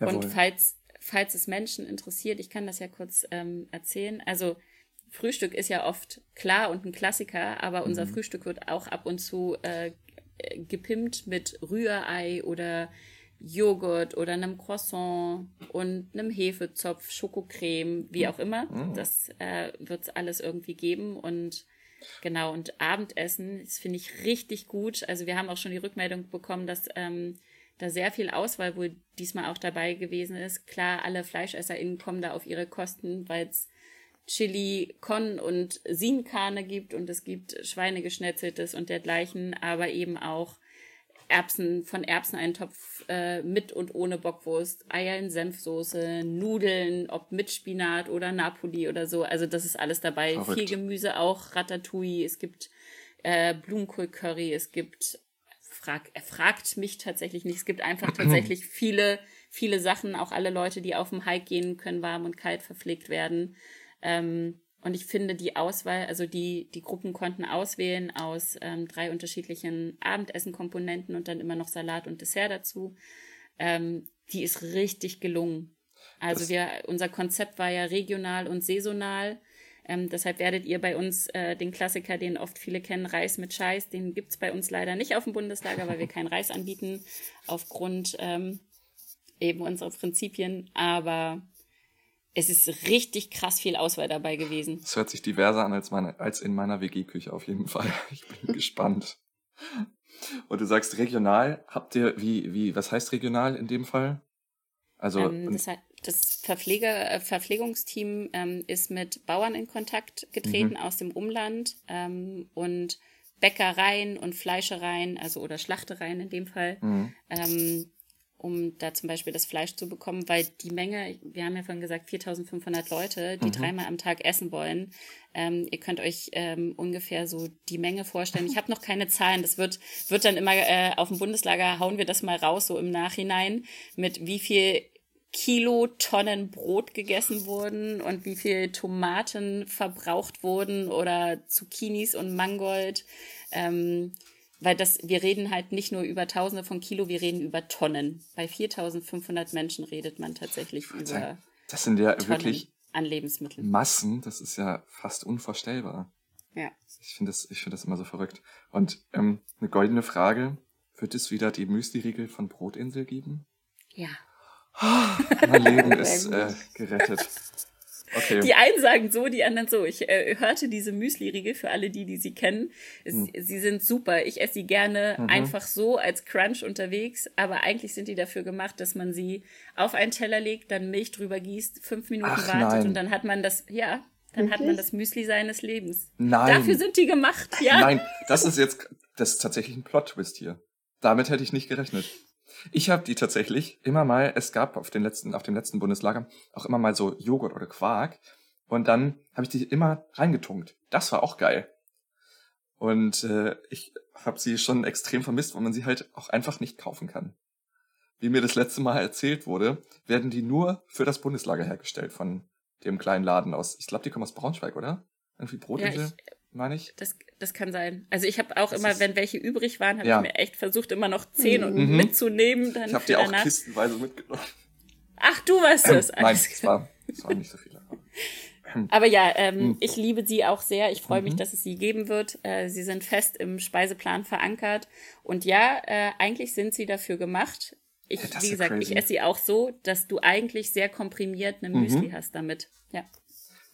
Jawohl. 0.00 0.16
Und 0.16 0.24
falls, 0.26 0.78
falls 1.00 1.34
es 1.34 1.46
Menschen 1.46 1.86
interessiert, 1.86 2.40
ich 2.40 2.50
kann 2.50 2.66
das 2.66 2.78
ja 2.78 2.88
kurz 2.88 3.26
ähm, 3.30 3.68
erzählen. 3.70 4.22
Also 4.26 4.56
Frühstück 5.08 5.54
ist 5.54 5.68
ja 5.68 5.86
oft 5.86 6.20
klar 6.34 6.70
und 6.70 6.84
ein 6.84 6.92
Klassiker, 6.92 7.62
aber 7.62 7.84
unser 7.84 8.06
mhm. 8.06 8.14
Frühstück 8.14 8.46
wird 8.46 8.68
auch 8.68 8.86
ab 8.88 9.06
und 9.06 9.18
zu 9.18 9.56
äh, 9.62 9.92
gepimpt 10.56 11.26
mit 11.26 11.58
Rührei 11.62 12.42
oder 12.42 12.90
Joghurt 13.38 14.16
oder 14.16 14.32
einem 14.32 14.58
Croissant 14.58 15.48
und 15.68 16.10
einem 16.12 16.30
Hefezopf, 16.30 17.10
Schokocreme, 17.10 18.08
wie 18.10 18.26
auch 18.26 18.38
immer. 18.38 18.66
Mhm. 18.66 18.94
Das 18.94 19.28
äh, 19.38 19.72
wird 19.78 20.02
es 20.02 20.08
alles 20.10 20.40
irgendwie 20.40 20.74
geben 20.74 21.16
und 21.16 21.66
genau 22.22 22.52
und 22.52 22.80
Abendessen, 22.80 23.60
das 23.64 23.78
finde 23.78 23.96
ich 23.96 24.24
richtig 24.24 24.66
gut. 24.66 25.08
Also 25.08 25.26
wir 25.26 25.36
haben 25.36 25.48
auch 25.48 25.56
schon 25.56 25.72
die 25.72 25.78
Rückmeldung 25.78 26.30
bekommen, 26.30 26.66
dass 26.66 26.88
ähm, 26.96 27.38
da 27.78 27.90
sehr 27.90 28.12
viel 28.12 28.30
Auswahl 28.30 28.76
wohl 28.76 28.96
diesmal 29.18 29.50
auch 29.50 29.58
dabei 29.58 29.94
gewesen 29.94 30.36
ist. 30.36 30.66
Klar, 30.66 31.04
alle 31.04 31.24
FleischesserInnen 31.24 31.98
kommen 31.98 32.22
da 32.22 32.32
auf 32.32 32.46
ihre 32.46 32.66
Kosten, 32.66 33.28
weil 33.28 33.48
es 33.48 33.68
Chili 34.26 34.96
Con 35.00 35.38
und 35.38 35.80
Sienkane 35.88 36.64
gibt 36.64 36.94
und 36.94 37.10
es 37.10 37.24
gibt 37.24 37.66
Schweinegeschnetzeltes 37.66 38.74
und 38.74 38.88
dergleichen, 38.88 39.54
aber 39.60 39.90
eben 39.90 40.16
auch 40.16 40.56
Erbsen, 41.28 41.84
von 41.84 42.04
Erbseneintopf 42.04 43.04
äh, 43.08 43.42
mit 43.42 43.72
und 43.72 43.94
ohne 43.94 44.18
Bockwurst, 44.18 44.84
Eier 44.88 45.18
in 45.18 45.30
Senfsoße, 45.30 46.22
Nudeln, 46.24 47.08
ob 47.10 47.32
mit 47.32 47.50
Spinat 47.50 48.08
oder 48.08 48.32
Napoli 48.32 48.88
oder 48.88 49.06
so. 49.06 49.22
Also 49.22 49.46
das 49.46 49.64
ist 49.64 49.78
alles 49.78 50.00
dabei. 50.00 50.34
Verrückt. 50.34 50.58
Viel 50.58 50.68
Gemüse 50.68 51.18
auch, 51.18 51.54
Ratatouille. 51.56 52.24
Es 52.24 52.38
gibt 52.38 52.70
äh, 53.22 53.54
Blumenkohl-Curry, 53.54 54.52
es 54.52 54.70
gibt, 54.70 55.18
frag, 55.84 56.10
er 56.14 56.22
fragt 56.22 56.76
mich 56.76 56.98
tatsächlich 56.98 57.44
nicht, 57.44 57.56
es 57.56 57.64
gibt 57.64 57.82
einfach 57.82 58.12
tatsächlich 58.12 58.66
viele, 58.66 59.18
viele 59.50 59.80
Sachen, 59.80 60.14
auch 60.14 60.32
alle 60.32 60.50
Leute, 60.50 60.80
die 60.80 60.94
auf 60.94 61.10
dem 61.10 61.26
Hike 61.26 61.44
gehen, 61.44 61.76
können 61.76 62.02
warm 62.02 62.24
und 62.24 62.36
kalt 62.36 62.62
verpflegt 62.62 63.08
werden. 63.08 63.56
Ähm, 64.02 64.60
und 64.80 64.94
ich 64.94 65.06
finde 65.06 65.34
die 65.34 65.56
Auswahl, 65.56 66.06
also 66.06 66.26
die, 66.26 66.70
die 66.74 66.82
Gruppen 66.82 67.12
konnten 67.12 67.44
auswählen 67.44 68.10
aus 68.14 68.56
ähm, 68.60 68.86
drei 68.86 69.10
unterschiedlichen 69.10 69.96
Abendessenkomponenten 70.00 71.16
und 71.16 71.28
dann 71.28 71.40
immer 71.40 71.56
noch 71.56 71.68
Salat 71.68 72.06
und 72.06 72.20
Dessert 72.20 72.50
dazu. 72.50 72.94
Ähm, 73.58 74.08
die 74.32 74.42
ist 74.42 74.62
richtig 74.62 75.20
gelungen. 75.20 75.74
Also 76.20 76.40
das 76.40 76.48
wir, 76.50 76.68
unser 76.86 77.08
Konzept 77.08 77.58
war 77.58 77.70
ja 77.70 77.84
regional 77.84 78.46
und 78.46 78.62
saisonal. 78.62 79.40
Ähm, 79.86 80.08
deshalb 80.08 80.38
werdet 80.38 80.64
ihr 80.64 80.80
bei 80.80 80.96
uns 80.96 81.28
äh, 81.28 81.56
den 81.56 81.70
Klassiker, 81.70 82.16
den 82.16 82.38
oft 82.38 82.58
viele 82.58 82.80
kennen, 82.80 83.06
Reis 83.06 83.36
mit 83.36 83.52
Scheiß, 83.52 83.90
den 83.90 84.14
gibt's 84.14 84.38
bei 84.38 84.52
uns 84.52 84.70
leider 84.70 84.96
nicht 84.96 85.14
auf 85.14 85.24
dem 85.24 85.34
Bundeslager, 85.34 85.86
weil 85.86 85.98
wir 85.98 86.06
keinen 86.06 86.26
Reis 86.26 86.50
anbieten, 86.50 87.04
aufgrund 87.46 88.16
ähm, 88.18 88.60
eben 89.40 89.60
unserer 89.60 89.90
Prinzipien. 89.90 90.70
Aber 90.72 91.42
es 92.34 92.48
ist 92.48 92.88
richtig 92.88 93.30
krass 93.30 93.60
viel 93.60 93.76
Auswahl 93.76 94.08
dabei 94.08 94.36
gewesen. 94.36 94.80
Es 94.82 94.96
hört 94.96 95.10
sich 95.10 95.22
diverser 95.22 95.64
an 95.64 95.72
als, 95.72 95.90
meine, 95.90 96.18
als 96.18 96.40
in 96.40 96.54
meiner 96.54 96.80
WG-Küche 96.80 97.32
auf 97.32 97.46
jeden 97.46 97.68
Fall. 97.68 97.92
Ich 98.10 98.26
bin 98.26 98.54
gespannt. 98.54 99.18
Und 100.48 100.60
du 100.60 100.66
sagst 100.66 100.98
regional, 100.98 101.64
habt 101.68 101.94
ihr, 101.94 102.20
wie, 102.20 102.52
wie, 102.54 102.74
was 102.74 102.90
heißt 102.90 103.12
regional 103.12 103.54
in 103.54 103.66
dem 103.66 103.84
Fall? 103.84 104.20
Also. 104.96 105.20
Ähm, 105.30 105.52
das, 105.52 105.68
das 106.06 106.40
Verpfleger, 106.42 107.10
äh, 107.10 107.20
Verpflegungsteam 107.20 108.30
ähm, 108.32 108.64
ist 108.66 108.90
mit 108.90 109.26
Bauern 109.26 109.54
in 109.54 109.66
Kontakt 109.66 110.28
getreten 110.32 110.70
mhm. 110.70 110.76
aus 110.76 110.96
dem 110.96 111.10
Umland 111.10 111.76
ähm, 111.88 112.50
und 112.54 112.98
Bäckereien 113.40 114.16
und 114.16 114.34
Fleischereien, 114.34 115.18
also 115.18 115.40
oder 115.40 115.58
Schlachtereien 115.58 116.20
in 116.20 116.30
dem 116.30 116.46
Fall, 116.46 116.78
mhm. 116.80 117.14
ähm, 117.28 117.90
um 118.36 118.76
da 118.76 118.92
zum 118.92 119.08
Beispiel 119.08 119.32
das 119.32 119.46
Fleisch 119.46 119.74
zu 119.74 119.88
bekommen, 119.88 120.28
weil 120.28 120.46
die 120.60 120.70
Menge, 120.70 121.18
wir 121.22 121.44
haben 121.44 121.56
ja 121.56 121.62
vorhin 121.62 121.80
gesagt, 121.80 122.10
4500 122.10 122.90
Leute, 122.90 123.38
die 123.38 123.46
mhm. 123.46 123.52
dreimal 123.52 123.86
am 123.86 123.96
Tag 123.96 124.24
essen 124.24 124.52
wollen. 124.52 124.92
Ähm, 125.32 125.66
ihr 125.70 125.80
könnt 125.80 126.00
euch 126.00 126.28
ähm, 126.32 126.74
ungefähr 126.76 127.26
so 127.26 127.48
die 127.68 127.78
Menge 127.78 128.04
vorstellen. 128.04 128.46
Ich 128.46 128.56
habe 128.56 128.70
noch 128.70 128.82
keine 128.82 129.08
Zahlen. 129.08 129.40
Das 129.40 129.56
wird, 129.56 129.80
wird 130.08 130.26
dann 130.26 130.36
immer 130.36 130.54
äh, 130.54 130.92
auf 130.96 131.08
dem 131.08 131.18
Bundeslager, 131.18 131.78
hauen 131.78 131.96
wir 131.96 132.04
das 132.04 132.22
mal 132.22 132.36
raus, 132.36 132.66
so 132.66 132.78
im 132.78 132.90
Nachhinein, 132.90 133.64
mit 133.96 134.26
wie 134.26 134.38
viel 134.38 134.82
Kilotonnen 135.34 136.52
Brot 136.52 136.94
gegessen 136.94 137.44
wurden 137.44 138.00
und 138.00 138.24
wie 138.24 138.36
viel 138.36 138.70
Tomaten 138.70 139.66
verbraucht 139.66 140.44
wurden 140.44 140.88
oder 140.88 141.44
Zucchinis 141.48 142.14
und 142.14 142.36
Mangold. 142.36 143.04
Ähm, 143.50 144.12
weil 144.60 144.76
das, 144.76 144.98
wir 145.02 145.24
reden 145.24 145.50
halt 145.50 145.72
nicht 145.72 145.90
nur 145.90 146.02
über 146.02 146.28
Tausende 146.28 146.62
von 146.62 146.78
Kilo, 146.78 147.08
wir 147.08 147.20
reden 147.20 147.40
über 147.40 147.66
Tonnen. 147.66 148.24
Bei 148.36 148.46
4500 148.46 149.52
Menschen 149.52 149.84
redet 149.84 150.20
man 150.20 150.36
tatsächlich 150.36 150.88
über. 150.92 151.36
Das 151.68 151.82
sind 151.82 151.98
ja 151.98 152.14
Tonnen 152.14 152.28
wirklich 152.28 152.72
an 152.92 153.04
Lebensmitteln. 153.04 153.68
Massen, 153.68 154.20
das 154.20 154.40
ist 154.40 154.56
ja 154.56 154.84
fast 154.86 155.24
unvorstellbar. 155.24 156.12
Ja. 156.54 156.70
Ich 157.00 157.16
finde 157.16 157.30
das, 157.30 157.50
ich 157.50 157.60
finde 157.60 157.74
das 157.74 157.84
immer 157.84 157.96
so 157.96 158.04
verrückt. 158.04 158.40
Und 158.70 159.04
ähm, 159.12 159.40
eine 159.58 159.68
goldene 159.68 160.02
Frage: 160.02 160.56
Wird 160.96 161.16
es 161.16 161.32
wieder 161.32 161.50
die 161.50 161.66
Müsli-Riegel 161.66 162.28
von 162.28 162.48
Brotinsel 162.48 163.04
geben? 163.04 163.46
Ja. 163.90 164.10
Oh, 164.82 165.46
mein 165.48 165.62
Leben 165.62 165.92
ist 166.00 166.26
äh, 166.32 166.48
gerettet. 166.74 167.28
Okay. 168.16 168.40
Die 168.40 168.54
einen 168.54 168.80
sagen 168.80 169.10
so, 169.10 169.28
die 169.28 169.44
anderen 169.44 169.68
so. 169.68 169.84
Ich 169.84 170.08
äh, 170.08 170.36
hörte 170.38 170.68
diese 170.68 170.92
Müsli-Riegel 170.92 171.54
für 171.54 171.70
alle 171.70 171.90
die, 171.90 172.04
die 172.04 172.16
sie 172.16 172.34
kennen. 172.34 172.70
Es, 173.04 173.14
hm. 173.14 173.30
Sie 173.36 173.58
sind 173.58 173.82
super. 173.82 174.24
Ich 174.24 174.40
esse 174.40 174.54
sie 174.54 174.66
gerne 174.66 175.16
mhm. 175.18 175.28
einfach 175.28 175.62
so 175.62 175.96
als 175.96 176.24
Crunch 176.24 176.64
unterwegs. 176.64 177.28
Aber 177.36 177.62
eigentlich 177.62 177.94
sind 177.94 178.08
die 178.08 178.14
dafür 178.14 178.42
gemacht, 178.42 178.80
dass 178.80 178.94
man 178.94 179.12
sie 179.12 179.42
auf 179.74 179.94
einen 179.94 180.10
Teller 180.10 180.40
legt, 180.40 180.70
dann 180.70 180.90
Milch 180.90 181.12
drüber 181.12 181.40
gießt, 181.40 181.84
fünf 181.84 182.10
Minuten 182.10 182.32
Ach, 182.32 182.48
wartet 182.48 182.78
nein. 182.78 182.86
und 182.88 182.94
dann 182.94 183.10
hat 183.10 183.24
man 183.24 183.42
das, 183.42 183.64
ja, 183.68 184.04
dann 184.32 184.46
Wirklich? 184.46 184.52
hat 184.52 184.66
man 184.66 184.76
das 184.76 184.92
Müsli 184.92 185.24
seines 185.24 185.62
Lebens. 185.62 186.10
Nein. 186.18 186.54
Dafür 186.54 186.76
sind 186.76 186.96
die 186.96 187.06
gemacht, 187.06 187.56
ja. 187.60 187.80
Nein, 187.80 188.00
das 188.28 188.44
ist 188.44 188.58
jetzt, 188.58 188.88
das 189.16 189.34
ist 189.34 189.38
tatsächlich 189.38 189.76
ein 189.76 189.84
Plot-Twist 189.84 190.36
hier. 190.36 190.60
Damit 191.00 191.30
hätte 191.30 191.42
ich 191.42 191.52
nicht 191.52 191.68
gerechnet. 191.68 192.06
Ich 192.72 192.90
habe 192.90 193.04
die 193.04 193.14
tatsächlich 193.14 193.80
immer 193.84 194.04
mal, 194.04 194.32
es 194.36 194.52
gab 194.52 194.76
auf, 194.76 194.90
den 194.90 195.02
letzten, 195.02 195.34
auf 195.34 195.42
dem 195.42 195.54
letzten 195.54 195.78
Bundeslager 195.78 196.26
auch 196.52 196.66
immer 196.66 196.78
mal 196.78 196.94
so 196.94 197.18
Joghurt 197.18 197.54
oder 197.54 197.66
Quark. 197.66 198.18
Und 198.66 198.88
dann 198.88 199.18
habe 199.34 199.42
ich 199.42 199.48
die 199.48 199.64
immer 199.64 200.04
reingetunkt. 200.14 200.76
Das 200.90 201.12
war 201.12 201.22
auch 201.22 201.36
geil. 201.36 201.68
Und 202.76 203.24
äh, 203.24 203.56
ich 203.70 203.94
habe 204.14 204.38
sie 204.38 204.58
schon 204.58 204.84
extrem 204.84 205.22
vermisst, 205.22 205.54
weil 205.54 205.62
man 205.62 205.72
sie 205.72 205.84
halt 205.84 206.08
auch 206.14 206.28
einfach 206.28 206.60
nicht 206.60 206.78
kaufen 206.78 207.08
kann. 207.08 207.34
Wie 208.18 208.28
mir 208.28 208.40
das 208.40 208.54
letzte 208.54 208.80
Mal 208.80 209.00
erzählt 209.00 209.46
wurde, 209.46 209.82
werden 210.06 210.30
die 210.30 210.42
nur 210.42 210.82
für 210.86 211.04
das 211.04 211.20
Bundeslager 211.20 211.64
hergestellt 211.64 212.12
von 212.12 212.48
dem 212.84 212.98
kleinen 212.98 213.24
Laden 213.24 213.54
aus. 213.54 213.76
Ich 213.78 213.86
glaube, 213.86 214.04
die 214.04 214.10
kommen 214.10 214.22
aus 214.22 214.34
Braunschweig, 214.34 214.76
oder? 214.76 215.04
Irgendwie 215.38 215.56
Brotinsel? 215.56 216.06
Ja, 216.06 216.34
meine 216.54 216.74
ich. 216.74 216.92
Das, 216.96 217.16
das 217.38 217.52
kann 217.52 217.72
sein. 217.72 218.06
Also 218.10 218.26
ich 218.26 218.38
habe 218.38 218.56
auch 218.56 218.70
das 218.70 218.80
immer, 218.80 218.98
wenn 219.00 219.16
welche 219.16 219.38
übrig 219.38 219.80
waren, 219.80 219.98
habe 219.98 220.08
ja. 220.08 220.18
ich 220.18 220.22
mir 220.22 220.34
echt 220.36 220.56
versucht, 220.56 220.92
immer 220.92 221.08
noch 221.08 221.30
zehn 221.32 221.62
mhm. 221.62 221.96
mitzunehmen. 221.96 222.72
Dann 222.72 222.88
ich 222.88 222.94
habe 222.94 223.04
die 223.06 223.16
auch 223.16 223.24
danach. 223.24 223.42
kistenweise 223.42 223.96
mitgenommen. 223.96 224.42
Ach, 225.16 225.40
du 225.40 225.54
warst 225.54 225.88
es. 225.88 226.10
Ähm, 226.10 226.16
nein, 226.20 226.34
es 226.36 226.64
war, 226.64 226.88
es 227.06 227.24
waren 227.24 227.38
nicht 227.38 227.50
so 227.50 227.58
viele. 227.58 227.82
Aber 228.90 229.06
ja, 229.06 229.32
ähm, 229.36 229.68
mhm. 229.68 229.76
ich 229.80 229.96
liebe 229.96 230.26
sie 230.26 230.44
auch 230.44 230.60
sehr. 230.60 230.90
Ich 230.90 231.02
freue 231.02 231.22
mich, 231.22 231.34
mhm. 231.34 231.38
dass 231.38 231.52
es 231.52 231.62
sie 231.62 231.76
geben 231.76 232.08
wird. 232.08 232.38
Äh, 232.42 232.68
sie 232.68 232.82
sind 232.82 233.04
fest 233.04 233.36
im 233.36 233.58
Speiseplan 233.58 234.24
verankert. 234.24 234.88
Und 235.22 235.44
ja, 235.44 235.80
äh, 235.86 236.10
eigentlich 236.18 236.54
sind 236.54 236.74
sie 236.74 236.86
dafür 236.86 237.16
gemacht. 237.16 237.76
Ich, 238.08 238.22
ja, 238.22 238.42
wie 238.42 238.50
gesagt, 238.50 238.70
crazy. 238.70 238.92
ich 238.92 238.96
esse 238.96 239.08
sie 239.08 239.20
auch 239.20 239.38
so, 239.38 239.70
dass 239.82 240.08
du 240.08 240.18
eigentlich 240.20 240.72
sehr 240.72 240.88
komprimiert 240.88 241.56
eine 241.62 241.74
Müsli 241.74 242.08
mhm. 242.08 242.12
hast 242.12 242.34
damit. 242.34 242.68
Ja. 242.92 243.04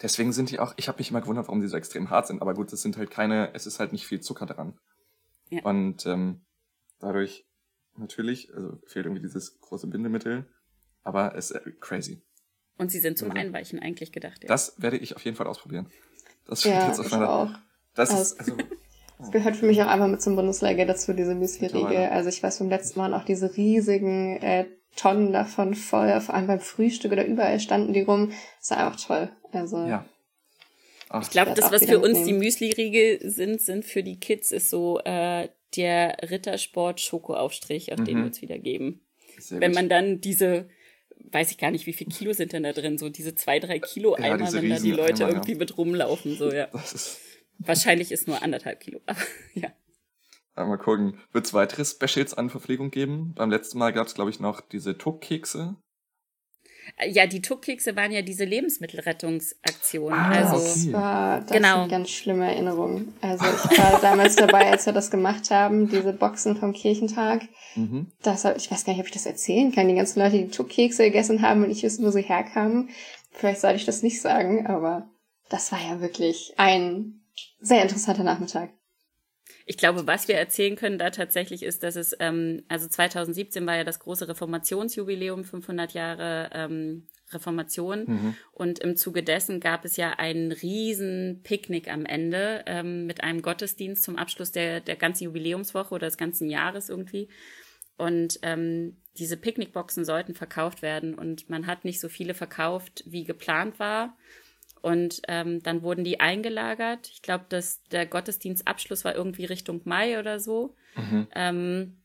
Deswegen 0.03 0.33
sind 0.33 0.51
die 0.51 0.59
auch, 0.59 0.73
ich 0.77 0.89
habe 0.89 0.99
mich 0.99 1.11
immer 1.11 1.21
gewundert, 1.21 1.49
warum 1.49 1.61
die 1.61 1.69
so 1.69 1.77
extrem 1.77 2.11
hart 2.11 2.27
sind, 2.27 2.41
aber 2.41 2.55
gut, 2.55 2.73
es 2.73 2.83
sind 2.83 2.97
halt 2.97 3.11
keine, 3.11 3.53
es 3.55 3.67
ist 3.67 3.81
halt 3.81 3.93
nicht 3.93 4.07
viel 4.07 4.21
Zucker 4.21 4.47
dran. 4.47 4.79
Ja. 5.51 5.63
Und 5.63 6.07
ähm, 6.07 6.43
dadurch 7.01 7.47
natürlich, 7.97 8.55
also 8.55 8.79
fehlt 8.87 9.07
irgendwie 9.07 9.23
dieses 9.23 9.61
große 9.61 9.89
Bindemittel, 9.89 10.47
aber 11.03 11.35
es 11.37 11.51
ist 11.51 11.67
äh, 11.67 11.73
crazy. 11.81 12.23
Und 12.79 12.91
sie 12.91 13.01
sind 13.01 13.19
zum 13.19 13.31
also, 13.31 13.41
Einweichen 13.41 13.79
eigentlich 13.79 14.11
gedacht. 14.11 14.43
Ja. 14.43 14.49
Das 14.49 14.81
werde 14.81 14.97
ich 14.97 15.17
auf 15.17 15.25
jeden 15.25 15.37
Fall 15.37 15.47
ausprobieren. 15.47 15.91
Das 16.47 16.65
ja, 16.65 16.89
jetzt 16.89 16.99
auf 16.99 17.11
meiner, 17.11 17.31
auch. 17.31 17.51
Das 17.95 18.11
also, 18.11 18.23
ist, 18.23 18.41
also, 18.41 18.57
das 19.19 19.31
gehört 19.31 19.57
für 19.57 19.67
mich 19.67 19.83
auch 19.83 19.87
einfach 19.87 20.09
mit 20.09 20.23
zum 20.23 20.35
Bundesliga 20.35 20.87
dazu, 20.87 21.13
diese 21.13 21.35
Müsli-Riegel. 21.35 22.07
Also 22.07 22.31
ich 22.31 22.43
weiß 22.43 22.57
vom 22.57 22.71
letzten 22.71 22.99
Mal 22.99 23.13
auch 23.13 23.25
diese 23.25 23.55
riesigen 23.55 24.39
äh, 24.39 24.67
Tonnen 24.97 25.33
davon 25.33 25.75
voll, 25.75 26.21
vor 26.21 26.35
allem 26.35 26.47
beim 26.47 26.61
Frühstück 26.61 27.13
oder 27.13 27.25
überall 27.25 27.61
standen 27.61 27.93
die 27.93 28.03
rum. 28.03 28.33
Das 28.59 28.71
war 28.71 28.87
einfach 28.87 29.01
toll. 29.01 29.31
Also. 29.53 29.79
Ja. 29.79 30.05
Ach, 31.09 31.23
ich 31.23 31.31
glaube, 31.31 31.55
das, 31.55 31.73
was 31.73 31.85
für 31.85 31.99
uns 31.99 32.25
die 32.25 32.33
Müsli-Riegel 32.33 33.29
sind, 33.29 33.61
sind 33.61 33.85
für 33.85 34.03
die 34.03 34.21
Kids, 34.21 34.53
ist 34.53 34.71
so 34.71 35.01
äh, 35.01 35.49
der 35.77 36.17
Rittersport-Schokoaufstrich, 36.23 37.93
auf 37.93 37.99
mhm. 37.99 38.05
den 38.05 38.17
wir 38.19 38.25
uns 38.27 38.43
wieder 38.43 38.59
geben. 38.59 39.01
Wenn 39.49 39.73
man 39.73 39.89
dann 39.89 40.21
diese, 40.21 40.69
weiß 41.33 41.51
ich 41.51 41.59
gar 41.59 41.71
nicht, 41.71 41.87
wie 41.87 41.93
viel 41.93 42.07
Kilo 42.07 42.33
sind 42.33 42.53
denn 42.53 42.63
da 42.63 42.73
drin, 42.73 42.99
so 42.99 43.09
diese 43.09 43.35
zwei, 43.35 43.59
drei 43.59 43.81
Kilo 43.81 44.17
ja, 44.19 44.25
Eimer, 44.25 44.53
wenn 44.53 44.69
da 44.69 44.79
die 44.79 44.93
Leute 44.93 45.25
Eimer, 45.25 45.33
irgendwie 45.33 45.53
ja. 45.53 45.59
mit 45.59 45.77
rumlaufen, 45.79 46.37
so, 46.37 46.53
ja. 46.53 46.67
Ist 46.67 47.21
Wahrscheinlich 47.59 48.11
ist 48.11 48.27
nur 48.27 48.43
anderthalb 48.43 48.81
Kilo, 48.81 49.01
aber 49.07 49.21
ja. 49.55 49.71
Mal 50.57 50.77
gucken. 50.77 51.19
Wird 51.33 51.47
es 51.47 51.55
weitere 51.55 51.85
Specials 51.85 52.35
an 52.35 52.51
Verpflegung 52.51 52.91
geben? 52.91 53.33
Beim 53.35 53.51
letzten 53.51 53.79
Mal 53.79 53.93
gab 53.93 54.07
es, 54.07 54.15
glaube 54.15 54.31
ich, 54.31 54.41
noch 54.41 54.61
diese 54.61 54.99
Tuckkekse. 54.99 55.77
Ja, 57.09 57.27
die 57.27 57.41
Tuckkekse 57.41 57.97
waren 57.97 58.13
ja 58.13 58.23
diese 58.23 58.45
Lebensmittelrettungsaktion. 58.45 60.13
Ah, 60.13 60.31
also, 60.31 60.53
das 60.55 60.93
war 60.93 61.41
das 61.41 61.51
genau. 61.51 61.81
sind 61.83 61.91
ganz 61.91 62.11
schlimme 62.11 62.51
Erinnerungen. 62.51 63.15
Also 63.21 63.45
ich 63.45 63.79
war 63.79 64.01
damals 64.01 64.37
dabei, 64.37 64.71
als 64.71 64.87
wir 64.87 64.93
das 64.93 65.11
gemacht 65.11 65.51
haben, 65.51 65.89
diese 65.89 66.13
Boxen 66.13 66.57
vom 66.57 66.73
Kirchentag. 66.73 67.43
Mhm. 67.75 68.11
Das, 68.23 68.45
ich 68.45 68.71
weiß 68.71 68.85
gar 68.85 68.93
nicht, 68.93 69.01
ob 69.01 69.07
ich 69.07 69.13
das 69.13 69.27
erzählen 69.27 69.73
kann. 69.73 69.89
Die 69.89 69.95
ganzen 69.95 70.21
Leute, 70.21 70.39
die 70.39 70.49
Tuckkekse 70.49 71.05
gegessen 71.05 71.43
haben 71.43 71.63
und 71.63 71.69
nicht 71.69 71.83
wissen, 71.83 72.05
wo 72.05 72.11
sie 72.11 72.23
herkamen. 72.23 72.91
Vielleicht 73.31 73.61
sollte 73.61 73.77
ich 73.77 73.87
das 73.87 74.03
nicht 74.03 74.21
sagen, 74.21 74.67
aber 74.67 75.09
das 75.49 75.73
war 75.73 75.81
ja 75.81 76.01
wirklich 76.01 76.55
ein 76.57 77.21
sehr 77.61 77.83
interessanter 77.83 78.25
Nachmittag. 78.25 78.71
Ich 79.71 79.77
glaube, 79.77 80.09
was 80.09 80.27
wir 80.27 80.35
erzählen 80.35 80.75
können 80.75 80.99
da 80.99 81.11
tatsächlich 81.11 81.63
ist, 81.63 81.85
dass 81.85 81.95
es, 81.95 82.13
ähm, 82.19 82.65
also 82.67 82.89
2017 82.89 83.65
war 83.69 83.77
ja 83.77 83.85
das 83.85 84.01
große 84.01 84.27
Reformationsjubiläum, 84.27 85.45
500 85.45 85.93
Jahre 85.95 86.51
ähm, 86.53 87.07
Reformation. 87.31 88.05
Mhm. 88.05 88.37
Und 88.51 88.81
im 88.81 88.97
Zuge 88.97 89.23
dessen 89.23 89.61
gab 89.61 89.85
es 89.85 89.97
ja 89.97 90.15
einen 90.19 90.51
riesen 90.51 91.43
Picknick 91.45 91.89
am 91.89 92.05
Ende 92.05 92.65
ähm, 92.67 93.07
mit 93.07 93.23
einem 93.23 93.43
Gottesdienst 93.43 94.03
zum 94.03 94.17
Abschluss 94.17 94.51
der, 94.51 94.81
der 94.81 94.97
ganzen 94.97 95.23
Jubiläumswoche 95.23 95.95
oder 95.95 96.09
des 96.09 96.19
ganzen 96.19 96.51
Jahres 96.51 96.89
irgendwie. 96.89 97.29
Und 97.97 98.41
ähm, 98.43 98.97
diese 99.19 99.37
Picknickboxen 99.37 100.05
sollten 100.05 100.35
verkauft 100.35 100.83
werden 100.83 101.15
und 101.15 101.49
man 101.49 101.69
hat 101.69 101.85
nicht 101.85 102.01
so 102.01 102.09
viele 102.09 102.35
verkauft, 102.35 103.05
wie 103.07 103.23
geplant 103.23 103.79
war. 103.79 104.17
Und 104.83 105.23
ähm, 105.29 105.63
dann 105.63 105.83
wurden 105.83 106.05
die 106.05 106.21
eingelagert. 106.21 107.09
Ich 107.13 107.23
glaube, 107.23 107.45
dass 107.49 107.83
der 107.91 108.07
Gottesdienstabschluss 108.07 109.05
war 109.05 109.15
irgendwie 109.15 109.45
Richtung 109.45 109.81
Mai 109.85 110.19
oder 110.19 110.41
so. 110.41 110.75
Mhm. 110.97 111.27
Ähm, 111.35 111.97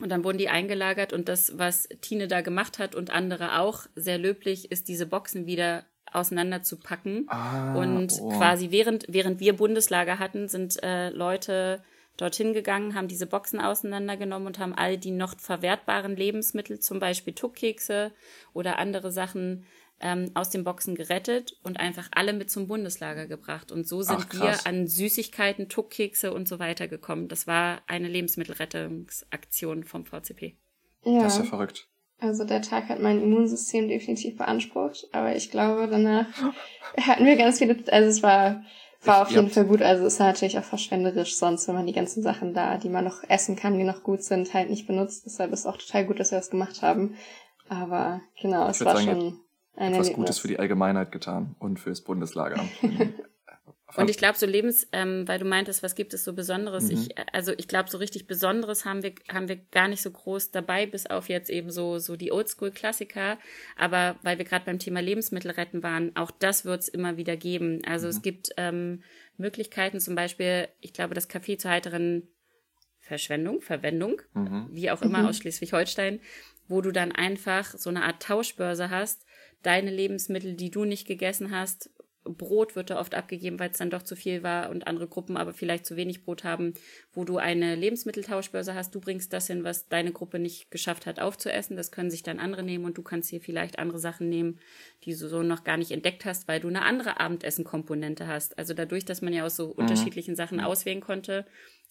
und 0.00 0.10
dann 0.10 0.24
wurden 0.24 0.38
die 0.38 0.48
eingelagert 0.48 1.12
und 1.12 1.28
das, 1.28 1.58
was 1.58 1.88
Tine 2.02 2.28
da 2.28 2.42
gemacht 2.42 2.78
hat 2.78 2.94
und 2.94 3.10
andere 3.10 3.60
auch, 3.60 3.86
sehr 3.94 4.18
löblich, 4.18 4.70
ist 4.70 4.88
diese 4.88 5.06
Boxen 5.06 5.46
wieder 5.46 5.84
auseinanderzupacken. 6.12 7.26
Ah, 7.28 7.74
und 7.74 8.12
oh. 8.20 8.28
quasi 8.30 8.70
während, 8.70 9.06
während 9.08 9.40
wir 9.40 9.56
Bundeslager 9.56 10.18
hatten, 10.18 10.48
sind 10.48 10.82
äh, 10.82 11.08
Leute 11.10 11.82
dorthin 12.16 12.52
gegangen, 12.52 12.94
haben 12.94 13.08
diese 13.08 13.26
Boxen 13.26 13.60
auseinandergenommen 13.60 14.46
und 14.46 14.58
haben 14.58 14.74
all 14.74 14.96
die 14.96 15.10
noch 15.10 15.38
verwertbaren 15.38 16.16
Lebensmittel, 16.16 16.78
zum 16.80 16.98
Beispiel 16.98 17.34
Tuckkekse 17.34 18.12
oder 18.54 18.78
andere 18.78 19.10
Sachen, 19.12 19.66
ähm, 20.00 20.30
aus 20.34 20.50
den 20.50 20.64
Boxen 20.64 20.94
gerettet 20.94 21.56
und 21.62 21.80
einfach 21.80 22.08
alle 22.12 22.32
mit 22.32 22.50
zum 22.50 22.68
Bundeslager 22.68 23.26
gebracht. 23.26 23.72
Und 23.72 23.88
so 23.88 24.02
sind 24.02 24.26
Ach, 24.28 24.34
wir 24.34 24.66
an 24.66 24.86
Süßigkeiten, 24.86 25.68
Tuckkekse 25.68 26.32
und 26.32 26.48
so 26.48 26.58
weiter 26.58 26.88
gekommen. 26.88 27.28
Das 27.28 27.46
war 27.46 27.82
eine 27.86 28.08
Lebensmittelrettungsaktion 28.08 29.84
vom 29.84 30.04
VCP. 30.04 30.56
Ja. 31.04 31.22
Das 31.22 31.34
ist 31.34 31.44
ja 31.44 31.44
verrückt. 31.44 31.88
Also 32.18 32.44
der 32.44 32.62
Tag 32.62 32.88
hat 32.88 33.00
mein 33.00 33.22
Immunsystem 33.22 33.88
definitiv 33.88 34.38
beansprucht, 34.38 35.06
aber 35.12 35.36
ich 35.36 35.50
glaube, 35.50 35.86
danach 35.86 36.26
hatten 36.96 37.26
wir 37.26 37.36
ganz 37.36 37.58
viele, 37.58 37.76
also 37.92 38.08
es 38.08 38.22
war, 38.22 38.64
war 39.04 39.22
auf 39.22 39.30
jeden 39.30 39.50
Fall 39.50 39.66
gut. 39.66 39.82
Also 39.82 40.06
es 40.06 40.14
ist 40.14 40.18
natürlich 40.18 40.58
auch 40.58 40.64
verschwenderisch 40.64 41.36
sonst, 41.36 41.68
wenn 41.68 41.74
man 41.74 41.86
die 41.86 41.92
ganzen 41.92 42.22
Sachen 42.22 42.54
da, 42.54 42.78
die 42.78 42.88
man 42.88 43.04
noch 43.04 43.22
essen 43.28 43.54
kann, 43.54 43.78
die 43.78 43.84
noch 43.84 44.02
gut 44.02 44.22
sind, 44.22 44.54
halt 44.54 44.70
nicht 44.70 44.86
benutzt. 44.86 45.26
Deshalb 45.26 45.52
ist 45.52 45.60
es 45.60 45.66
auch 45.66 45.76
total 45.76 46.06
gut, 46.06 46.18
dass 46.18 46.30
wir 46.30 46.38
das 46.38 46.50
gemacht 46.50 46.80
haben. 46.80 47.16
Aber 47.68 48.22
genau, 48.40 48.64
ich 48.64 48.80
es 48.80 48.84
war 48.84 48.96
sagen, 48.96 49.06
schon 49.06 49.40
ein 49.76 49.92
etwas 49.92 50.12
Gutes 50.12 50.38
für 50.38 50.48
die 50.48 50.58
Allgemeinheit 50.58 51.12
getan 51.12 51.54
und 51.58 51.78
fürs 51.78 52.00
Bundeslager. 52.00 52.62
Und 53.96 54.10
ich 54.10 54.18
glaube, 54.18 54.36
so 54.36 54.46
Lebens, 54.46 54.86
ähm, 54.92 55.26
weil 55.26 55.38
du 55.38 55.44
meintest, 55.44 55.82
was 55.82 55.94
gibt 55.94 56.12
es 56.12 56.24
so 56.24 56.32
Besonderes? 56.32 56.84
Mhm. 56.84 56.90
Ich, 56.90 57.18
also 57.32 57.52
ich 57.56 57.68
glaube, 57.68 57.88
so 57.88 57.98
richtig 57.98 58.26
Besonderes 58.26 58.84
haben 58.84 59.02
wir, 59.02 59.14
haben 59.32 59.48
wir 59.48 59.56
gar 59.56 59.88
nicht 59.88 60.02
so 60.02 60.10
groß 60.10 60.50
dabei, 60.50 60.86
bis 60.86 61.06
auf 61.06 61.28
jetzt 61.28 61.50
eben 61.50 61.70
so, 61.70 61.98
so 61.98 62.16
die 62.16 62.32
Oldschool-Klassiker. 62.32 63.38
Aber 63.76 64.16
weil 64.22 64.38
wir 64.38 64.44
gerade 64.44 64.64
beim 64.64 64.78
Thema 64.78 65.00
Lebensmittel 65.00 65.52
retten 65.52 65.82
waren, 65.82 66.14
auch 66.16 66.30
das 66.30 66.64
wird 66.64 66.82
es 66.82 66.88
immer 66.88 67.16
wieder 67.16 67.36
geben. 67.36 67.82
Also 67.86 68.06
mhm. 68.06 68.10
es 68.10 68.22
gibt 68.22 68.50
ähm, 68.56 69.02
Möglichkeiten, 69.36 70.00
zum 70.00 70.14
Beispiel, 70.14 70.68
ich 70.80 70.92
glaube, 70.92 71.14
das 71.14 71.30
Café 71.30 71.58
zur 71.58 71.70
heiteren 71.70 72.28
Verschwendung, 73.00 73.60
Verwendung, 73.60 74.20
mhm. 74.34 74.68
wie 74.70 74.90
auch 74.90 75.00
immer 75.00 75.20
mhm. 75.20 75.26
aus 75.26 75.38
Schleswig-Holstein, 75.38 76.20
wo 76.68 76.80
du 76.80 76.90
dann 76.90 77.12
einfach 77.12 77.66
so 77.78 77.88
eine 77.88 78.02
Art 78.02 78.20
Tauschbörse 78.20 78.90
hast, 78.90 79.24
deine 79.62 79.90
Lebensmittel, 79.90 80.54
die 80.54 80.70
du 80.70 80.84
nicht 80.84 81.06
gegessen 81.06 81.50
hast, 81.50 81.90
Brot 82.34 82.76
wird 82.76 82.90
da 82.90 82.98
oft 82.98 83.14
abgegeben, 83.14 83.58
weil 83.58 83.70
es 83.70 83.78
dann 83.78 83.90
doch 83.90 84.02
zu 84.02 84.16
viel 84.16 84.42
war 84.42 84.70
und 84.70 84.86
andere 84.86 85.08
Gruppen 85.08 85.36
aber 85.36 85.52
vielleicht 85.52 85.86
zu 85.86 85.96
wenig 85.96 86.24
Brot 86.24 86.44
haben, 86.44 86.74
wo 87.12 87.24
du 87.24 87.38
eine 87.38 87.74
Lebensmitteltauschbörse 87.74 88.74
hast. 88.74 88.94
Du 88.94 89.00
bringst 89.00 89.32
das 89.32 89.46
hin, 89.46 89.64
was 89.64 89.88
deine 89.88 90.12
Gruppe 90.12 90.38
nicht 90.38 90.70
geschafft 90.70 91.06
hat 91.06 91.20
aufzuessen. 91.20 91.76
Das 91.76 91.92
können 91.92 92.10
sich 92.10 92.22
dann 92.22 92.40
andere 92.40 92.62
nehmen 92.62 92.84
und 92.84 92.98
du 92.98 93.02
kannst 93.02 93.30
hier 93.30 93.40
vielleicht 93.40 93.78
andere 93.78 93.98
Sachen 93.98 94.28
nehmen, 94.28 94.58
die 95.04 95.12
du 95.12 95.28
so 95.28 95.42
noch 95.42 95.64
gar 95.64 95.76
nicht 95.76 95.90
entdeckt 95.90 96.24
hast, 96.24 96.48
weil 96.48 96.60
du 96.60 96.68
eine 96.68 96.82
andere 96.82 97.20
Abendessen-Komponente 97.20 98.26
hast. 98.26 98.58
Also 98.58 98.74
dadurch, 98.74 99.04
dass 99.04 99.22
man 99.22 99.32
ja 99.32 99.44
aus 99.44 99.56
so 99.56 99.68
mhm. 99.68 99.74
unterschiedlichen 99.74 100.36
Sachen 100.36 100.60
auswählen 100.60 101.00
konnte, 101.00 101.46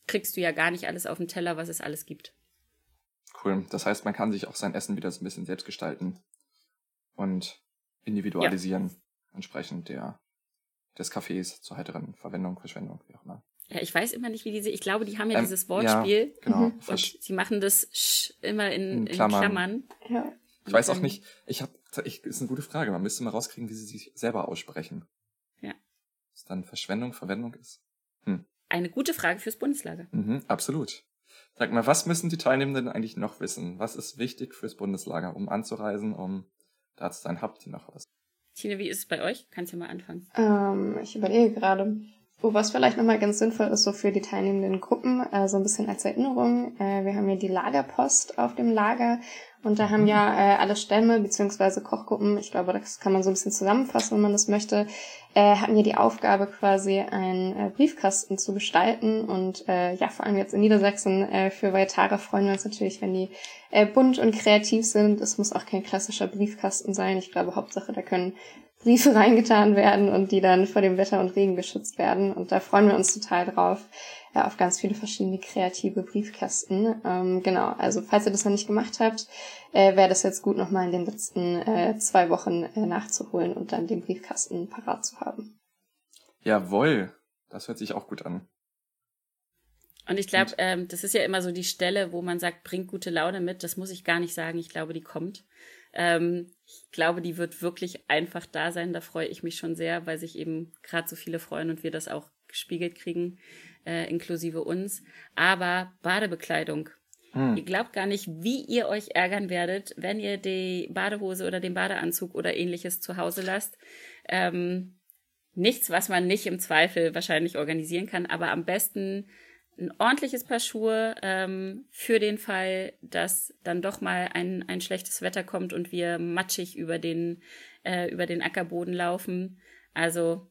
kriegst 0.07 0.37
du 0.37 0.41
ja 0.41 0.51
gar 0.51 0.71
nicht 0.71 0.87
alles 0.87 1.05
auf 1.05 1.17
den 1.17 1.27
Teller, 1.27 1.57
was 1.57 1.69
es 1.69 1.81
alles 1.81 2.05
gibt. 2.05 2.33
Cool. 3.43 3.65
Das 3.69 3.85
heißt, 3.85 4.05
man 4.05 4.13
kann 4.13 4.31
sich 4.31 4.47
auch 4.47 4.55
sein 4.55 4.73
Essen 4.73 4.95
wieder 4.95 5.11
so 5.11 5.21
ein 5.21 5.23
bisschen 5.23 5.45
selbst 5.45 5.65
gestalten 5.65 6.19
und 7.15 7.61
individualisieren, 8.03 8.89
ja. 8.89 8.95
entsprechend 9.33 9.89
der, 9.89 10.19
des 10.97 11.11
Cafés 11.11 11.61
zur 11.61 11.77
heiteren 11.77 12.15
Verwendung, 12.15 12.59
Verschwendung, 12.59 13.01
wie 13.07 13.15
auch 13.15 13.23
immer. 13.23 13.43
Ja, 13.67 13.81
ich 13.81 13.93
weiß 13.93 14.13
immer 14.13 14.29
nicht, 14.29 14.45
wie 14.45 14.51
diese, 14.51 14.69
ich 14.69 14.81
glaube, 14.81 15.05
die 15.05 15.17
haben 15.17 15.31
ja 15.31 15.39
ähm, 15.39 15.45
dieses 15.45 15.67
Wortspiel. 15.69 16.33
Ja, 16.35 16.41
genau. 16.41 16.57
Mhm. 16.69 16.79
Und 16.87 16.99
sie 16.99 17.33
machen 17.33 17.61
das 17.61 17.87
Sch 17.91 18.33
immer 18.41 18.71
in, 18.71 19.07
in 19.07 19.13
Klammern. 19.13 19.43
In 19.43 19.49
Klammern. 19.49 19.83
Ja. 20.09 20.31
Ich 20.67 20.73
weiß 20.73 20.89
auch 20.89 20.99
nicht, 20.99 21.23
ich 21.45 21.61
habe, 21.61 21.71
ich, 22.05 22.23
ist 22.23 22.41
eine 22.41 22.47
gute 22.47 22.61
Frage, 22.61 22.91
man 22.91 23.01
müsste 23.01 23.23
mal 23.23 23.29
rauskriegen, 23.29 23.69
wie 23.69 23.73
sie 23.73 23.85
sich 23.85 24.11
selber 24.15 24.47
aussprechen. 24.47 25.05
Ja. 25.61 25.73
Was 26.31 26.45
dann 26.45 26.63
Verschwendung, 26.63 27.13
Verwendung 27.13 27.53
ist. 27.55 27.81
Hm. 28.23 28.45
Eine 28.69 28.89
gute 28.89 29.13
Frage 29.13 29.39
fürs 29.39 29.57
Bundeslager. 29.57 30.07
Mhm, 30.11 30.43
absolut. 30.47 31.05
Sag 31.53 31.71
mal, 31.71 31.85
was 31.85 32.05
müssen 32.05 32.29
die 32.29 32.37
Teilnehmenden 32.37 32.87
eigentlich 32.87 33.15
noch 33.15 33.39
wissen? 33.39 33.79
Was 33.79 33.95
ist 33.95 34.17
wichtig 34.17 34.55
fürs 34.55 34.75
Bundeslager, 34.75 35.35
um 35.35 35.49
anzureisen, 35.49 36.13
um 36.13 36.45
da 36.95 37.11
zu 37.11 37.21
sein? 37.21 37.41
Habt 37.41 37.65
ihr 37.65 37.71
noch 37.71 37.93
was? 37.93 38.05
Tine, 38.55 38.77
wie 38.77 38.89
ist 38.89 38.99
es 38.99 39.05
bei 39.05 39.21
euch? 39.21 39.49
Kannst 39.51 39.73
du 39.73 39.77
mal 39.77 39.89
anfangen? 39.89 40.29
Ähm, 40.35 40.97
ich 41.01 41.15
überlege 41.15 41.53
gerade. 41.55 41.99
Oh, 42.41 42.53
was 42.53 42.71
vielleicht 42.71 42.97
nochmal 42.97 43.17
ganz 43.17 43.39
sinnvoll 43.39 43.67
ist, 43.67 43.83
so 43.83 43.91
für 43.91 44.11
die 44.11 44.21
teilnehmenden 44.21 44.81
Gruppen, 44.81 45.25
äh, 45.31 45.47
so 45.47 45.57
ein 45.57 45.63
bisschen 45.63 45.87
als 45.89 46.05
Erinnerung. 46.05 46.75
Äh, 46.79 47.05
wir 47.05 47.15
haben 47.15 47.29
ja 47.29 47.35
die 47.37 47.47
Lagerpost 47.47 48.37
auf 48.37 48.55
dem 48.55 48.71
Lager 48.71 49.19
und 49.63 49.79
da 49.79 49.89
haben 49.89 50.01
mhm. 50.01 50.07
ja 50.07 50.33
äh, 50.33 50.55
alle 50.57 50.75
Stämme 50.75 51.19
beziehungsweise 51.19 51.81
Kochgruppen, 51.81 52.37
ich 52.37 52.51
glaube, 52.51 52.71
das 52.73 52.99
kann 52.99 53.13
man 53.13 53.23
so 53.23 53.31
ein 53.31 53.33
bisschen 53.33 53.51
zusammenfassen, 53.51 54.15
wenn 54.15 54.21
man 54.21 54.31
das 54.31 54.47
möchte, 54.47 54.85
äh, 55.33 55.55
hatten 55.55 55.75
ja 55.75 55.81
die 55.81 55.95
Aufgabe, 55.95 56.45
quasi 56.45 56.99
einen 56.99 57.55
äh, 57.57 57.69
Briefkasten 57.69 58.37
zu 58.37 58.53
gestalten. 58.53 59.25
Und 59.25 59.67
äh, 59.67 59.95
ja, 59.95 60.09
vor 60.09 60.25
allem 60.25 60.37
jetzt 60.37 60.53
in 60.53 60.61
Niedersachsen 60.61 61.23
äh, 61.23 61.49
für 61.49 61.73
Vegetarier 61.73 62.19
freuen 62.19 62.45
wir 62.45 62.53
uns 62.53 62.63
natürlich, 62.63 63.01
wenn 63.01 63.13
die 63.13 63.29
äh, 63.71 63.87
bunt 63.87 64.19
und 64.19 64.37
kreativ 64.37 64.85
sind. 64.85 65.19
Es 65.19 65.37
muss 65.37 65.51
auch 65.51 65.65
kein 65.65 65.83
klassischer 65.83 66.27
Briefkasten 66.27 66.93
sein. 66.93 67.17
Ich 67.17 67.31
glaube, 67.31 67.55
Hauptsache, 67.55 67.91
da 67.91 68.03
können 68.03 68.33
Briefe 68.85 69.15
reingetan 69.15 69.75
werden 69.75 70.09
und 70.09 70.31
die 70.31 70.41
dann 70.41 70.67
vor 70.67 70.83
dem 70.83 70.95
Wetter 70.97 71.19
und 71.19 71.35
Regen 71.35 71.55
geschützt 71.55 71.97
werden. 71.97 72.31
Und 72.31 72.51
da 72.51 72.59
freuen 72.59 72.87
wir 72.87 72.95
uns 72.95 73.15
total 73.15 73.47
drauf, 73.47 73.83
ja, 74.35 74.45
auf 74.45 74.57
ganz 74.57 74.79
viele 74.79 74.93
verschiedene 74.93 75.39
kreative 75.39 76.03
Briefkästen. 76.03 77.01
Ähm, 77.03 77.41
genau, 77.41 77.69
also 77.79 78.03
falls 78.03 78.27
ihr 78.27 78.31
das 78.31 78.45
noch 78.45 78.51
nicht 78.51 78.67
gemacht 78.67 78.99
habt, 78.99 79.27
äh, 79.73 79.95
wäre 79.95 80.07
das 80.07 80.21
jetzt 80.21 80.43
gut, 80.43 80.55
nochmal 80.55 80.85
in 80.85 80.91
den 80.91 81.05
letzten 81.05 81.63
äh, 81.63 81.97
zwei 81.97 82.29
Wochen 82.29 82.61
äh, 82.61 82.85
nachzuholen 82.85 83.53
und 83.53 83.71
dann 83.71 83.87
den 83.87 84.01
Briefkasten 84.01 84.69
parat 84.69 85.03
zu 85.03 85.19
haben. 85.19 85.59
Jawohl, 86.43 87.11
das 87.49 87.67
hört 87.67 87.79
sich 87.79 87.93
auch 87.93 88.07
gut 88.07 88.23
an. 88.23 88.47
Und 90.07 90.19
ich 90.19 90.27
glaube, 90.27 90.51
ähm, 90.59 90.87
das 90.87 91.03
ist 91.03 91.15
ja 91.15 91.23
immer 91.23 91.41
so 91.41 91.51
die 91.51 91.63
Stelle, 91.63 92.11
wo 92.11 92.21
man 92.21 92.39
sagt, 92.39 92.63
bringt 92.63 92.87
gute 92.87 93.09
Laune 93.09 93.41
mit. 93.41 93.63
Das 93.63 93.77
muss 93.77 93.89
ich 93.89 94.03
gar 94.03 94.19
nicht 94.19 94.35
sagen. 94.35 94.59
Ich 94.59 94.69
glaube, 94.69 94.93
die 94.93 95.01
kommt. 95.01 95.43
Ähm, 95.93 96.51
ich 96.65 96.91
glaube, 96.91 97.21
die 97.21 97.37
wird 97.37 97.61
wirklich 97.61 98.09
einfach 98.09 98.45
da 98.45 98.71
sein. 98.71 98.93
Da 98.93 99.01
freue 99.01 99.27
ich 99.27 99.43
mich 99.43 99.57
schon 99.57 99.75
sehr, 99.75 100.05
weil 100.05 100.17
sich 100.17 100.37
eben 100.37 100.73
gerade 100.81 101.07
so 101.07 101.15
viele 101.15 101.39
freuen 101.39 101.69
und 101.69 101.83
wir 101.83 101.91
das 101.91 102.07
auch 102.07 102.29
gespiegelt 102.47 102.95
kriegen, 102.95 103.37
äh, 103.85 104.09
inklusive 104.09 104.63
uns. 104.63 105.03
Aber 105.35 105.93
Badebekleidung. 106.01 106.89
Hm. 107.33 107.57
Ihr 107.57 107.63
glaubt 107.63 107.93
gar 107.93 108.07
nicht, 108.07 108.27
wie 108.27 108.63
ihr 108.63 108.87
euch 108.87 109.09
ärgern 109.13 109.49
werdet, 109.49 109.93
wenn 109.97 110.19
ihr 110.19 110.37
die 110.37 110.89
Badehose 110.91 111.45
oder 111.45 111.59
den 111.59 111.73
Badeanzug 111.73 112.33
oder 112.33 112.55
ähnliches 112.55 113.01
zu 113.01 113.17
Hause 113.17 113.41
lasst. 113.41 113.77
Ähm, 114.27 114.95
nichts, 115.53 115.89
was 115.89 116.09
man 116.09 116.25
nicht 116.27 116.47
im 116.47 116.59
Zweifel 116.59 117.13
wahrscheinlich 117.13 117.57
organisieren 117.57 118.07
kann, 118.07 118.25
aber 118.25 118.51
am 118.51 118.65
besten 118.65 119.27
ein 119.77 119.91
ordentliches 119.99 120.43
Paar 120.43 120.59
Schuhe 120.59 121.15
ähm, 121.21 121.85
für 121.91 122.19
den 122.19 122.37
Fall, 122.37 122.93
dass 123.01 123.53
dann 123.63 123.81
doch 123.81 124.01
mal 124.01 124.29
ein, 124.33 124.63
ein 124.67 124.81
schlechtes 124.81 125.21
Wetter 125.21 125.43
kommt 125.43 125.73
und 125.73 125.91
wir 125.91 126.17
matschig 126.17 126.77
über 126.77 126.97
den, 126.97 127.41
äh, 127.83 128.09
über 128.09 128.25
den 128.25 128.41
Ackerboden 128.41 128.93
laufen. 128.93 129.59
Also 129.93 130.49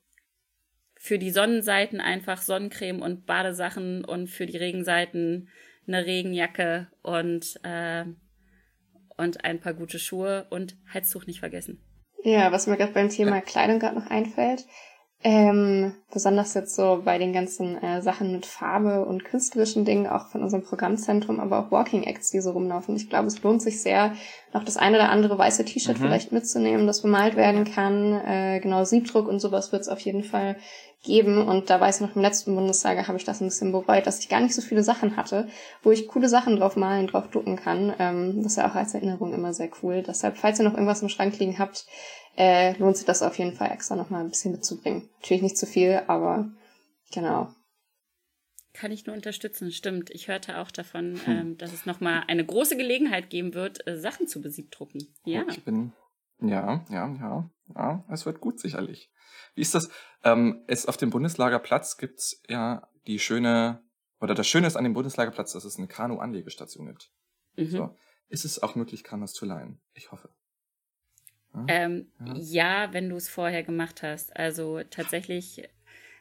für 0.96 1.18
die 1.18 1.30
Sonnenseiten 1.30 2.00
einfach 2.00 2.40
Sonnencreme 2.40 3.02
und 3.02 3.26
Badesachen 3.26 4.04
und 4.04 4.28
für 4.28 4.46
die 4.46 4.56
Regenseiten 4.56 5.48
eine 5.86 6.06
Regenjacke 6.06 6.88
und, 7.02 7.60
äh, 7.62 8.04
und 9.16 9.44
ein 9.44 9.60
paar 9.60 9.74
gute 9.74 9.98
Schuhe 9.98 10.46
und 10.50 10.76
Heiztuch 10.92 11.26
nicht 11.26 11.40
vergessen. 11.40 11.82
Ja, 12.22 12.52
was 12.52 12.66
mir 12.66 12.78
gerade 12.78 12.92
beim 12.92 13.10
Thema 13.10 13.42
Kleidung 13.42 13.78
gerade 13.78 13.96
noch 13.96 14.06
einfällt, 14.06 14.64
ähm, 15.26 15.94
besonders 16.12 16.52
jetzt 16.52 16.76
so 16.76 17.00
bei 17.02 17.16
den 17.16 17.32
ganzen 17.32 17.82
äh, 17.82 18.02
Sachen 18.02 18.30
mit 18.30 18.44
Farbe 18.44 19.06
und 19.06 19.24
künstlerischen 19.24 19.86
Dingen, 19.86 20.06
auch 20.06 20.26
von 20.28 20.42
unserem 20.42 20.62
Programmzentrum, 20.62 21.40
aber 21.40 21.58
auch 21.58 21.70
Walking 21.70 22.02
Acts, 22.02 22.30
die 22.30 22.40
so 22.40 22.50
rumlaufen. 22.50 22.94
Ich 22.94 23.08
glaube, 23.08 23.28
es 23.28 23.42
lohnt 23.42 23.62
sich 23.62 23.80
sehr, 23.80 24.12
noch 24.52 24.64
das 24.64 24.76
eine 24.76 24.98
oder 24.98 25.08
andere 25.08 25.38
weiße 25.38 25.64
T-Shirt 25.64 25.98
mhm. 25.98 26.02
vielleicht 26.02 26.30
mitzunehmen, 26.30 26.86
das 26.86 27.00
bemalt 27.00 27.36
werden 27.36 27.64
kann. 27.64 28.12
Äh, 28.20 28.60
genau, 28.60 28.84
Siebdruck 28.84 29.26
und 29.26 29.40
sowas 29.40 29.72
wird 29.72 29.80
es 29.80 29.88
auf 29.88 30.00
jeden 30.00 30.24
Fall 30.24 30.56
geben. 31.02 31.48
Und 31.48 31.70
da 31.70 31.80
weiß 31.80 31.96
ich 31.96 32.06
noch, 32.06 32.16
im 32.16 32.22
letzten 32.22 32.54
Bundestag 32.54 33.08
habe 33.08 33.16
ich 33.16 33.24
das 33.24 33.40
ein 33.40 33.46
bisschen 33.46 33.72
bereut, 33.72 34.06
dass 34.06 34.20
ich 34.20 34.28
gar 34.28 34.40
nicht 34.40 34.54
so 34.54 34.60
viele 34.60 34.82
Sachen 34.82 35.16
hatte, 35.16 35.48
wo 35.82 35.90
ich 35.90 36.06
coole 36.06 36.28
Sachen 36.28 36.56
drauf 36.56 36.76
malen, 36.76 37.06
drauf 37.06 37.28
drucken 37.28 37.56
kann. 37.56 37.94
Ähm, 37.98 38.42
das 38.42 38.52
ist 38.52 38.58
ja 38.58 38.70
auch 38.70 38.74
als 38.74 38.92
Erinnerung 38.92 39.32
immer 39.32 39.54
sehr 39.54 39.70
cool. 39.82 40.02
Deshalb, 40.06 40.36
falls 40.36 40.60
ihr 40.60 40.64
noch 40.64 40.74
irgendwas 40.74 41.00
im 41.00 41.08
Schrank 41.08 41.38
liegen 41.38 41.58
habt, 41.58 41.86
äh, 42.37 42.76
lohnt 42.78 42.97
sich 42.97 43.07
das 43.07 43.22
auf 43.22 43.39
jeden 43.39 43.55
Fall 43.55 43.70
extra 43.70 43.97
nochmal 43.97 44.22
ein 44.22 44.30
bisschen 44.30 44.53
mitzubringen. 44.53 45.09
Natürlich 45.20 45.43
nicht 45.43 45.59
zu 45.59 45.66
viel, 45.66 46.03
aber 46.07 46.51
genau. 47.12 47.55
Kann 48.72 48.91
ich 48.91 49.07
nur 49.07 49.14
unterstützen, 49.14 49.70
stimmt. 49.70 50.11
Ich 50.11 50.26
hörte 50.26 50.59
auch 50.59 50.72
davon, 50.72 51.20
hm. 51.24 51.32
ähm, 51.32 51.59
dass 51.59 51.72
es 51.72 51.87
nochmal 51.87 52.24
eine 52.26 52.45
große 52.45 52.76
Gelegenheit 52.76 53.30
geben 53.30 53.55
wird, 53.55 53.87
äh, 53.87 53.99
Sachen 53.99 54.26
zu 54.26 54.41
besiegdrucken. 54.41 55.14
Ja. 55.24 55.45
Ich 55.49 55.64
bin, 55.64 55.93
ja, 56.41 56.85
ja, 56.91 57.14
ja. 57.14 57.51
Ja, 57.74 58.05
es 58.11 58.26
wird 58.26 58.41
gut 58.41 58.61
sicherlich. 58.61 59.11
Wie 59.55 59.62
ist 59.62 59.74
das? 59.74 59.89
Ähm, 60.22 60.64
es 60.66 60.87
auf 60.87 60.97
dem 60.97 61.11
Bundeslagerplatz 61.11 61.97
gibt's 61.97 62.43
ja 62.49 62.89
die 63.07 63.18
schöne, 63.18 63.82
oder 64.20 64.35
das 64.35 64.47
Schöne 64.49 64.66
ist 64.66 64.76
an 64.76 64.85
dem 64.85 64.93
Bundeslagerplatz, 64.93 65.53
dass 65.53 65.64
es 65.64 65.78
eine 65.78 65.87
Kanu-Anlegestation 65.87 66.87
gibt. 66.87 67.11
Mhm. 67.57 67.70
So. 67.70 67.97
Ist 68.28 68.45
es 68.45 68.62
auch 68.62 68.74
möglich, 68.74 69.05
Kanus 69.05 69.32
zu 69.32 69.45
leihen? 69.47 69.80
Ich 69.93 70.11
hoffe. 70.11 70.30
Ja, 71.55 71.64
ähm, 71.68 72.07
ja. 72.24 72.34
ja 72.36 72.92
wenn 72.92 73.09
du 73.09 73.16
es 73.16 73.28
vorher 73.28 73.62
gemacht 73.62 74.02
hast. 74.02 74.36
Also 74.36 74.82
tatsächlich 74.90 75.68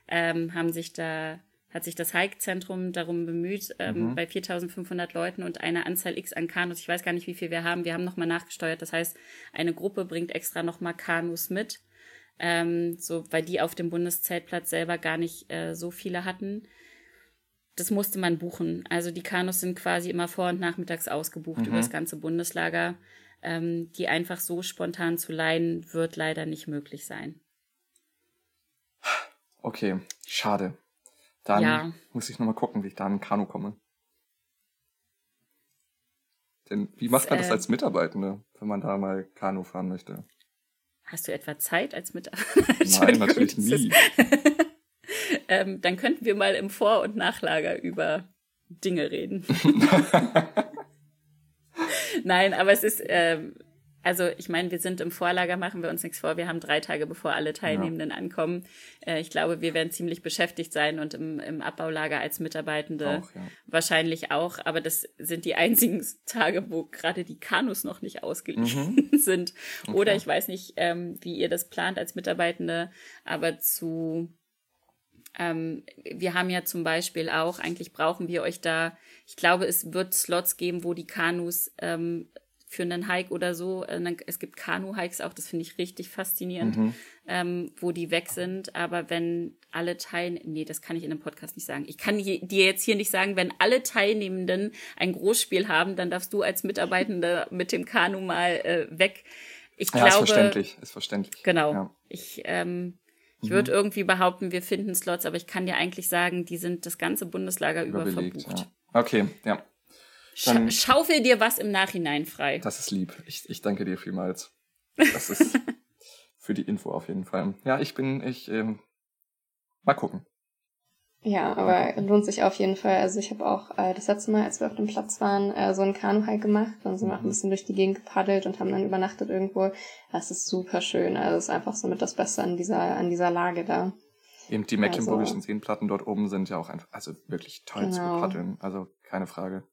ähm, 0.07 0.53
haben 0.53 0.71
sich 0.71 0.93
da 0.93 1.39
hat 1.73 1.84
sich 1.84 1.95
das 1.95 2.13
Hike-Zentrum 2.13 2.91
darum 2.91 3.25
bemüht, 3.25 3.75
ähm, 3.79 4.11
mhm. 4.11 4.15
bei 4.15 4.27
4500 4.27 5.13
Leuten 5.13 5.41
und 5.41 5.61
einer 5.61 5.88
Anzahl 5.88 6.17
X 6.17 6.31
an 6.31 6.47
Kanus, 6.47 6.79
ich 6.79 6.88
weiß 6.88 7.03
gar 7.03 7.13
nicht, 7.13 7.25
wie 7.25 7.34
viel 7.34 7.49
wir 7.49 7.63
haben, 7.63 7.84
wir 7.84 7.95
haben 7.95 8.03
nochmal 8.03 8.27
nachgesteuert, 8.27 8.81
das 8.81 8.93
heißt, 8.93 9.17
eine 9.53 9.73
Gruppe 9.73 10.05
bringt 10.05 10.36
extra 10.36 10.61
nochmal 10.61 10.93
Kanus 10.93 11.49
mit, 11.49 11.79
ähm, 12.38 12.97
so, 12.99 13.25
weil 13.31 13.41
die 13.43 13.59
auf 13.59 13.73
dem 13.73 13.89
Bundeszeltplatz 13.89 14.69
selber 14.69 14.97
gar 14.97 15.17
nicht 15.17 15.51
äh, 15.51 15.73
so 15.73 15.91
viele 15.91 16.25
hatten. 16.25 16.63
Das 17.75 17.89
musste 17.89 18.19
man 18.19 18.38
buchen. 18.38 18.84
Also 18.89 19.09
die 19.09 19.23
Kanus 19.23 19.59
sind 19.59 19.77
quasi 19.77 20.09
immer 20.09 20.27
vor- 20.27 20.49
und 20.49 20.59
nachmittags 20.59 21.07
ausgebucht 21.07 21.61
mhm. 21.61 21.67
über 21.67 21.77
das 21.77 21.89
ganze 21.89 22.17
Bundeslager. 22.17 22.95
Ähm, 23.43 23.91
die 23.91 24.07
einfach 24.07 24.39
so 24.39 24.61
spontan 24.61 25.17
zu 25.17 25.33
leihen, 25.33 25.91
wird 25.93 26.15
leider 26.15 26.45
nicht 26.45 26.67
möglich 26.67 27.05
sein. 27.05 27.41
Okay, 29.61 29.99
schade. 30.25 30.77
Dann 31.43 31.61
ja. 31.61 31.93
muss 32.13 32.29
ich 32.29 32.39
nochmal 32.39 32.55
gucken, 32.55 32.83
wie 32.83 32.87
ich 32.87 32.95
da 32.95 33.05
in 33.07 33.19
Kanu 33.19 33.45
komme. 33.45 33.75
Denn 36.69 36.87
wie 36.95 37.09
macht 37.09 37.29
man 37.29 37.39
das 37.39 37.49
äh, 37.49 37.51
als 37.51 37.67
Mitarbeitende, 37.67 38.41
wenn 38.59 38.67
man 38.67 38.81
da 38.81 38.97
mal 38.97 39.25
Kanu 39.35 39.63
fahren 39.63 39.89
möchte? 39.89 40.23
Hast 41.03 41.27
du 41.27 41.33
etwa 41.33 41.57
Zeit 41.59 41.93
als 41.93 42.13
Mitarbeiter? 42.13 42.45
Nein, 42.99 43.19
natürlich 43.19 43.57
nie. 43.57 43.91
ähm, 45.47 45.81
dann 45.81 45.97
könnten 45.97 46.25
wir 46.25 46.35
mal 46.35 46.55
im 46.55 46.69
Vor- 46.69 47.01
und 47.01 47.15
Nachlager 47.15 47.81
über 47.81 48.27
Dinge 48.69 49.11
reden. 49.11 49.45
Nein, 52.24 52.53
aber 52.53 52.71
es 52.71 52.84
ist, 52.84 53.03
ähm, 53.05 53.55
also 54.03 54.28
ich 54.38 54.49
meine, 54.49 54.69
wir 54.69 54.80
sind 54.80 54.99
im 54.99 55.11
Vorlager, 55.11 55.55
machen 55.55 55.82
wir 55.82 55.89
uns 55.89 56.03
nichts 56.03 56.19
vor. 56.19 56.36
Wir 56.36 56.47
haben 56.47 56.59
drei 56.59 56.82
Tage, 56.82 57.07
bevor 57.07 57.34
alle 57.34 57.53
Teilnehmenden 57.53 58.09
ja. 58.09 58.17
ankommen. 58.17 58.65
Äh, 58.99 59.21
ich 59.21 59.30
glaube, 59.30 59.61
wir 59.61 59.74
werden 59.74 59.91
ziemlich 59.91 60.21
beschäftigt 60.21 60.74
sein 60.74 60.99
und 60.99 61.13
im, 61.13 61.39
im 61.39 61.61
Abbaulager 61.61 62.19
als 62.19 62.41
Mitarbeitende 62.41 63.19
auch, 63.19 63.34
ja. 63.34 63.41
wahrscheinlich 63.65 64.30
auch. 64.32 64.59
Aber 64.65 64.82
das 64.82 65.07
sind 65.17 65.45
die 65.45 65.55
einzigen 65.55 66.05
Tage, 66.26 66.69
wo 66.69 66.84
gerade 66.84 67.24
die 67.24 67.39
Kanus 67.39 67.86
noch 67.86 68.01
nicht 68.01 68.24
ausgeliehen 68.24 69.07
mhm. 69.11 69.17
sind. 69.17 69.53
Okay. 69.88 69.97
Oder 69.97 70.15
ich 70.15 70.28
weiß 70.28 70.49
nicht, 70.49 70.74
ähm, 70.76 71.17
wie 71.21 71.38
ihr 71.38 71.47
das 71.47 71.69
plant 71.69 71.97
als 71.97 72.13
Mitarbeitende, 72.13 72.91
aber 73.24 73.57
zu 73.59 74.34
ähm, 75.38 75.84
wir 76.03 76.34
haben 76.34 76.49
ja 76.49 76.63
zum 76.63 76.84
Beispiel 76.84 77.29
auch, 77.29 77.59
eigentlich 77.59 77.93
brauchen 77.93 78.27
wir 78.27 78.43
euch 78.43 78.61
da, 78.61 78.97
ich 79.25 79.36
glaube, 79.36 79.65
es 79.65 79.93
wird 79.93 80.13
Slots 80.13 80.57
geben, 80.57 80.84
wo 80.84 80.93
die 80.93 81.07
Kanus 81.07 81.71
ähm, 81.79 82.27
für 82.73 82.84
einen 82.84 83.07
Hike 83.07 83.31
oder 83.31 83.53
so. 83.53 83.84
Äh, 83.84 84.15
es 84.25 84.39
gibt 84.39 84.57
Kanu-Hikes 84.57 85.21
auch, 85.21 85.34
das 85.34 85.47
finde 85.47 85.63
ich 85.63 85.77
richtig 85.77 86.09
faszinierend, 86.09 86.75
mhm. 86.75 86.93
ähm, 87.27 87.71
wo 87.77 87.91
die 87.91 88.11
weg 88.11 88.29
sind. 88.29 88.75
Aber 88.75 89.09
wenn 89.09 89.55
alle 89.71 89.97
Teilnehmenden, 89.97 90.53
nee, 90.53 90.65
das 90.65 90.81
kann 90.81 90.95
ich 90.95 91.03
in 91.03 91.11
einem 91.11 91.19
Podcast 91.19 91.55
nicht 91.55 91.65
sagen. 91.65 91.86
Ich 91.88 91.97
kann 91.97 92.17
dir 92.17 92.65
jetzt 92.65 92.84
hier 92.84 92.95
nicht 92.95 93.11
sagen, 93.11 93.36
wenn 93.36 93.53
alle 93.59 93.84
Teilnehmenden 93.84 94.71
ein 94.97 95.13
Großspiel 95.13 95.67
haben, 95.67 95.95
dann 95.95 96.09
darfst 96.09 96.34
du 96.34 96.41
als 96.41 96.63
Mitarbeitende 96.63 97.47
mit 97.51 97.71
dem 97.71 97.86
Kanu 97.86 98.19
mal 98.19 98.51
äh, 98.63 98.88
weg. 98.89 99.23
Ich 99.77 99.89
ja, 99.93 100.07
glaube, 100.07 100.09
ist 100.09 100.15
verständlich, 100.15 100.77
ist 100.81 100.91
verständlich. 100.91 101.43
Genau. 101.43 101.73
Ja. 101.73 101.95
Ich, 102.09 102.41
ähm, 102.45 102.97
ich 103.43 103.49
würde 103.49 103.71
mhm. 103.71 103.77
irgendwie 103.77 104.03
behaupten, 104.03 104.51
wir 104.51 104.61
finden 104.61 104.95
Slots, 104.95 105.25
aber 105.25 105.35
ich 105.35 105.47
kann 105.47 105.65
dir 105.65 105.75
eigentlich 105.75 106.09
sagen, 106.09 106.45
die 106.45 106.57
sind 106.57 106.85
das 106.85 106.97
ganze 106.97 107.25
Bundeslager 107.25 107.83
über 107.83 108.05
verbucht. 108.05 108.59
Ja. 108.59 108.71
Okay, 108.93 109.27
ja. 109.45 109.63
Dann, 110.45 110.71
Schaufel 110.71 111.21
dir 111.21 111.39
was 111.39 111.59
im 111.59 111.71
Nachhinein 111.71 112.25
frei. 112.25 112.59
Das 112.59 112.79
ist 112.79 112.91
lieb. 112.91 113.13
Ich, 113.27 113.47
ich 113.49 113.61
danke 113.61 113.85
dir 113.85 113.97
vielmals. 113.97 114.51
Das 114.95 115.29
ist 115.29 115.59
für 116.37 116.53
die 116.53 116.63
Info 116.63 116.91
auf 116.91 117.07
jeden 117.07 117.25
Fall. 117.25 117.53
Ja, 117.65 117.79
ich 117.79 117.93
bin, 117.93 118.25
ich, 118.25 118.49
ähm, 118.49 118.79
mal 119.83 119.93
gucken. 119.93 120.25
Ja, 121.26 121.55
aber 121.55 122.01
lohnt 122.01 122.26
sich 122.26 122.43
auf 122.43 122.55
jeden 122.55 122.76
Fall. 122.76 122.97
Also 122.97 123.19
ich 123.19 123.32
habe 123.32 123.45
auch 123.45 123.78
äh, 123.78 123.93
das 123.93 124.07
letzte 124.07 124.32
Mal, 124.32 124.43
als 124.43 124.59
wir 124.59 124.67
auf 124.67 124.76
dem 124.76 124.88
Platz 124.88 125.21
waren, 125.21 125.51
äh, 125.51 125.74
so 125.74 125.82
einen 125.82 125.93
Kanu-Hike 125.93 126.41
gemacht. 126.41 126.74
Dann 126.84 126.97
sind 126.97 127.07
wir 127.07 127.15
auch 127.15 127.19
ein 127.19 127.26
mhm. 127.26 127.30
bisschen 127.30 127.49
durch 127.49 127.63
die 127.63 127.74
Gegend 127.74 128.03
gepaddelt 128.03 128.45
und 128.45 128.59
haben 128.59 128.71
dann 128.71 128.86
übernachtet 128.86 129.30
irgendwo. 129.30 129.71
Das 130.11 130.32
ist 130.32 130.47
super 130.47 130.82
schön. 130.82 131.15
Also 131.15 131.38
es 131.38 131.43
ist 131.45 131.49
einfach 131.49 131.76
so 131.76 131.88
mit 131.88 132.01
das 132.01 132.15
Beste 132.15 132.43
an 132.43 132.57
dieser, 132.57 132.80
an 132.80 133.09
dieser 133.09 133.32
Lage 133.32 133.63
da. 133.63 133.93
Eben 134.49 134.67
die 134.67 134.76
Mecklenburgischen 134.76 135.38
also, 135.38 135.45
Seenplatten 135.45 135.88
dort 135.88 136.05
oben 136.05 136.28
sind 136.28 136.49
ja 136.49 136.57
auch 136.57 136.69
einfach, 136.69 136.88
also 136.91 137.13
wirklich 137.28 137.63
toll 137.65 137.84
genau. 137.84 137.95
zu 137.95 138.21
paddeln. 138.21 138.57
Also 138.59 138.88
keine 139.03 139.26
Frage. 139.26 139.63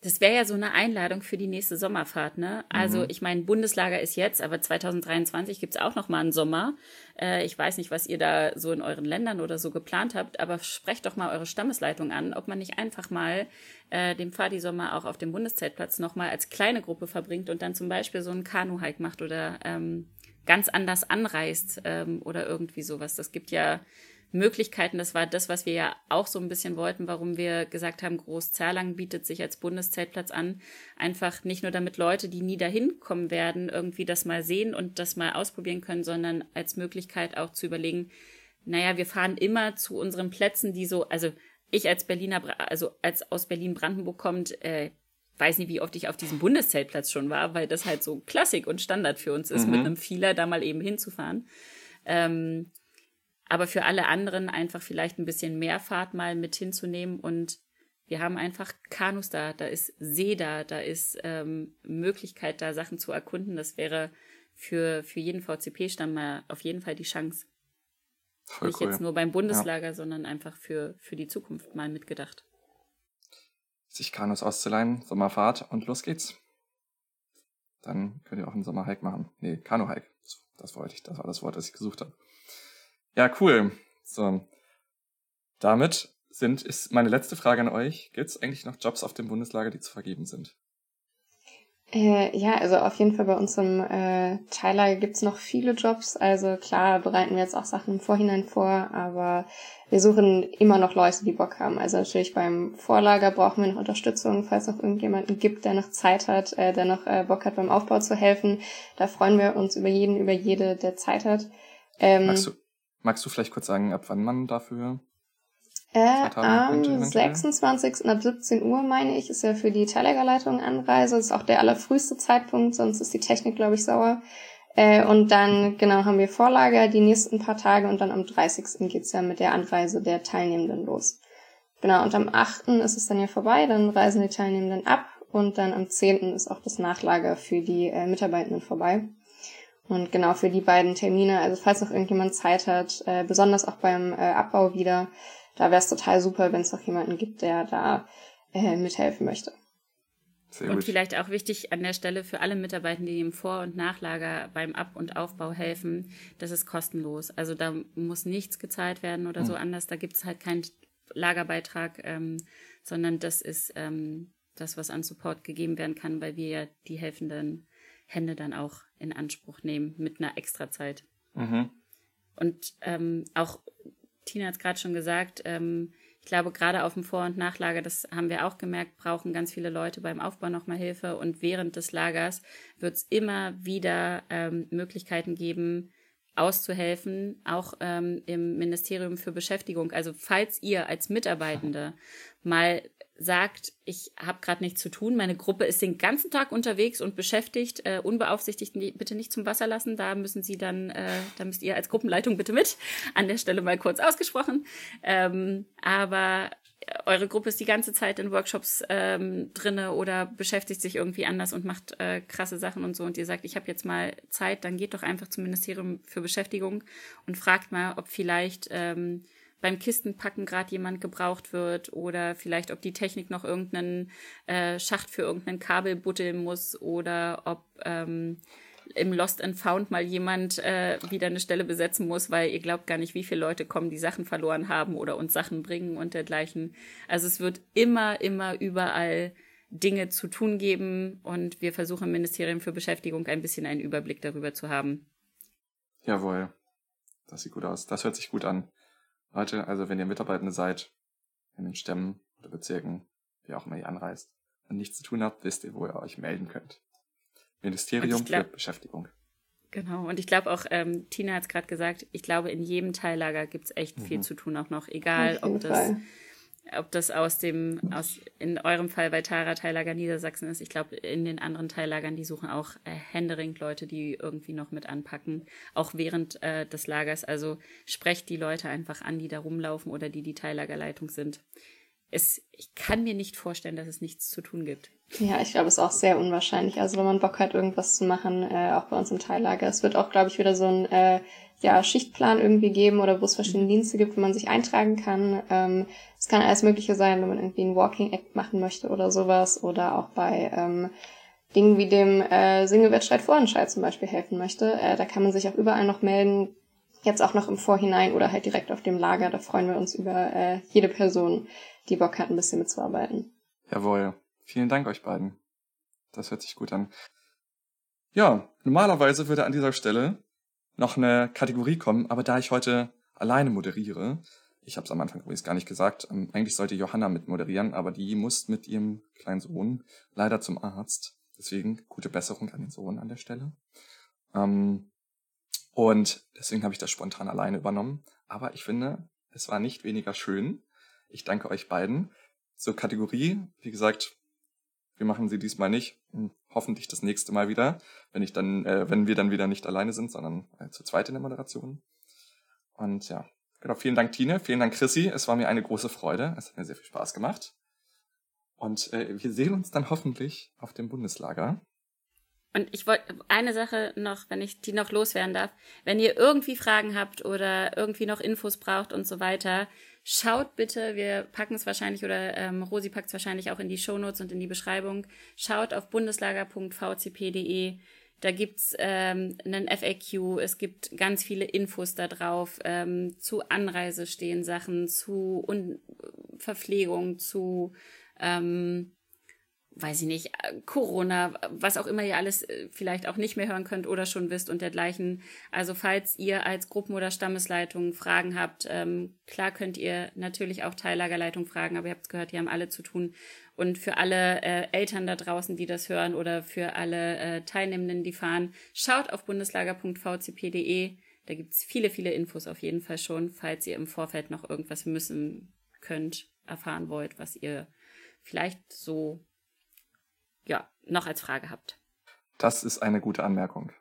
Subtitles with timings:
[0.00, 2.64] Das wäre ja so eine Einladung für die nächste Sommerfahrt, ne?
[2.68, 3.06] Also mhm.
[3.08, 6.76] ich meine, Bundeslager ist jetzt, aber 2023 gibt's auch noch mal einen Sommer.
[7.20, 10.38] Äh, ich weiß nicht, was ihr da so in euren Ländern oder so geplant habt,
[10.38, 13.48] aber sprecht doch mal eure Stammesleitung an, ob man nicht einfach mal
[13.90, 17.74] äh, den Fadi-Sommer auch auf dem Bundeszeltplatz noch mal als kleine Gruppe verbringt und dann
[17.74, 20.08] zum Beispiel so einen Kanu-Hike macht oder ähm,
[20.46, 23.16] ganz anders anreist ähm, oder irgendwie sowas.
[23.16, 23.80] Das gibt ja
[24.32, 24.98] Möglichkeiten.
[24.98, 28.18] Das war das, was wir ja auch so ein bisschen wollten, warum wir gesagt haben,
[28.18, 30.60] Großzerlang bietet sich als Bundeszeltplatz an.
[30.96, 34.98] Einfach nicht nur damit Leute, die nie dahin kommen werden, irgendwie das mal sehen und
[34.98, 38.10] das mal ausprobieren können, sondern als Möglichkeit auch zu überlegen,
[38.64, 41.32] naja, wir fahren immer zu unseren Plätzen, die so, also
[41.70, 44.90] ich als Berliner, also als aus Berlin-Brandenburg kommt, äh,
[45.38, 48.66] weiß nicht, wie oft ich auf diesem Bundeszeltplatz schon war, weil das halt so Klassik
[48.66, 49.70] und Standard für uns ist, mhm.
[49.70, 51.48] mit einem Vieler da mal eben hinzufahren.
[52.04, 52.72] Ähm,
[53.48, 57.58] aber für alle anderen einfach vielleicht ein bisschen mehr Fahrt mal mit hinzunehmen und
[58.06, 62.98] wir haben einfach Kanus da, da ist See da, da ist ähm, Möglichkeit da Sachen
[62.98, 63.54] zu erkunden.
[63.56, 64.10] Das wäre
[64.54, 67.46] für, für jeden VCP-Stamm mal auf jeden Fall die Chance.
[68.46, 68.88] Voll Nicht cool.
[68.88, 69.94] jetzt nur beim Bundeslager, ja.
[69.94, 72.44] sondern einfach für, für die Zukunft mal mitgedacht.
[73.88, 76.34] Sich Kanus auszuleihen, Sommerfahrt und los geht's.
[77.82, 79.30] Dann könnt ihr auch einen Sommerhike machen.
[79.40, 80.06] Nee, Kanu-Hike.
[80.56, 82.12] Das wollte ich, das war das Wort, das ich gesucht habe.
[83.18, 83.72] Ja, cool.
[84.04, 84.42] So.
[85.58, 88.12] Damit sind, ist meine letzte Frage an euch.
[88.12, 90.54] Gibt es eigentlich noch Jobs auf dem Bundeslager, die zu vergeben sind?
[91.92, 96.16] Äh, ja, also auf jeden Fall bei uns im äh, Teillager gibt's noch viele Jobs.
[96.16, 99.46] Also klar bereiten wir jetzt auch Sachen im Vorhinein vor, aber
[99.90, 101.80] wir suchen immer noch Leute, die Bock haben.
[101.80, 106.28] Also natürlich beim Vorlager brauchen wir noch Unterstützung, falls noch irgendjemanden gibt, der noch Zeit
[106.28, 108.60] hat, äh, der noch äh, Bock hat, beim Aufbau zu helfen.
[108.96, 111.50] Da freuen wir uns über jeden, über jede, der Zeit hat.
[111.98, 112.52] Ähm, magst, du,
[113.02, 115.00] Magst du vielleicht kurz sagen, ab wann man dafür
[115.94, 118.06] äh, am könnte, 26.
[118.06, 121.16] ab 17 Uhr, meine ich, ist ja für die Teillägerleitung Anreise.
[121.16, 124.20] Das ist auch der allerfrüheste Zeitpunkt, sonst ist die Technik, glaube ich, sauer.
[124.76, 128.88] Äh, und dann, genau, haben wir Vorlager die nächsten paar Tage und dann am 30.
[128.88, 131.20] geht's ja mit der Anreise der Teilnehmenden los.
[131.80, 132.68] Genau, und am 8.
[132.68, 136.34] ist es dann ja vorbei, dann reisen die Teilnehmenden ab und dann am 10.
[136.34, 139.08] ist auch das Nachlager für die äh, Mitarbeitenden vorbei.
[139.88, 143.76] Und genau für die beiden Termine, also falls noch irgendjemand Zeit hat, äh, besonders auch
[143.76, 145.08] beim äh, Abbau wieder,
[145.56, 148.06] da wäre es total super, wenn es noch jemanden gibt, der da
[148.52, 149.52] äh, mithelfen möchte.
[150.50, 150.84] Sehr und gut.
[150.84, 154.74] vielleicht auch wichtig an der Stelle für alle Mitarbeitenden, die im Vor- und Nachlager beim
[154.74, 157.30] Ab- und Aufbau helfen, das ist kostenlos.
[157.30, 159.46] Also da muss nichts gezahlt werden oder mhm.
[159.46, 159.86] so anders.
[159.86, 160.62] Da gibt es halt keinen
[161.12, 162.38] Lagerbeitrag, ähm,
[162.82, 166.96] sondern das ist ähm, das, was an Support gegeben werden kann, weil wir ja die
[166.96, 167.67] helfenden
[168.08, 171.04] Hände dann auch in Anspruch nehmen mit einer Extrazeit.
[171.34, 171.70] Mhm.
[172.36, 173.60] Und ähm, auch
[174.24, 177.80] Tina hat es gerade schon gesagt, ähm, ich glaube, gerade auf dem Vor- und Nachlager,
[177.80, 181.16] das haben wir auch gemerkt, brauchen ganz viele Leute beim Aufbau nochmal Hilfe.
[181.16, 182.42] Und während des Lagers
[182.78, 185.92] wird es immer wieder ähm, Möglichkeiten geben,
[186.34, 189.92] auszuhelfen, auch ähm, im Ministerium für Beschäftigung.
[189.92, 191.94] Also falls ihr als Mitarbeitende
[192.42, 192.82] mal
[193.18, 197.16] sagt, ich habe gerade nichts zu tun, meine Gruppe ist den ganzen Tag unterwegs und
[197.16, 201.62] beschäftigt, äh, unbeaufsichtigt bitte nicht zum Wasser lassen, da müssen Sie dann, äh, da müsst
[201.62, 202.76] ihr als Gruppenleitung bitte mit,
[203.14, 204.66] an der Stelle mal kurz ausgesprochen.
[205.02, 206.50] Ähm, aber
[207.06, 211.52] eure Gruppe ist die ganze Zeit in Workshops ähm, drinne oder beschäftigt sich irgendwie anders
[211.52, 213.04] und macht äh, krasse Sachen und so.
[213.04, 216.20] Und ihr sagt, ich habe jetzt mal Zeit, dann geht doch einfach zum Ministerium für
[216.20, 216.84] Beschäftigung
[217.26, 219.24] und fragt mal, ob vielleicht ähm,
[219.60, 224.10] beim Kistenpacken gerade jemand gebraucht wird oder vielleicht, ob die Technik noch irgendeinen
[224.46, 228.38] äh, Schacht für irgendeinen Kabel butteln muss oder ob ähm,
[228.94, 232.86] im Lost and Found mal jemand äh, wieder eine Stelle besetzen muss, weil ihr glaubt
[232.86, 236.14] gar nicht, wie viele Leute kommen, die Sachen verloren haben oder uns Sachen bringen und
[236.14, 236.74] dergleichen.
[237.06, 239.32] Also es wird immer, immer überall
[239.70, 244.22] Dinge zu tun geben und wir versuchen im Ministerium für Beschäftigung ein bisschen einen Überblick
[244.22, 245.06] darüber zu haben.
[246.02, 246.52] Jawohl.
[247.26, 247.86] Das sieht gut aus.
[247.86, 248.68] Das hört sich gut an.
[249.32, 250.90] Leute, also wenn ihr Mitarbeitende seid,
[251.56, 253.06] in den Stämmen oder Bezirken,
[253.44, 254.30] wie auch immer ihr anreist,
[254.68, 256.80] und nichts zu tun habt, wisst ihr, wo ihr euch melden könnt.
[257.62, 259.08] Ministerium glaub, für Beschäftigung.
[259.70, 262.92] Genau, und ich glaube auch, ähm, Tina hat es gerade gesagt, ich glaube, in jedem
[262.92, 264.02] Teillager gibt es echt mhm.
[264.02, 266.00] viel zu tun auch noch, egal ob das Fall
[266.76, 270.60] ob das aus dem, aus, in eurem Fall bei Tara Teillager Niedersachsen ist.
[270.60, 274.70] Ich glaube, in den anderen Teillagern, die suchen auch äh, händeringend Leute, die irgendwie noch
[274.70, 277.24] mit anpacken, auch während äh, des Lagers.
[277.24, 281.40] Also sprecht die Leute einfach an, die da rumlaufen oder die die Teillagerleitung sind.
[282.10, 284.90] Es, ich kann mir nicht vorstellen, dass es nichts zu tun gibt.
[285.18, 286.80] Ja, ich glaube, es ist auch sehr unwahrscheinlich.
[286.80, 289.66] Also wenn man Bock hat, irgendwas zu machen, äh, auch bei uns im Teillager.
[289.66, 291.20] Es wird auch, glaube ich, wieder so ein äh,
[291.60, 293.68] ja, Schichtplan irgendwie geben oder wo es verschiedene mhm.
[293.68, 295.42] Dienste gibt, wo man sich eintragen kann.
[295.50, 295.86] Ähm,
[296.18, 299.62] es kann alles Mögliche sein, wenn man irgendwie ein Walking Act machen möchte oder sowas
[299.62, 300.90] oder auch bei ähm,
[301.56, 304.74] Dingen wie dem äh, Singewettstreit Vorentscheid zum Beispiel helfen möchte.
[304.74, 306.54] Äh, da kann man sich auch überall noch melden.
[307.02, 309.30] Jetzt auch noch im Vorhinein oder halt direkt auf dem Lager.
[309.30, 311.48] Da freuen wir uns über äh, jede Person,
[311.88, 313.32] die Bock hat, ein bisschen mitzuarbeiten.
[313.70, 314.14] Jawohl.
[314.44, 315.36] Vielen Dank euch beiden.
[316.12, 316.90] Das hört sich gut an.
[318.12, 320.22] Ja, normalerweise würde an dieser Stelle
[320.78, 324.22] noch eine Kategorie kommen, aber da ich heute alleine moderiere,
[324.62, 327.74] ich habe es am Anfang übrigens gar nicht gesagt, ähm, eigentlich sollte Johanna mit moderieren,
[327.74, 329.82] aber die muss mit ihrem kleinen Sohn
[330.14, 331.16] leider zum Arzt.
[331.38, 333.52] Deswegen gute Besserung an den Sohn an der Stelle.
[334.34, 334.90] Ähm,
[335.72, 338.04] und deswegen habe ich das spontan alleine übernommen.
[338.26, 340.62] Aber ich finde, es war nicht weniger schön.
[341.08, 342.10] Ich danke euch beiden.
[342.56, 344.17] Zur Kategorie, wie gesagt,
[344.98, 345.98] wir machen sie diesmal nicht.
[346.50, 347.78] Hoffentlich das nächste Mal wieder,
[348.12, 351.08] wenn ich dann, äh, wenn wir dann wieder nicht alleine sind, sondern äh, zu zweit
[351.08, 351.82] in der Moderation.
[352.74, 353.26] Und ja,
[353.60, 353.74] genau.
[353.74, 354.40] Vielen Dank, Tine.
[354.40, 355.08] Vielen Dank, Chrissy.
[355.08, 356.34] Es war mir eine große Freude.
[356.36, 357.54] Es hat mir sehr viel Spaß gemacht.
[358.56, 361.60] Und äh, wir sehen uns dann hoffentlich auf dem Bundeslager.
[362.54, 365.52] Und ich wollte eine Sache noch, wenn ich die noch loswerden darf.
[365.84, 369.68] Wenn ihr irgendwie Fragen habt oder irgendwie noch Infos braucht und so weiter,
[370.10, 373.76] Schaut bitte, wir packen es wahrscheinlich oder ähm, Rosi packt es wahrscheinlich auch in die
[373.76, 375.06] Shownotes und in die Beschreibung.
[375.36, 377.74] Schaut auf bundeslager.vcp.de.
[378.20, 382.58] Da gibt's ähm, einen FAQ, es gibt ganz viele Infos da drauf.
[382.64, 385.78] Ähm, zu Anreise stehen Sachen, zu Un
[386.38, 387.74] Verpflegung, zu
[388.18, 388.92] ähm,
[389.80, 390.30] weiß ich nicht,
[390.66, 394.30] Corona, was auch immer ihr alles äh, vielleicht auch nicht mehr hören könnt oder schon
[394.30, 395.22] wisst und dergleichen.
[395.50, 400.74] Also falls ihr als Gruppen- oder Stammesleitung Fragen habt, ähm, klar könnt ihr natürlich auch
[400.74, 403.14] Teillagerleitung fragen, aber ihr habt gehört, die haben alle zu tun.
[403.54, 408.04] Und für alle äh, Eltern da draußen, die das hören oder für alle äh, Teilnehmenden,
[408.04, 410.96] die fahren, schaut auf bundeslager.vcp.de.
[411.26, 414.86] Da gibt's viele, viele Infos auf jeden Fall schon, falls ihr im Vorfeld noch irgendwas
[414.86, 417.68] müssen könnt, erfahren wollt, was ihr
[418.22, 419.24] vielleicht so
[420.48, 421.78] ja, noch als Frage habt.
[422.38, 423.72] Das ist eine gute Anmerkung.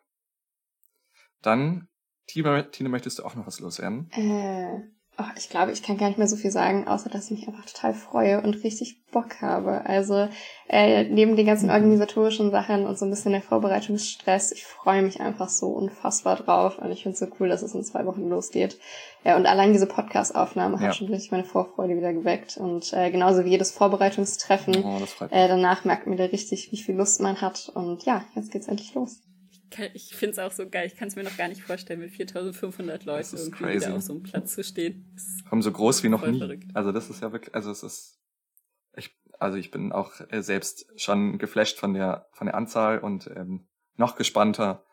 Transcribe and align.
Dann, 1.41 1.87
Tine, 2.27 2.69
Tine 2.71 2.89
möchtest 2.89 3.19
du 3.19 3.23
auch 3.23 3.35
noch 3.35 3.47
was 3.47 3.59
loswerden? 3.59 4.11
Äh, 4.11 4.81
Oh, 5.19 5.23
ich 5.35 5.49
glaube, 5.49 5.71
ich 5.71 5.81
kann 5.81 5.97
gar 5.97 6.09
nicht 6.09 6.19
mehr 6.19 6.27
so 6.27 6.35
viel 6.35 6.51
sagen, 6.51 6.87
außer 6.87 7.09
dass 7.09 7.25
ich 7.25 7.31
mich 7.31 7.47
einfach 7.47 7.65
total 7.65 7.95
freue 7.95 8.39
und 8.39 8.63
richtig 8.63 9.03
Bock 9.11 9.41
habe. 9.41 9.83
Also 9.85 10.29
äh, 10.69 11.05
neben 11.05 11.35
den 11.35 11.47
ganzen 11.47 11.71
organisatorischen 11.71 12.51
Sachen 12.51 12.85
und 12.85 12.99
so 12.99 13.05
ein 13.05 13.09
bisschen 13.09 13.31
der 13.31 13.41
Vorbereitungsstress, 13.41 14.51
ich 14.51 14.63
freue 14.63 15.01
mich 15.01 15.19
einfach 15.19 15.49
so 15.49 15.69
unfassbar 15.69 16.35
drauf 16.35 16.77
und 16.77 16.91
ich 16.91 17.01
finde 17.01 17.13
es 17.13 17.19
so 17.19 17.27
cool, 17.39 17.49
dass 17.49 17.63
es 17.63 17.73
in 17.73 17.83
zwei 17.83 18.05
Wochen 18.05 18.29
losgeht. 18.29 18.77
Ja, 19.23 19.37
und 19.37 19.47
allein 19.47 19.73
diese 19.73 19.87
Podcast-Aufnahme 19.87 20.75
ja. 20.75 20.83
hat 20.83 20.95
schon 20.95 21.07
richtig 21.07 21.31
meine 21.31 21.45
Vorfreude 21.45 21.97
wieder 21.97 22.13
geweckt 22.13 22.57
und 22.57 22.93
äh, 22.93 23.09
genauso 23.09 23.43
wie 23.43 23.49
jedes 23.49 23.71
Vorbereitungstreffen. 23.71 24.83
Oh, 24.85 25.25
äh, 25.31 25.47
danach 25.47 25.83
merkt 25.83 26.05
man 26.05 26.13
wieder 26.13 26.31
richtig, 26.31 26.71
wie 26.71 26.77
viel 26.77 26.95
Lust 26.95 27.21
man 27.21 27.41
hat 27.41 27.71
und 27.73 28.05
ja, 28.05 28.23
jetzt 28.35 28.51
geht's 28.51 28.67
endlich 28.67 28.93
los 28.93 29.21
ich 29.93 30.15
finde 30.15 30.31
es 30.31 30.39
auch 30.39 30.51
so 30.51 30.69
geil. 30.69 30.87
Ich 30.87 30.95
kann 30.95 31.07
es 31.07 31.15
mir 31.15 31.23
noch 31.23 31.37
gar 31.37 31.47
nicht 31.47 31.61
vorstellen, 31.61 31.99
mit 31.99 32.11
4500 32.11 33.05
Leuten 33.05 33.35
irgendwie 33.35 33.63
crazy. 33.63 33.85
wieder 33.85 33.95
auf 33.95 34.01
so 34.01 34.13
einem 34.13 34.23
Platz 34.23 34.53
zu 34.53 34.63
stehen. 34.63 35.15
Haben 35.49 35.61
so 35.61 35.71
groß 35.71 36.03
wie 36.03 36.09
noch 36.09 36.25
nie. 36.25 36.37
Verrückt. 36.37 36.71
Also 36.73 36.91
das 36.91 37.09
ist 37.09 37.21
ja 37.21 37.31
wirklich, 37.31 37.53
also 37.53 37.71
es 37.71 37.83
ist, 37.83 38.19
ich, 38.95 39.15
also 39.39 39.57
ich 39.57 39.71
bin 39.71 39.91
auch 39.91 40.13
äh, 40.29 40.41
selbst 40.41 40.87
schon 40.95 41.37
geflasht 41.37 41.79
von 41.79 41.93
der, 41.93 42.27
von 42.33 42.47
der 42.47 42.55
Anzahl 42.55 42.99
und 42.99 43.27
ähm, 43.35 43.67
noch 43.95 44.15
gespannter 44.15 44.85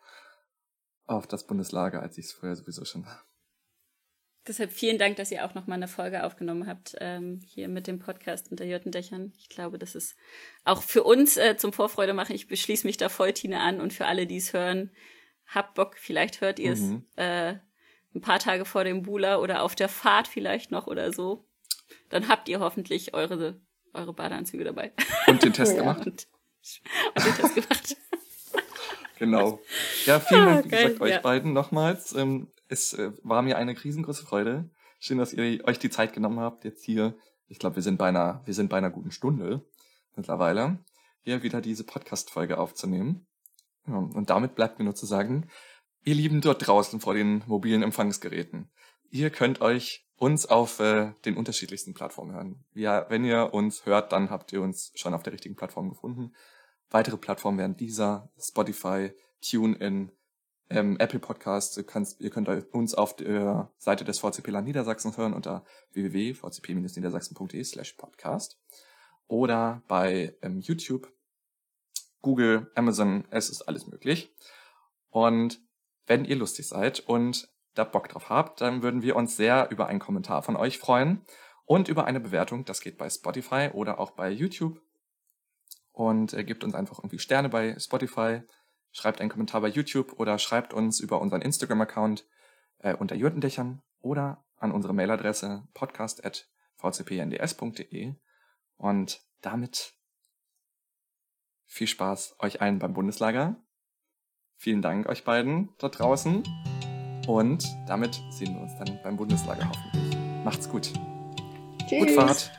auf 1.05 1.27
das 1.27 1.45
Bundeslager, 1.45 2.01
als 2.01 2.17
ich 2.17 2.25
es 2.25 2.33
vorher 2.33 2.55
sowieso 2.55 2.85
schon 2.85 3.05
war. 3.05 3.23
Deshalb 4.47 4.71
vielen 4.71 4.99
Dank, 4.99 5.15
dass 5.15 5.31
ihr 5.31 5.43
auch 5.43 5.55
noch 5.55 5.65
mal 5.65 5.75
eine 5.75 5.87
Folge 5.87 6.23
aufgenommen 6.23 6.67
habt 6.67 6.95
ähm, 6.99 7.39
hier 7.47 7.67
mit 7.67 7.87
dem 7.87 7.97
Podcast 7.97 8.51
unter 8.51 8.63
Jürtendächern. 8.63 9.33
Ich 9.39 9.49
glaube, 9.49 9.79
das 9.79 9.95
ist 9.95 10.15
auch 10.65 10.83
für 10.83 11.03
uns 11.03 11.35
äh, 11.37 11.57
zum 11.57 11.73
Vorfreude 11.73 12.13
machen. 12.13 12.35
Ich 12.35 12.47
beschließe 12.47 12.85
mich 12.85 12.97
da 12.97 13.09
voll 13.09 13.33
Tine 13.33 13.59
an 13.59 13.81
und 13.81 13.91
für 13.91 14.05
alle, 14.05 14.27
die 14.27 14.37
es 14.37 14.53
hören, 14.53 14.91
habt 15.47 15.73
Bock, 15.73 15.95
vielleicht 15.97 16.41
hört 16.41 16.59
ihr 16.59 16.73
es 16.73 16.81
mhm. 16.81 17.05
äh, 17.15 17.55
ein 18.13 18.21
paar 18.21 18.37
Tage 18.37 18.65
vor 18.65 18.83
dem 18.83 19.01
Bula 19.01 19.37
oder 19.37 19.63
auf 19.63 19.73
der 19.73 19.89
Fahrt 19.89 20.27
vielleicht 20.27 20.69
noch 20.69 20.85
oder 20.85 21.11
so. 21.11 21.47
Dann 22.09 22.29
habt 22.29 22.47
ihr 22.47 22.59
hoffentlich 22.59 23.15
eure, 23.15 23.59
eure 23.93 24.13
Badeanzüge 24.13 24.63
dabei. 24.63 24.93
Und 25.25 25.43
den 25.43 25.53
Test 25.53 25.75
gemacht. 25.75 26.05
und, 26.05 26.27
und 27.15 27.25
den 27.25 27.33
Test 27.33 27.55
gemacht. 27.55 27.97
genau. 29.19 29.59
Ja, 30.05 30.19
vielen 30.19 30.45
Dank, 30.45 30.65
wie 30.65 30.69
gesagt, 30.69 31.01
euch 31.01 31.11
ja. 31.11 31.19
beiden 31.19 31.53
nochmals. 31.53 32.13
Ähm, 32.13 32.51
es 32.67 32.93
äh, 32.93 33.11
war 33.23 33.41
mir 33.41 33.57
eine 33.57 33.81
riesengroße 33.81 34.25
Freude. 34.25 34.69
Schön, 34.99 35.17
dass 35.17 35.33
ihr 35.33 35.65
euch 35.65 35.79
die 35.79 35.89
Zeit 35.89 36.13
genommen 36.13 36.39
habt, 36.39 36.63
jetzt 36.63 36.83
hier, 36.83 37.15
ich 37.47 37.59
glaube, 37.59 37.75
wir 37.75 37.83
sind 37.83 37.97
bei 37.97 38.07
einer, 38.07 38.41
wir 38.45 38.53
sind 38.53 38.69
bei 38.69 38.77
einer 38.77 38.89
guten 38.89 39.11
Stunde 39.11 39.65
mittlerweile, 40.15 40.79
hier 41.21 41.43
wieder 41.43 41.61
diese 41.61 41.83
Podcast-Folge 41.83 42.57
aufzunehmen. 42.57 43.27
Ja, 43.87 43.97
und 43.97 44.29
damit 44.29 44.55
bleibt 44.55 44.79
mir 44.79 44.85
nur 44.85 44.95
zu 44.95 45.05
sagen, 45.05 45.49
ihr 46.03 46.15
Lieben 46.15 46.41
dort 46.41 46.65
draußen 46.65 46.99
vor 46.99 47.13
den 47.13 47.43
mobilen 47.45 47.83
Empfangsgeräten, 47.83 48.71
ihr 49.11 49.29
könnt 49.29 49.61
euch 49.61 50.05
uns 50.17 50.45
auf 50.45 50.79
äh, 50.79 51.11
den 51.25 51.35
unterschiedlichsten 51.35 51.93
Plattformen 51.93 52.33
hören. 52.33 52.65
Ja, 52.73 53.05
wenn 53.09 53.25
ihr 53.25 53.53
uns 53.53 53.85
hört, 53.85 54.11
dann 54.11 54.29
habt 54.29 54.53
ihr 54.53 54.61
uns 54.61 54.91
schon 54.95 55.13
auf 55.13 55.23
der 55.23 55.33
richtigen 55.33 55.55
Plattform 55.55 55.89
gefunden. 55.89 56.33
Weitere 56.89 57.17
Plattformen 57.17 57.57
wären 57.57 57.75
dieser, 57.75 58.29
Spotify, 58.39 59.11
TuneIn, 59.41 60.11
ähm, 60.69 60.97
Apple 60.99 61.19
Podcasts. 61.19 61.77
Ihr, 61.77 61.85
kannst, 61.85 62.21
ihr 62.21 62.29
könnt 62.29 62.49
uns 62.73 62.95
auf 62.95 63.15
der 63.15 63.71
Seite 63.77 64.03
des 64.03 64.19
VCP 64.19 64.49
Land 64.51 64.67
Niedersachsen 64.67 65.15
hören 65.15 65.33
unter 65.33 65.63
www.vcp-niedersachsen.de 65.93 67.63
slash 67.63 67.93
podcast 67.93 68.59
oder 69.27 69.83
bei 69.87 70.35
ähm, 70.41 70.59
YouTube, 70.59 71.11
Google, 72.21 72.71
Amazon, 72.75 73.25
es 73.29 73.49
ist 73.49 73.63
alles 73.63 73.87
möglich. 73.87 74.33
Und 75.09 75.61
wenn 76.07 76.25
ihr 76.25 76.35
lustig 76.35 76.67
seid 76.67 76.99
und 77.01 77.49
da 77.73 77.83
Bock 77.83 78.09
drauf 78.09 78.29
habt, 78.29 78.61
dann 78.61 78.81
würden 78.81 79.01
wir 79.01 79.15
uns 79.15 79.35
sehr 79.35 79.69
über 79.69 79.87
einen 79.87 79.99
Kommentar 79.99 80.43
von 80.43 80.55
euch 80.55 80.77
freuen 80.77 81.25
und 81.65 81.87
über 81.87 82.05
eine 82.05 82.19
Bewertung. 82.19 82.65
Das 82.65 82.81
geht 82.81 82.97
bei 82.97 83.09
Spotify 83.09 83.69
oder 83.73 83.99
auch 83.99 84.11
bei 84.11 84.29
YouTube. 84.29 84.81
Und 85.91 86.33
äh, 86.33 86.43
gebt 86.43 86.63
uns 86.63 86.75
einfach 86.75 86.99
irgendwie 86.99 87.19
Sterne 87.19 87.49
bei 87.49 87.77
Spotify, 87.79 88.41
schreibt 88.95 89.19
einen 89.19 89.29
Kommentar 89.29 89.59
bei 89.59 89.67
YouTube 89.67 90.13
oder 90.19 90.39
schreibt 90.39 90.73
uns 90.73 91.01
über 91.01 91.19
unseren 91.19 91.41
Instagram-Account 91.41 92.25
äh, 92.79 92.95
unter 92.95 93.15
Jürtendächern 93.15 93.81
oder 93.99 94.45
an 94.55 94.71
unsere 94.71 94.93
Mailadresse 94.93 95.67
podcast.vcpnds.de. 95.73 98.13
Und 98.77 99.21
damit 99.41 99.95
viel 101.65 101.87
Spaß 101.87 102.37
euch 102.39 102.61
allen 102.61 102.79
beim 102.79 102.93
Bundeslager. 102.93 103.61
Vielen 104.55 104.81
Dank 104.81 105.09
euch 105.09 105.25
beiden 105.25 105.71
dort 105.77 105.99
draußen. 105.99 106.43
Und 107.27 107.67
damit 107.87 108.23
sehen 108.29 108.55
wir 108.55 108.61
uns 108.61 108.77
dann 108.77 108.97
beim 109.03 109.17
Bundeslager 109.17 109.67
hoffentlich. 109.67 110.17
Macht's 110.45 110.69
gut. 110.69 110.93
Tschüss. 111.89 111.99
Gut 111.99 112.11
Fahrt. 112.11 112.49